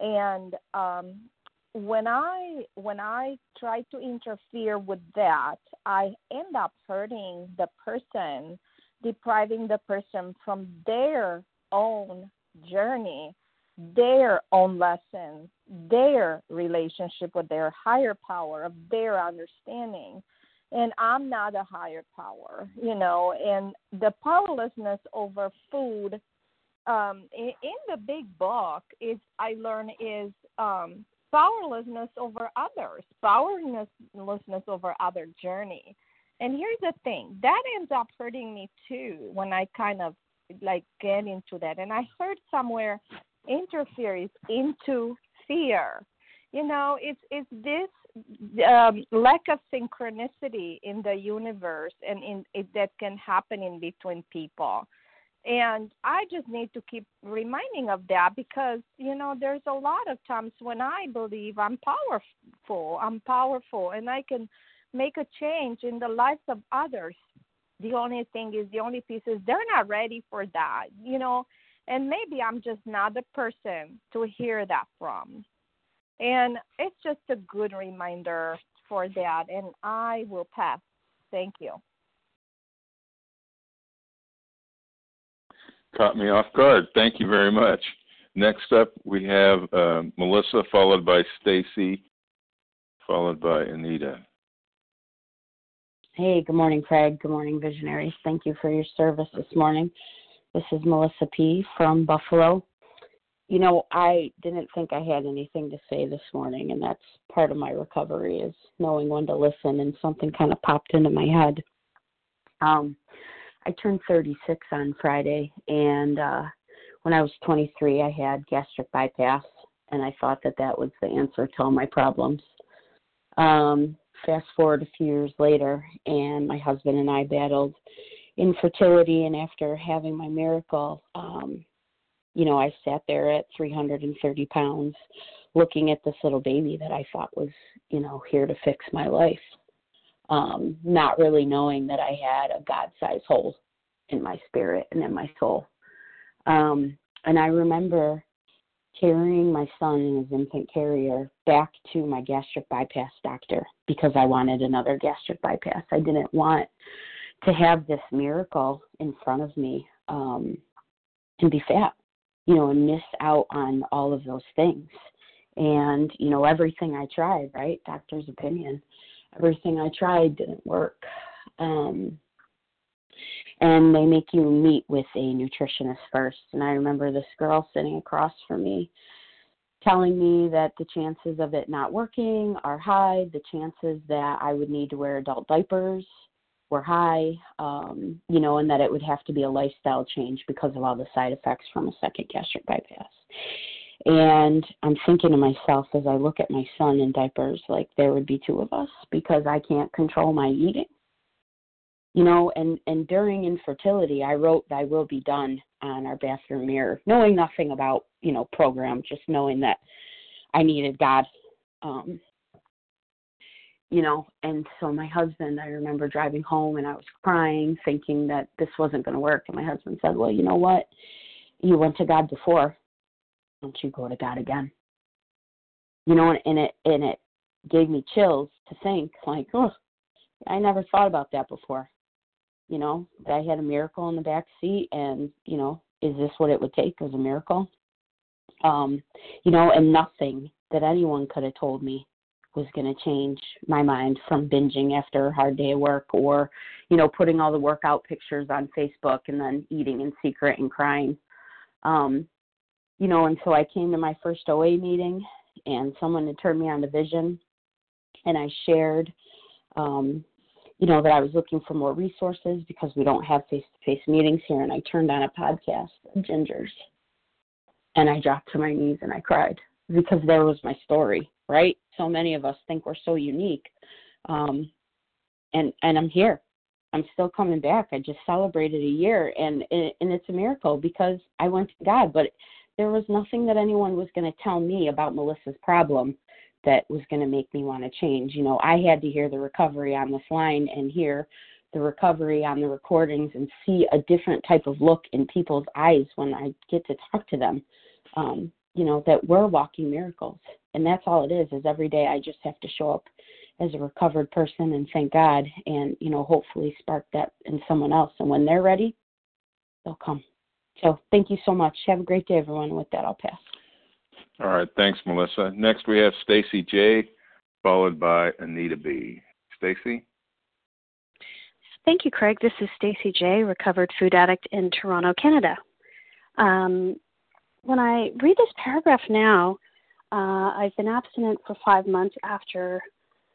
And 0.00 0.54
um, 0.74 1.14
when 1.72 2.06
I 2.06 2.62
when 2.74 2.98
I 2.98 3.36
try 3.58 3.82
to 3.92 4.00
interfere 4.00 4.78
with 4.78 5.00
that, 5.14 5.56
I 5.86 6.12
end 6.32 6.56
up 6.56 6.72
hurting 6.88 7.48
the 7.56 7.68
person, 7.84 8.58
depriving 9.02 9.68
the 9.68 9.78
person 9.86 10.34
from 10.44 10.68
their 10.86 11.44
own 11.70 12.30
journey, 12.68 13.34
their 13.94 14.40
own 14.50 14.78
lessons, 14.78 15.48
their 15.88 16.42
relationship 16.48 17.34
with 17.34 17.48
their 17.48 17.70
higher 17.70 18.16
power, 18.26 18.64
of 18.64 18.72
their 18.90 19.20
understanding. 19.24 20.22
And 20.72 20.92
I'm 20.98 21.28
not 21.28 21.54
a 21.54 21.64
higher 21.64 22.04
power, 22.14 22.68
you 22.80 22.94
know, 22.94 23.32
and 23.32 23.74
the 24.00 24.12
powerlessness 24.22 25.00
over 25.12 25.50
food 25.70 26.20
um, 26.86 27.24
in, 27.36 27.52
in 27.62 27.74
the 27.88 27.96
big 27.96 28.26
book 28.38 28.82
is 29.00 29.18
I 29.38 29.54
learn 29.58 29.90
is 30.00 30.32
um, 30.58 31.04
powerlessness 31.32 32.08
over 32.16 32.50
others, 32.56 33.04
powerlessness 33.22 34.62
over 34.68 34.94
other 35.00 35.28
journey. 35.42 35.96
And 36.40 36.56
here's 36.56 36.78
the 36.80 36.92
thing 37.04 37.36
that 37.42 37.62
ends 37.78 37.90
up 37.94 38.06
hurting 38.18 38.54
me 38.54 38.70
too 38.88 39.30
when 39.32 39.52
I 39.52 39.66
kind 39.76 40.00
of 40.00 40.14
like 40.62 40.84
get 41.00 41.26
into 41.26 41.58
that. 41.60 41.78
And 41.78 41.92
I 41.92 42.02
heard 42.18 42.38
somewhere 42.50 43.00
interferes 43.48 44.30
into 44.48 45.16
fear. 45.46 46.02
You 46.52 46.66
know, 46.66 46.98
it's 47.00 47.20
it's 47.30 47.48
this 47.50 47.88
um, 48.66 49.04
lack 49.12 49.42
of 49.50 49.58
synchronicity 49.72 50.80
in 50.82 51.02
the 51.02 51.14
universe 51.14 51.92
and 52.06 52.24
in 52.24 52.44
it, 52.54 52.66
that 52.74 52.90
can 52.98 53.16
happen 53.18 53.62
in 53.62 53.78
between 53.78 54.24
people 54.32 54.88
and 55.46 55.90
i 56.04 56.24
just 56.30 56.46
need 56.48 56.70
to 56.74 56.82
keep 56.90 57.06
reminding 57.24 57.88
of 57.88 58.02
that 58.08 58.30
because 58.36 58.80
you 58.98 59.14
know 59.14 59.34
there's 59.38 59.62
a 59.66 59.72
lot 59.72 60.06
of 60.10 60.18
times 60.26 60.52
when 60.60 60.80
i 60.82 61.06
believe 61.12 61.58
i'm 61.58 61.78
powerful 61.78 62.98
i'm 63.00 63.20
powerful 63.20 63.92
and 63.92 64.10
i 64.10 64.22
can 64.28 64.48
make 64.92 65.16
a 65.16 65.26
change 65.38 65.80
in 65.84 66.00
the 66.00 66.08
lives 66.08 66.40
of 66.48 66.58
others. 66.72 67.14
The 67.80 67.94
only 67.94 68.26
thing 68.32 68.52
is 68.54 68.66
the 68.72 68.80
only 68.80 69.02
piece 69.02 69.22
is 69.26 69.38
they're 69.46 69.56
not 69.74 69.88
ready 69.88 70.22
for 70.30 70.46
that 70.46 70.86
you 71.02 71.18
know? 71.18 71.46
And 71.88 72.08
maybe 72.08 72.42
i'm 72.42 72.60
just 72.60 72.80
not 72.84 73.14
the 73.14 73.22
person 73.34 73.98
to 74.12 74.26
hear 74.36 74.66
that 74.66 74.84
from. 74.98 75.44
And 76.20 76.58
it's 76.78 76.96
just 77.02 77.20
a 77.30 77.36
good 77.36 77.72
reminder 77.72 78.58
for 78.88 79.08
that 79.08 79.44
and 79.48 79.68
i 79.82 80.24
will 80.28 80.48
pass. 80.54 80.80
Thank 81.30 81.54
you 81.60 81.72
Caught 85.96 86.16
me 86.16 86.28
off 86.28 86.46
guard. 86.54 86.86
Thank 86.94 87.20
you 87.20 87.26
very 87.26 87.50
much. 87.50 87.80
Next 88.34 88.72
up, 88.72 88.92
we 89.04 89.24
have 89.24 89.60
uh, 89.72 90.02
Melissa, 90.16 90.62
followed 90.70 91.04
by 91.04 91.22
Stacy, 91.40 92.04
followed 93.06 93.40
by 93.40 93.64
Anita. 93.64 94.24
Hey, 96.12 96.42
good 96.42 96.54
morning, 96.54 96.82
Craig. 96.82 97.18
Good 97.20 97.30
morning, 97.30 97.60
visionaries. 97.60 98.12
Thank 98.24 98.46
you 98.46 98.54
for 98.60 98.70
your 98.70 98.84
service 98.96 99.28
this 99.34 99.46
morning. 99.54 99.90
This 100.54 100.64
is 100.72 100.80
Melissa 100.84 101.26
P. 101.32 101.64
from 101.76 102.04
Buffalo. 102.04 102.64
You 103.48 103.58
know, 103.58 103.86
I 103.90 104.30
didn't 104.42 104.68
think 104.74 104.92
I 104.92 105.00
had 105.00 105.26
anything 105.26 105.70
to 105.70 105.78
say 105.88 106.06
this 106.06 106.20
morning, 106.32 106.70
and 106.70 106.80
that's 106.80 107.02
part 107.32 107.50
of 107.50 107.56
my 107.56 107.70
recovery 107.70 108.38
is 108.38 108.54
knowing 108.78 109.08
when 109.08 109.26
to 109.26 109.34
listen, 109.34 109.80
and 109.80 109.96
something 110.00 110.30
kind 110.30 110.52
of 110.52 110.62
popped 110.62 110.94
into 110.94 111.10
my 111.10 111.26
head. 111.26 111.62
Um, 112.60 112.94
I 113.66 113.72
turned 113.72 114.00
36 114.08 114.66
on 114.72 114.94
Friday, 115.00 115.52
and 115.68 116.18
uh, 116.18 116.42
when 117.02 117.12
I 117.14 117.22
was 117.22 117.32
23, 117.44 118.02
I 118.02 118.10
had 118.10 118.46
gastric 118.46 118.90
bypass, 118.92 119.44
and 119.90 120.02
I 120.02 120.14
thought 120.20 120.40
that 120.44 120.54
that 120.58 120.78
was 120.78 120.90
the 121.00 121.08
answer 121.08 121.46
to 121.46 121.62
all 121.62 121.70
my 121.70 121.86
problems. 121.86 122.42
Um, 123.36 123.96
fast 124.24 124.46
forward 124.56 124.82
a 124.82 124.88
few 124.96 125.06
years 125.06 125.32
later, 125.38 125.84
and 126.06 126.46
my 126.46 126.58
husband 126.58 126.98
and 126.98 127.10
I 127.10 127.24
battled 127.24 127.74
infertility, 128.36 129.26
and 129.26 129.36
after 129.36 129.76
having 129.76 130.16
my 130.16 130.28
miracle, 130.28 131.02
um, 131.14 131.64
you 132.34 132.44
know, 132.44 132.58
I 132.58 132.72
sat 132.84 133.02
there 133.08 133.30
at 133.30 133.46
330 133.56 134.46
pounds 134.46 134.94
looking 135.54 135.90
at 135.90 136.02
this 136.04 136.14
little 136.22 136.40
baby 136.40 136.76
that 136.80 136.92
I 136.92 137.04
thought 137.12 137.36
was, 137.36 137.50
you 137.90 138.00
know, 138.00 138.22
here 138.30 138.46
to 138.46 138.54
fix 138.64 138.84
my 138.92 139.08
life 139.08 139.38
um, 140.30 140.76
not 140.84 141.18
really 141.18 141.44
knowing 141.44 141.86
that 141.88 142.00
I 142.00 142.18
had 142.22 142.50
a 142.50 142.62
God 142.62 142.90
sized 142.98 143.24
hole 143.26 143.56
in 144.08 144.22
my 144.22 144.40
spirit 144.46 144.86
and 144.92 145.02
in 145.02 145.12
my 145.12 145.30
soul. 145.38 145.66
Um, 146.46 146.96
and 147.24 147.38
I 147.38 147.46
remember 147.46 148.24
carrying 148.98 149.52
my 149.52 149.68
son 149.78 150.00
in 150.00 150.16
his 150.18 150.32
infant 150.32 150.68
carrier 150.72 151.30
back 151.46 151.72
to 151.92 152.06
my 152.06 152.20
gastric 152.22 152.68
bypass 152.68 153.10
doctor 153.22 153.64
because 153.86 154.12
I 154.14 154.24
wanted 154.24 154.62
another 154.62 154.98
gastric 155.00 155.40
bypass. 155.42 155.82
I 155.92 156.00
didn't 156.00 156.32
want 156.32 156.68
to 157.44 157.52
have 157.52 157.86
this 157.86 158.00
miracle 158.12 158.82
in 159.00 159.14
front 159.24 159.42
of 159.42 159.56
me 159.56 159.86
um, 160.08 160.56
and 161.40 161.50
be 161.50 161.62
fat, 161.66 161.94
you 162.46 162.54
know, 162.54 162.70
and 162.70 162.86
miss 162.86 163.02
out 163.20 163.46
on 163.50 163.82
all 163.90 164.12
of 164.12 164.24
those 164.24 164.42
things. 164.54 164.88
And, 165.56 166.10
you 166.18 166.30
know, 166.30 166.44
everything 166.44 166.94
I 166.94 167.06
tried, 167.14 167.50
right? 167.54 167.80
Doctor's 167.86 168.28
opinion 168.28 168.82
everything 169.36 169.80
I 169.80 169.90
tried 169.96 170.36
didn't 170.36 170.64
work. 170.66 171.02
Um, 171.58 172.18
and 173.60 173.94
they 173.94 174.06
make 174.06 174.28
you 174.32 174.50
meet 174.50 174.84
with 174.88 175.06
a 175.14 175.18
nutritionist 175.18 175.98
first. 176.10 176.38
And 176.52 176.62
I 176.62 176.70
remember 176.70 177.12
this 177.12 177.24
girl 177.38 177.68
sitting 177.74 177.96
across 177.96 178.32
from 178.48 178.62
me 178.62 178.90
telling 179.82 180.18
me 180.18 180.48
that 180.50 180.72
the 180.78 180.84
chances 180.92 181.40
of 181.40 181.54
it 181.54 181.68
not 181.68 181.92
working 181.92 182.56
are 182.64 182.78
high, 182.78 183.26
the 183.32 183.40
chances 183.50 184.00
that 184.08 184.38
I 184.40 184.52
would 184.52 184.70
need 184.70 184.90
to 184.90 184.96
wear 184.96 185.18
adult 185.18 185.46
diapers 185.48 186.04
were 186.68 186.82
high, 186.82 187.32
um, 187.58 188.20
you 188.28 188.40
know, 188.40 188.58
and 188.58 188.70
that 188.70 188.80
it 188.80 188.90
would 188.90 189.02
have 189.02 189.24
to 189.24 189.32
be 189.32 189.42
a 189.42 189.50
lifestyle 189.50 190.04
change 190.04 190.44
because 190.46 190.72
of 190.76 190.82
all 190.82 190.94
the 190.94 191.06
side 191.14 191.32
effects 191.32 191.64
from 191.72 191.88
a 191.88 191.92
second 192.00 192.26
gastric 192.32 192.64
bypass. 192.66 193.08
And 194.06 194.64
I'm 194.82 194.96
thinking 195.04 195.30
to 195.30 195.36
myself 195.36 195.86
as 195.94 196.06
I 196.06 196.14
look 196.14 196.40
at 196.40 196.50
my 196.50 196.64
son 196.78 197.00
in 197.00 197.12
diapers, 197.12 197.62
like 197.68 197.88
there 197.96 198.12
would 198.12 198.26
be 198.26 198.40
two 198.46 198.60
of 198.60 198.72
us 198.72 198.88
because 199.10 199.42
I 199.46 199.60
can't 199.60 199.92
control 199.92 200.32
my 200.32 200.48
eating. 200.48 200.86
You 202.14 202.24
know, 202.24 202.50
and 202.56 202.78
and 202.86 203.06
during 203.06 203.44
infertility, 203.44 204.22
I 204.24 204.34
wrote 204.34 204.68
"Thy 204.68 204.84
will 204.84 205.04
be 205.04 205.20
done" 205.20 205.62
on 205.82 206.06
our 206.06 206.16
bathroom 206.16 206.66
mirror, 206.66 207.00
knowing 207.06 207.36
nothing 207.36 207.70
about 207.70 208.06
you 208.22 208.32
know 208.32 208.48
program, 208.52 209.02
just 209.06 209.22
knowing 209.28 209.60
that 209.60 209.78
I 210.54 210.62
needed 210.62 210.98
God. 210.98 211.24
Um, 211.82 212.18
you 213.90 214.02
know, 214.02 214.26
and 214.42 214.66
so 214.80 214.92
my 214.92 215.06
husband, 215.06 215.60
I 215.60 215.66
remember 215.66 216.08
driving 216.08 216.42
home 216.42 216.76
and 216.76 216.86
I 216.86 216.92
was 216.92 217.04
crying, 217.22 217.76
thinking 217.84 218.26
that 218.28 218.48
this 218.58 218.68
wasn't 218.78 219.04
going 219.04 219.14
to 219.14 219.20
work. 219.20 219.44
And 219.48 219.56
my 219.56 219.64
husband 219.64 219.98
said, 220.00 220.16
"Well, 220.16 220.32
you 220.32 220.42
know 220.42 220.56
what? 220.56 220.88
You 221.60 221.76
went 221.76 221.96
to 221.98 222.06
God 222.06 222.28
before 222.28 222.76
don't 223.60 223.76
you 223.82 223.90
go 223.90 224.08
to 224.08 224.16
God 224.16 224.38
again? 224.38 224.70
You 226.06 226.14
know, 226.14 226.34
and 226.44 226.58
it 226.58 226.72
and 226.84 227.04
it 227.04 227.18
gave 227.70 227.88
me 227.88 228.04
chills 228.14 228.48
to 228.68 228.74
think 228.82 229.12
like, 229.26 229.46
oh, 229.54 229.72
I 230.46 230.58
never 230.58 230.84
thought 230.90 231.06
about 231.06 231.30
that 231.32 231.48
before. 231.48 231.88
You 232.68 232.78
know, 232.78 233.06
that 233.26 233.32
I 233.32 233.42
had 233.42 233.58
a 233.58 233.62
miracle 233.62 234.08
in 234.08 234.16
the 234.16 234.22
back 234.22 234.46
seat, 234.60 234.88
and 234.92 235.30
you 235.44 235.56
know, 235.56 235.82
is 236.02 236.16
this 236.16 236.30
what 236.38 236.50
it 236.50 236.60
would 236.60 236.72
take 236.74 236.94
as 237.02 237.12
a 237.12 237.18
miracle? 237.18 237.68
Um, 238.62 239.02
you 239.44 239.50
know, 239.50 239.72
and 239.72 239.92
nothing 239.92 240.50
that 240.70 240.82
anyone 240.82 241.26
could 241.32 241.42
have 241.42 241.54
told 241.54 241.82
me 241.82 242.06
was 242.54 242.66
going 242.74 242.92
to 242.92 243.04
change 243.04 243.40
my 243.66 243.82
mind 243.82 244.18
from 244.28 244.48
binging 244.48 244.98
after 244.98 245.26
a 245.26 245.32
hard 245.32 245.56
day 245.56 245.70
of 245.72 245.78
work 245.78 246.06
or, 246.12 246.50
you 246.88 246.96
know, 246.96 247.08
putting 247.08 247.40
all 247.40 247.52
the 247.52 247.58
workout 247.58 248.02
pictures 248.04 248.48
on 248.50 248.68
Facebook 248.76 249.20
and 249.28 249.40
then 249.40 249.64
eating 249.70 250.00
in 250.00 250.12
secret 250.22 250.58
and 250.58 250.70
crying. 250.70 251.16
Um, 251.84 252.26
you 253.00 253.08
know, 253.08 253.24
and 253.24 253.38
so 253.44 253.52
I 253.52 253.64
came 253.64 253.90
to 253.90 253.98
my 253.98 254.16
first 254.22 254.42
OA 254.48 254.76
meeting 254.76 255.24
and 255.66 255.96
someone 255.98 256.26
had 256.26 256.36
turned 256.40 256.60
me 256.60 256.68
on 256.68 256.82
to 256.82 256.88
vision 256.88 257.40
and 258.26 258.38
I 258.38 258.48
shared 258.66 259.12
um, 259.76 260.24
you 260.78 260.86
know, 260.86 261.02
that 261.02 261.12
I 261.12 261.20
was 261.20 261.30
looking 261.34 261.60
for 261.66 261.74
more 261.74 261.92
resources 261.92 262.62
because 262.66 262.90
we 262.96 263.04
don't 263.04 263.24
have 263.24 263.42
face 263.50 263.64
to 263.64 263.84
face 263.84 264.02
meetings 264.06 264.40
here 264.46 264.62
and 264.62 264.72
I 264.72 264.80
turned 264.90 265.10
on 265.10 265.22
a 265.22 265.28
podcast, 265.28 265.90
Gingers. 266.16 266.70
And 267.96 268.08
I 268.08 268.20
dropped 268.20 268.50
to 268.52 268.58
my 268.58 268.72
knees 268.72 268.98
and 269.02 269.12
I 269.12 269.20
cried 269.20 269.58
because 269.92 270.20
there 270.26 270.44
was 270.44 270.58
my 270.62 270.76
story, 270.84 271.28
right? 271.48 271.76
So 271.96 272.08
many 272.08 272.34
of 272.34 272.44
us 272.44 272.56
think 272.66 272.86
we're 272.86 272.94
so 273.04 273.16
unique. 273.16 273.66
Um 274.28 274.70
and 275.52 275.72
and 275.82 275.98
I'm 275.98 276.08
here. 276.08 276.40
I'm 276.92 277.04
still 277.12 277.28
coming 277.28 277.60
back. 277.60 277.88
I 277.92 277.98
just 277.98 278.18
celebrated 278.24 278.82
a 278.82 278.86
year 278.86 279.34
and 279.38 279.64
and 279.70 280.12
it's 280.12 280.28
a 280.28 280.32
miracle 280.32 280.76
because 280.76 281.18
I 281.38 281.48
went 281.48 281.68
to 281.68 281.84
God, 281.84 282.12
but 282.12 282.30
there 282.76 282.90
was 282.90 283.04
nothing 283.08 283.46
that 283.46 283.56
anyone 283.56 283.96
was 283.96 284.08
going 284.14 284.30
to 284.30 284.38
tell 284.42 284.60
me 284.60 284.88
about 284.88 285.14
Melissa's 285.14 285.56
problem 285.62 286.16
that 286.64 286.88
was 286.90 287.02
going 287.10 287.20
to 287.20 287.26
make 287.26 287.52
me 287.54 287.62
want 287.62 287.82
to 287.82 287.90
change. 288.00 288.34
You 288.34 288.44
know, 288.44 288.60
I 288.62 288.78
had 288.78 289.00
to 289.02 289.10
hear 289.10 289.28
the 289.28 289.38
recovery 289.38 289.94
on 289.94 290.10
this 290.10 290.22
line 290.30 290.68
and 290.74 290.90
hear 290.90 291.28
the 291.72 291.80
recovery 291.80 292.44
on 292.44 292.60
the 292.60 292.68
recordings 292.68 293.32
and 293.34 293.48
see 293.64 293.86
a 293.92 293.98
different 294.08 294.44
type 294.46 294.66
of 294.66 294.80
look 294.80 295.04
in 295.12 295.26
people's 295.26 295.66
eyes 295.76 296.06
when 296.16 296.34
I 296.34 296.52
get 296.70 296.86
to 296.86 296.96
talk 297.10 297.28
to 297.28 297.36
them. 297.36 297.62
Um, 298.16 298.52
you 298.74 298.84
know, 298.84 299.02
that 299.06 299.26
we're 299.26 299.46
walking 299.46 299.90
miracles 299.90 300.38
and 300.74 300.86
that's 300.86 301.02
all 301.06 301.24
it 301.24 301.32
is. 301.32 301.48
Is 301.52 301.64
every 301.66 301.88
day 301.88 302.06
I 302.06 302.18
just 302.18 302.38
have 302.42 302.58
to 302.60 302.68
show 302.68 302.90
up 302.90 303.04
as 303.60 303.74
a 303.74 303.78
recovered 303.78 304.30
person 304.30 304.72
and 304.72 304.88
thank 304.92 305.12
God, 305.12 305.44
and 305.66 305.96
you 306.00 306.10
know, 306.10 306.24
hopefully 306.24 306.74
spark 306.78 307.06
that 307.12 307.32
in 307.46 307.60
someone 307.68 307.92
else. 307.92 308.12
And 308.18 308.28
when 308.28 308.44
they're 308.44 308.62
ready, 308.62 308.94
they'll 309.84 309.98
come. 310.04 310.22
So 310.82 310.98
thank 311.10 311.30
you 311.30 311.36
so 311.44 311.54
much. 311.54 311.76
Have 311.86 312.00
a 312.00 312.04
great 312.04 312.26
day, 312.26 312.38
everyone. 312.38 312.74
With 312.74 312.90
that, 312.90 313.04
I'll 313.04 313.18
pass. 313.20 313.38
All 314.40 314.48
right, 314.48 314.68
thanks, 314.76 314.98
Melissa. 315.04 315.52
Next, 315.54 315.86
we 315.86 315.98
have 315.98 316.14
Stacy 316.22 316.62
J, 316.62 317.10
followed 317.62 318.00
by 318.00 318.30
Anita 318.38 318.76
B. 318.76 319.20
Stacy. 319.56 320.06
Thank 321.84 322.04
you, 322.04 322.10
Craig. 322.10 322.38
This 322.40 322.52
is 322.60 322.68
Stacy 322.76 323.12
J, 323.14 323.42
recovered 323.42 323.90
food 323.98 324.14
addict 324.14 324.48
in 324.52 324.70
Toronto, 324.70 325.12
Canada. 325.20 325.56
Um, 326.38 326.96
when 327.62 327.78
I 327.78 328.10
read 328.22 328.36
this 328.38 328.52
paragraph 328.62 329.00
now, 329.10 329.56
uh, 330.12 330.52
I've 330.56 330.74
been 330.76 330.88
abstinent 330.88 331.38
for 331.46 331.56
five 331.64 331.86
months 331.86 332.16
after 332.24 332.82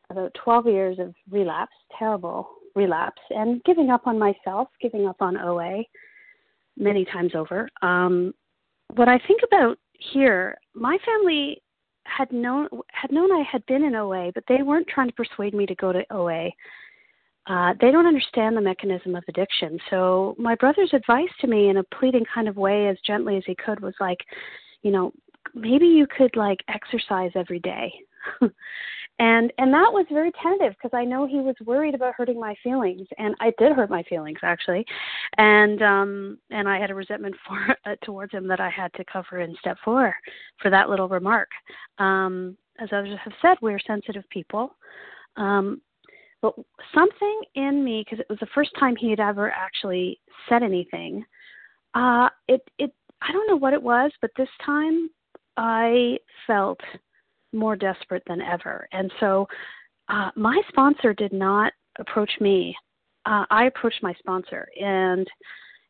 about 0.10 0.36
12 0.44 0.68
years 0.68 1.00
of 1.00 1.14
relapse, 1.30 1.76
terrible 1.98 2.50
relapse, 2.76 3.22
and 3.30 3.64
giving 3.64 3.90
up 3.90 4.08
on 4.08 4.20
myself, 4.20 4.68
giving 4.82 5.08
up 5.08 5.18
on 5.22 5.38
OA 5.38 5.84
many 6.78 7.06
times 7.06 7.34
over. 7.36 7.70
Um, 7.82 8.34
what 8.96 9.08
I 9.08 9.20
think 9.28 9.42
about 9.44 9.78
here, 9.94 10.58
my 10.74 10.98
family 11.06 11.62
had 12.06 12.32
known 12.32 12.68
had 12.92 13.12
known 13.12 13.32
I 13.32 13.44
had 13.52 13.66
been 13.66 13.84
in 13.84 13.96
OA, 13.96 14.32
but 14.34 14.44
they 14.48 14.62
weren't 14.62 14.88
trying 14.88 15.08
to 15.08 15.14
persuade 15.14 15.54
me 15.54 15.66
to 15.66 15.76
go 15.76 15.92
to 15.92 16.04
OA. 16.12 16.50
Uh, 17.48 17.74
they 17.80 17.92
don't 17.92 18.08
understand 18.08 18.58
the 18.58 18.62
mechanism 18.62 19.16
of 19.16 19.24
addiction. 19.28 19.80
So 19.90 20.36
my 20.38 20.56
brother's 20.56 20.94
advice 20.94 21.30
to 21.42 21.48
me, 21.48 21.70
in 21.70 21.78
a 21.78 21.84
pleading 21.84 22.26
kind 22.34 22.48
of 22.48 22.58
way, 22.58 22.88
as 22.88 22.98
gently 23.06 23.38
as 23.38 23.44
he 23.46 23.56
could, 23.56 23.82
was 23.82 23.94
like, 24.00 24.20
you 24.82 24.92
know, 24.92 25.12
maybe 25.54 25.86
you 25.86 26.08
could 26.08 26.36
like 26.36 26.60
exercise 26.68 27.32
every 27.36 27.60
day. 27.60 27.94
and 29.20 29.52
and 29.58 29.74
that 29.74 29.92
was 29.92 30.06
very 30.12 30.32
tentative 30.44 30.74
because 30.74 30.98
I 30.98 31.06
know 31.06 31.26
he 31.26 31.40
was 31.40 31.56
worried 31.66 31.96
about 31.96 32.16
hurting 32.16 32.40
my 32.40 32.56
feelings, 32.62 33.08
and 33.18 33.36
I 33.40 33.54
did 33.58 33.72
hurt 33.72 33.90
my 33.90 34.04
feelings 34.04 34.40
actually, 34.44 34.86
and 35.38 35.82
um 35.82 36.38
and 36.52 36.68
I 36.68 36.80
had 36.80 36.92
a 36.92 36.96
resentment 36.96 37.36
for 37.48 37.78
uh, 37.86 37.96
towards 38.04 38.34
him 38.34 38.48
that 38.48 38.60
I 38.60 38.70
had 38.70 38.94
to 38.94 39.06
cover 39.06 39.40
in 39.42 39.56
step 39.60 39.78
four 39.84 40.14
for 40.62 40.70
that 40.70 40.90
little 40.90 41.08
remark. 41.08 41.50
Um, 41.98 42.58
as 42.80 42.90
others 42.92 43.18
have 43.24 43.34
said, 43.42 43.58
we're 43.62 43.80
sensitive 43.80 44.24
people. 44.30 44.76
Um, 45.38 45.82
but 46.42 46.54
something 46.94 47.42
in 47.56 47.84
me, 47.84 48.04
because 48.04 48.20
it 48.20 48.30
was 48.30 48.40
the 48.40 48.48
first 48.54 48.72
time 48.78 48.96
he 48.98 49.10
had 49.10 49.22
ever 49.22 49.50
actually 49.50 50.20
said 50.50 50.62
anything, 50.62 51.24
uh, 51.94 52.30
it 52.48 52.62
it 52.78 52.94
I 53.22 53.32
don't 53.32 53.48
know 53.48 53.56
what 53.56 53.74
it 53.74 53.82
was, 53.82 54.12
but 54.22 54.32
this 54.38 54.50
time 54.66 55.10
I 55.58 56.18
felt 56.46 56.80
more 57.56 57.76
desperate 57.76 58.24
than 58.28 58.42
ever. 58.42 58.88
And 58.92 59.12
so 59.20 59.48
uh, 60.10 60.32
my 60.36 60.62
sponsor 60.70 61.14
did 61.14 61.34
not 61.34 61.74
approach 62.00 62.32
me. 62.40 62.76
Uh, 63.26 63.46
I 63.50 63.66
approached 63.66 64.04
my 64.04 64.14
sponsor, 64.20 64.68
and 64.80 65.28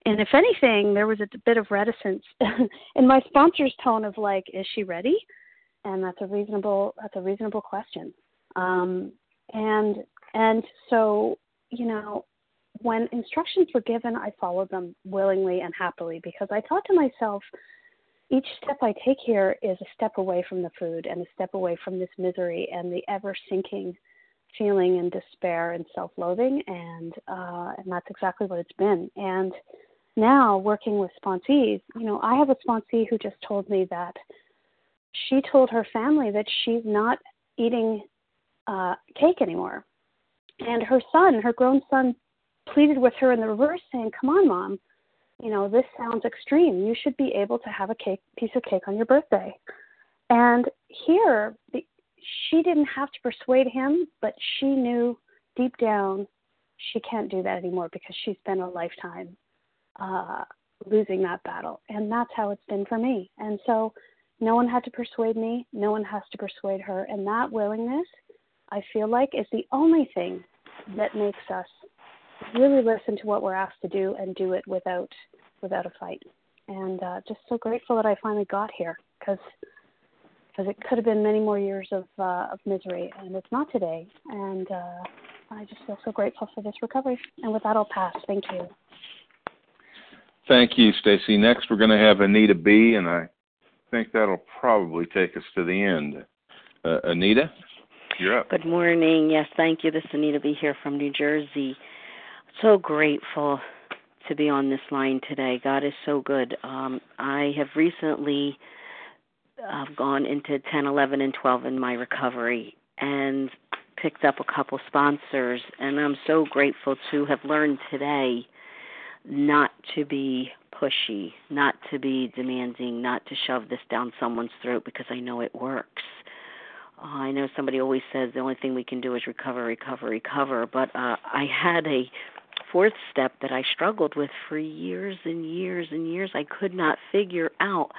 and 0.05 0.21
if 0.21 0.29
anything, 0.33 0.93
there 0.93 1.07
was 1.07 1.19
a 1.19 1.27
bit 1.45 1.57
of 1.57 1.71
reticence 1.71 2.23
in 2.95 3.07
my 3.07 3.19
sponsor's 3.27 3.73
tone 3.83 4.05
of 4.05 4.17
like, 4.17 4.45
"Is 4.53 4.65
she 4.73 4.83
ready?" 4.83 5.17
And 5.83 6.03
that's 6.03 6.17
a 6.21 6.27
reasonable 6.27 6.95
that's 7.01 7.15
a 7.17 7.21
reasonable 7.21 7.61
question. 7.61 8.13
Um, 8.55 9.11
and 9.53 9.97
and 10.33 10.63
so 10.89 11.37
you 11.71 11.85
know, 11.85 12.25
when 12.81 13.09
instructions 13.11 13.67
were 13.73 13.81
given, 13.81 14.15
I 14.15 14.31
followed 14.39 14.69
them 14.69 14.95
willingly 15.03 15.61
and 15.61 15.73
happily 15.77 16.21
because 16.23 16.47
I 16.51 16.61
thought 16.61 16.83
to 16.85 16.93
myself, 16.93 17.43
each 18.31 18.47
step 18.63 18.77
I 18.81 18.93
take 19.05 19.17
here 19.23 19.55
is 19.61 19.77
a 19.81 19.85
step 19.93 20.13
away 20.17 20.43
from 20.47 20.61
the 20.61 20.71
food 20.79 21.05
and 21.05 21.21
a 21.21 21.29
step 21.33 21.53
away 21.53 21.77
from 21.83 21.99
this 21.99 22.09
misery 22.17 22.67
and 22.71 22.91
the 22.91 23.03
ever 23.07 23.35
sinking 23.49 23.95
feeling 24.57 24.99
and 24.99 25.11
despair 25.11 25.73
and 25.73 25.85
self-loathing 25.93 26.61
and 26.67 27.13
uh, 27.27 27.73
and 27.77 27.91
that's 27.91 28.09
exactly 28.09 28.47
what 28.47 28.59
it's 28.59 28.71
been. 28.77 29.09
And 29.15 29.53
now 30.17 30.57
working 30.57 30.97
with 30.97 31.11
sponsees 31.23 31.81
you 31.95 32.05
know 32.05 32.21
i 32.23 32.35
have 32.35 32.49
a 32.49 32.55
sponsee 32.65 33.05
who 33.09 33.17
just 33.17 33.35
told 33.45 33.69
me 33.69 33.85
that 33.89 34.15
she 35.27 35.41
told 35.51 35.69
her 35.69 35.85
family 35.91 36.31
that 36.31 36.45
she's 36.63 36.83
not 36.85 37.19
eating 37.57 38.01
uh 38.67 38.95
cake 39.19 39.41
anymore. 39.41 39.85
And 40.59 40.81
her 40.83 41.01
son 41.11 41.41
her 41.41 41.53
grown 41.53 41.81
son 41.89 42.15
pleaded 42.73 42.97
with 42.97 43.13
her 43.19 43.31
in 43.33 43.41
the 43.41 43.47
reverse 43.47 43.81
saying 43.91 44.11
come 44.19 44.29
on 44.29 44.47
mom 44.47 44.79
you 45.41 45.49
know, 45.49 45.67
this 45.67 45.85
sounds 45.97 46.25
extreme. 46.25 46.85
You 46.85 46.95
should 47.01 47.17
be 47.17 47.33
able 47.35 47.59
to 47.59 47.69
have 47.69 47.89
a 47.89 47.95
cake, 47.95 48.21
piece 48.37 48.51
of 48.55 48.63
cake 48.63 48.87
on 48.87 48.95
your 48.95 49.05
birthday. 49.05 49.55
And 50.29 50.65
here, 50.87 51.55
the, 51.73 51.85
she 52.49 52.63
didn't 52.63 52.87
have 52.87 53.11
to 53.11 53.19
persuade 53.21 53.67
him, 53.67 54.07
but 54.21 54.33
she 54.57 54.67
knew 54.67 55.17
deep 55.55 55.75
down 55.77 56.27
she 56.91 56.99
can't 57.01 57.31
do 57.31 57.41
that 57.43 57.57
anymore 57.57 57.89
because 57.91 58.15
she 58.23 58.37
spent 58.41 58.59
a 58.59 58.67
lifetime 58.67 59.35
uh, 59.99 60.43
losing 60.85 61.21
that 61.23 61.43
battle. 61.43 61.81
And 61.89 62.11
that's 62.11 62.29
how 62.35 62.51
it's 62.51 62.65
been 62.67 62.85
for 62.85 62.97
me. 62.97 63.31
And 63.37 63.59
so 63.65 63.93
no 64.39 64.55
one 64.55 64.67
had 64.67 64.83
to 64.85 64.91
persuade 64.91 65.37
me, 65.37 65.65
no 65.71 65.91
one 65.91 66.03
has 66.03 66.21
to 66.31 66.37
persuade 66.37 66.81
her. 66.81 67.05
And 67.09 67.25
that 67.27 67.51
willingness, 67.51 68.07
I 68.71 68.81
feel 68.91 69.07
like, 69.07 69.29
is 69.33 69.45
the 69.51 69.65
only 69.71 70.09
thing 70.13 70.43
that 70.97 71.15
makes 71.15 71.37
us 71.53 71.65
really 72.53 72.83
listen 72.83 73.17
to 73.17 73.27
what 73.27 73.41
we're 73.41 73.53
asked 73.53 73.81
to 73.81 73.87
do 73.87 74.15
and 74.19 74.35
do 74.35 74.53
it 74.53 74.67
without 74.67 75.09
without 75.61 75.85
a 75.85 75.91
fight. 75.99 76.21
And 76.67 77.01
uh, 77.03 77.21
just 77.27 77.39
so 77.47 77.57
grateful 77.57 77.95
that 77.95 78.05
I 78.05 78.15
finally 78.21 78.45
got 78.45 78.71
here 78.75 78.97
because 79.19 79.39
because 80.49 80.69
it 80.69 80.77
could 80.87 80.97
have 80.97 81.05
been 81.05 81.21
many 81.21 81.39
more 81.39 81.59
years 81.59 81.87
of 81.91 82.05
uh, 82.17 82.47
of 82.51 82.59
misery, 82.65 83.11
and 83.19 83.35
it's 83.35 83.51
not 83.51 83.71
today. 83.71 84.07
And 84.29 84.69
uh, 84.71 85.03
I 85.51 85.65
just 85.65 85.85
feel 85.85 85.97
so 86.03 86.11
grateful 86.11 86.49
for 86.55 86.61
this 86.61 86.75
recovery. 86.81 87.19
And 87.43 87.53
with 87.53 87.63
that, 87.63 87.75
I'll 87.75 87.89
pass. 87.93 88.15
Thank 88.27 88.45
you. 88.51 88.67
Thank 90.47 90.77
you, 90.77 90.91
Stacy. 91.01 91.37
Next, 91.37 91.69
we're 91.69 91.77
going 91.77 91.89
to 91.89 91.97
have 91.97 92.21
Anita 92.21 92.53
B, 92.53 92.95
and 92.95 93.07
I 93.07 93.27
think 93.89 94.11
that'll 94.11 94.43
probably 94.59 95.05
take 95.07 95.35
us 95.35 95.43
to 95.55 95.65
the 95.65 95.83
end. 95.83 96.23
Uh, 96.83 96.99
Anita, 97.03 97.51
you're 98.19 98.39
up. 98.39 98.49
Good 98.49 98.65
morning. 98.65 99.31
Yes, 99.31 99.47
thank 99.57 99.83
you. 99.83 99.89
This 99.89 100.03
is 100.03 100.11
Anita 100.13 100.39
B 100.39 100.55
here 100.59 100.77
from 100.83 100.97
New 100.97 101.11
Jersey 101.11 101.75
so 102.61 102.77
grateful 102.77 103.59
to 104.27 104.35
be 104.35 104.49
on 104.49 104.69
this 104.69 104.79
line 104.91 105.21
today. 105.27 105.59
God 105.63 105.83
is 105.83 105.93
so 106.05 106.21
good. 106.21 106.55
Um, 106.63 106.99
I 107.19 107.53
have 107.57 107.67
recently 107.75 108.57
uh, 109.63 109.85
gone 109.95 110.25
into 110.25 110.59
10, 110.71 110.85
11, 110.85 111.21
and 111.21 111.33
12 111.39 111.65
in 111.65 111.79
my 111.79 111.93
recovery 111.93 112.75
and 112.99 113.49
picked 114.01 114.23
up 114.23 114.35
a 114.39 114.53
couple 114.53 114.79
sponsors, 114.87 115.61
and 115.79 115.99
I'm 115.99 116.17
so 116.27 116.45
grateful 116.49 116.95
to 117.11 117.25
have 117.25 117.39
learned 117.43 117.79
today 117.91 118.45
not 119.27 119.71
to 119.95 120.05
be 120.05 120.49
pushy, 120.73 121.33
not 121.49 121.75
to 121.91 121.99
be 121.99 122.31
demanding, 122.35 123.01
not 123.01 123.25
to 123.27 123.35
shove 123.47 123.69
this 123.69 123.79
down 123.89 124.11
someone's 124.19 124.51
throat 124.61 124.83
because 124.85 125.05
I 125.09 125.19
know 125.19 125.41
it 125.41 125.53
works. 125.55 126.03
Uh, 127.01 127.07
I 127.07 127.31
know 127.31 127.47
somebody 127.55 127.79
always 127.79 128.01
says 128.13 128.31
the 128.33 128.39
only 128.39 128.55
thing 128.61 128.75
we 128.75 128.83
can 128.83 129.01
do 129.01 129.15
is 129.15 129.27
recover, 129.27 129.63
recover, 129.65 130.07
recover, 130.07 130.67
but 130.67 130.89
uh, 130.95 131.15
I 131.25 131.45
had 131.51 131.87
a 131.87 132.03
fourth 132.75 132.93
step 133.09 133.31
that 133.41 133.53
I 133.53 133.63
struggled 133.73 134.15
with 134.17 134.31
for 134.49 134.57
years 134.57 135.15
and 135.23 135.45
years 135.45 135.87
and 135.91 136.11
years. 136.11 136.31
I 136.33 136.43
could 136.43 136.73
not 136.73 136.97
figure 137.09 137.49
out 137.61 137.91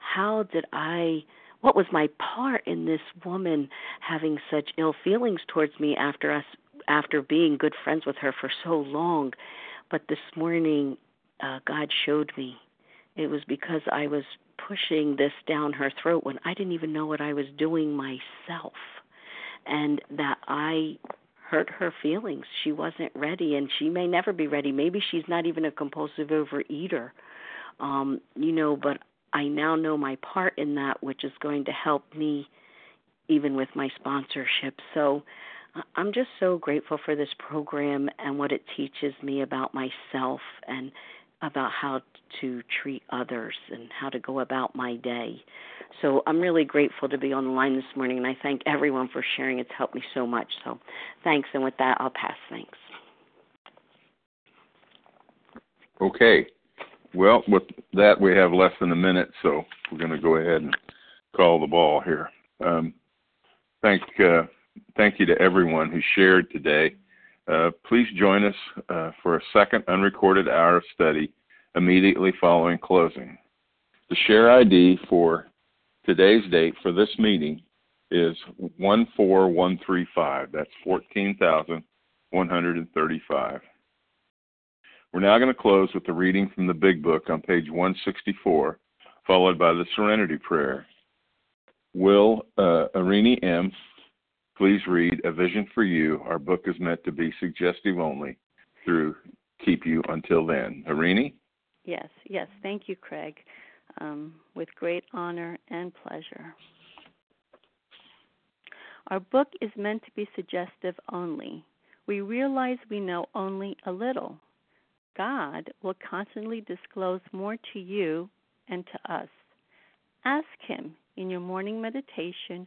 how 0.00 0.42
did 0.52 0.64
I 0.72 1.22
what 1.60 1.76
was 1.76 1.86
my 1.92 2.08
part 2.18 2.66
in 2.66 2.84
this 2.84 3.00
woman 3.24 3.68
having 4.00 4.38
such 4.50 4.70
ill 4.76 4.92
feelings 5.04 5.38
towards 5.46 5.78
me 5.78 5.94
after 5.94 6.32
us 6.32 6.42
after 6.88 7.22
being 7.22 7.56
good 7.56 7.74
friends 7.84 8.06
with 8.06 8.16
her 8.16 8.34
for 8.40 8.50
so 8.64 8.70
long. 8.80 9.34
But 9.88 10.02
this 10.08 10.18
morning 10.34 10.96
uh 11.40 11.60
God 11.64 11.92
showed 12.04 12.32
me 12.36 12.56
it 13.14 13.28
was 13.28 13.42
because 13.46 13.82
I 13.92 14.08
was 14.08 14.24
pushing 14.66 15.14
this 15.14 15.32
down 15.46 15.74
her 15.74 15.92
throat 16.02 16.24
when 16.24 16.40
I 16.44 16.54
didn't 16.54 16.72
even 16.72 16.92
know 16.92 17.06
what 17.06 17.20
I 17.20 17.34
was 17.34 17.46
doing 17.56 17.92
myself. 17.92 18.72
And 19.64 20.00
that 20.10 20.38
I 20.48 20.98
hurt 21.54 21.70
her 21.70 21.94
feelings. 22.02 22.44
She 22.64 22.72
wasn't 22.72 23.12
ready 23.14 23.54
and 23.54 23.70
she 23.78 23.88
may 23.88 24.08
never 24.08 24.32
be 24.32 24.48
ready. 24.48 24.72
Maybe 24.72 25.00
she's 25.10 25.22
not 25.28 25.46
even 25.46 25.64
a 25.64 25.70
compulsive 25.70 26.28
overeater. 26.28 27.10
Um, 27.78 28.20
you 28.34 28.50
know, 28.50 28.76
but 28.76 28.98
I 29.32 29.44
now 29.44 29.76
know 29.76 29.96
my 29.96 30.16
part 30.16 30.58
in 30.58 30.74
that 30.74 31.00
which 31.00 31.22
is 31.22 31.30
going 31.40 31.64
to 31.66 31.70
help 31.70 32.02
me 32.12 32.48
even 33.28 33.54
with 33.54 33.68
my 33.76 33.88
sponsorship. 33.94 34.80
So 34.94 35.22
I'm 35.94 36.12
just 36.12 36.28
so 36.40 36.58
grateful 36.58 36.98
for 37.04 37.14
this 37.14 37.28
program 37.38 38.08
and 38.18 38.36
what 38.36 38.50
it 38.50 38.62
teaches 38.76 39.14
me 39.22 39.42
about 39.42 39.72
myself 39.74 40.40
and 40.66 40.90
about 41.44 41.70
how 41.70 42.00
to 42.40 42.62
treat 42.82 43.02
others 43.10 43.54
and 43.70 43.88
how 43.98 44.08
to 44.08 44.18
go 44.18 44.40
about 44.40 44.74
my 44.74 44.96
day. 44.96 45.42
So 46.02 46.22
I'm 46.26 46.40
really 46.40 46.64
grateful 46.64 47.08
to 47.08 47.18
be 47.18 47.32
on 47.32 47.44
the 47.44 47.50
line 47.50 47.76
this 47.76 47.84
morning, 47.96 48.18
and 48.18 48.26
I 48.26 48.36
thank 48.42 48.62
everyone 48.66 49.08
for 49.12 49.24
sharing. 49.36 49.58
It's 49.58 49.70
helped 49.76 49.94
me 49.94 50.02
so 50.12 50.26
much. 50.26 50.48
So 50.64 50.78
thanks. 51.22 51.48
And 51.54 51.62
with 51.62 51.74
that, 51.78 51.96
I'll 52.00 52.10
pass. 52.10 52.36
Thanks. 52.50 52.78
Okay. 56.00 56.46
Well, 57.14 57.44
with 57.46 57.62
that, 57.92 58.20
we 58.20 58.36
have 58.36 58.52
less 58.52 58.72
than 58.80 58.90
a 58.90 58.96
minute, 58.96 59.30
so 59.42 59.62
we're 59.90 59.98
going 59.98 60.10
to 60.10 60.18
go 60.18 60.36
ahead 60.36 60.62
and 60.62 60.76
call 61.36 61.60
the 61.60 61.66
ball 61.66 62.00
here. 62.00 62.28
Um, 62.64 62.94
thank 63.82 64.02
uh, 64.18 64.42
thank 64.96 65.20
you 65.20 65.26
to 65.26 65.40
everyone 65.40 65.90
who 65.92 66.00
shared 66.14 66.50
today. 66.50 66.96
Uh, 67.46 67.70
please 67.86 68.08
join 68.16 68.42
us 68.44 68.54
uh, 68.88 69.10
for 69.22 69.36
a 69.36 69.42
second 69.52 69.84
unrecorded 69.88 70.48
hour 70.48 70.78
of 70.78 70.84
study 70.94 71.30
immediately 71.74 72.32
following 72.40 72.78
closing. 72.78 73.36
The 74.08 74.16
share 74.26 74.50
ID 74.50 74.98
for 75.08 75.48
today's 76.06 76.50
date 76.50 76.74
for 76.82 76.90
this 76.92 77.10
meeting 77.18 77.60
is 78.10 78.34
14135. 78.78 80.48
That's 80.52 80.70
14,135. 80.84 83.60
We're 85.12 85.20
now 85.20 85.36
going 85.38 85.48
to 85.48 85.54
close 85.54 85.90
with 85.94 86.06
the 86.06 86.12
reading 86.12 86.50
from 86.54 86.66
the 86.66 86.74
Big 86.74 87.02
Book 87.02 87.30
on 87.30 87.40
page 87.40 87.70
164, 87.70 88.78
followed 89.26 89.58
by 89.58 89.72
the 89.72 89.86
Serenity 89.94 90.36
Prayer. 90.38 90.86
Will 91.94 92.46
uh, 92.58 92.88
Arini 92.96 93.42
M. 93.44 93.70
please 94.56 94.80
read 94.86 95.20
A 95.24 95.32
Vision 95.32 95.66
for 95.74 95.84
You? 95.84 96.20
Our 96.26 96.38
book 96.38 96.62
is 96.66 96.76
meant 96.78 97.02
to 97.04 97.12
be 97.12 97.32
suggestive 97.40 97.98
only 97.98 98.38
through 98.84 99.16
Keep 99.64 99.86
You 99.86 100.02
Until 100.08 100.46
Then. 100.46 100.84
Arini? 100.88 101.34
Yes, 101.84 102.08
yes. 102.28 102.46
Thank 102.62 102.82
you, 102.86 102.96
Craig. 102.96 103.36
Um, 104.00 104.34
with 104.54 104.68
great 104.76 105.04
honor 105.12 105.58
and 105.68 105.92
pleasure. 105.94 106.54
Our 109.08 109.20
book 109.20 109.48
is 109.60 109.70
meant 109.76 110.02
to 110.04 110.10
be 110.16 110.26
suggestive 110.34 110.94
only. 111.12 111.64
We 112.06 112.20
realize 112.22 112.78
we 112.90 113.00
know 113.00 113.26
only 113.34 113.76
a 113.86 113.92
little. 113.92 114.38
God 115.16 115.70
will 115.82 115.94
constantly 116.08 116.62
disclose 116.62 117.20
more 117.32 117.56
to 117.72 117.78
you 117.78 118.28
and 118.68 118.84
to 118.86 119.12
us. 119.12 119.28
Ask 120.24 120.46
Him 120.66 120.94
in 121.16 121.30
your 121.30 121.40
morning 121.40 121.80
meditation 121.80 122.66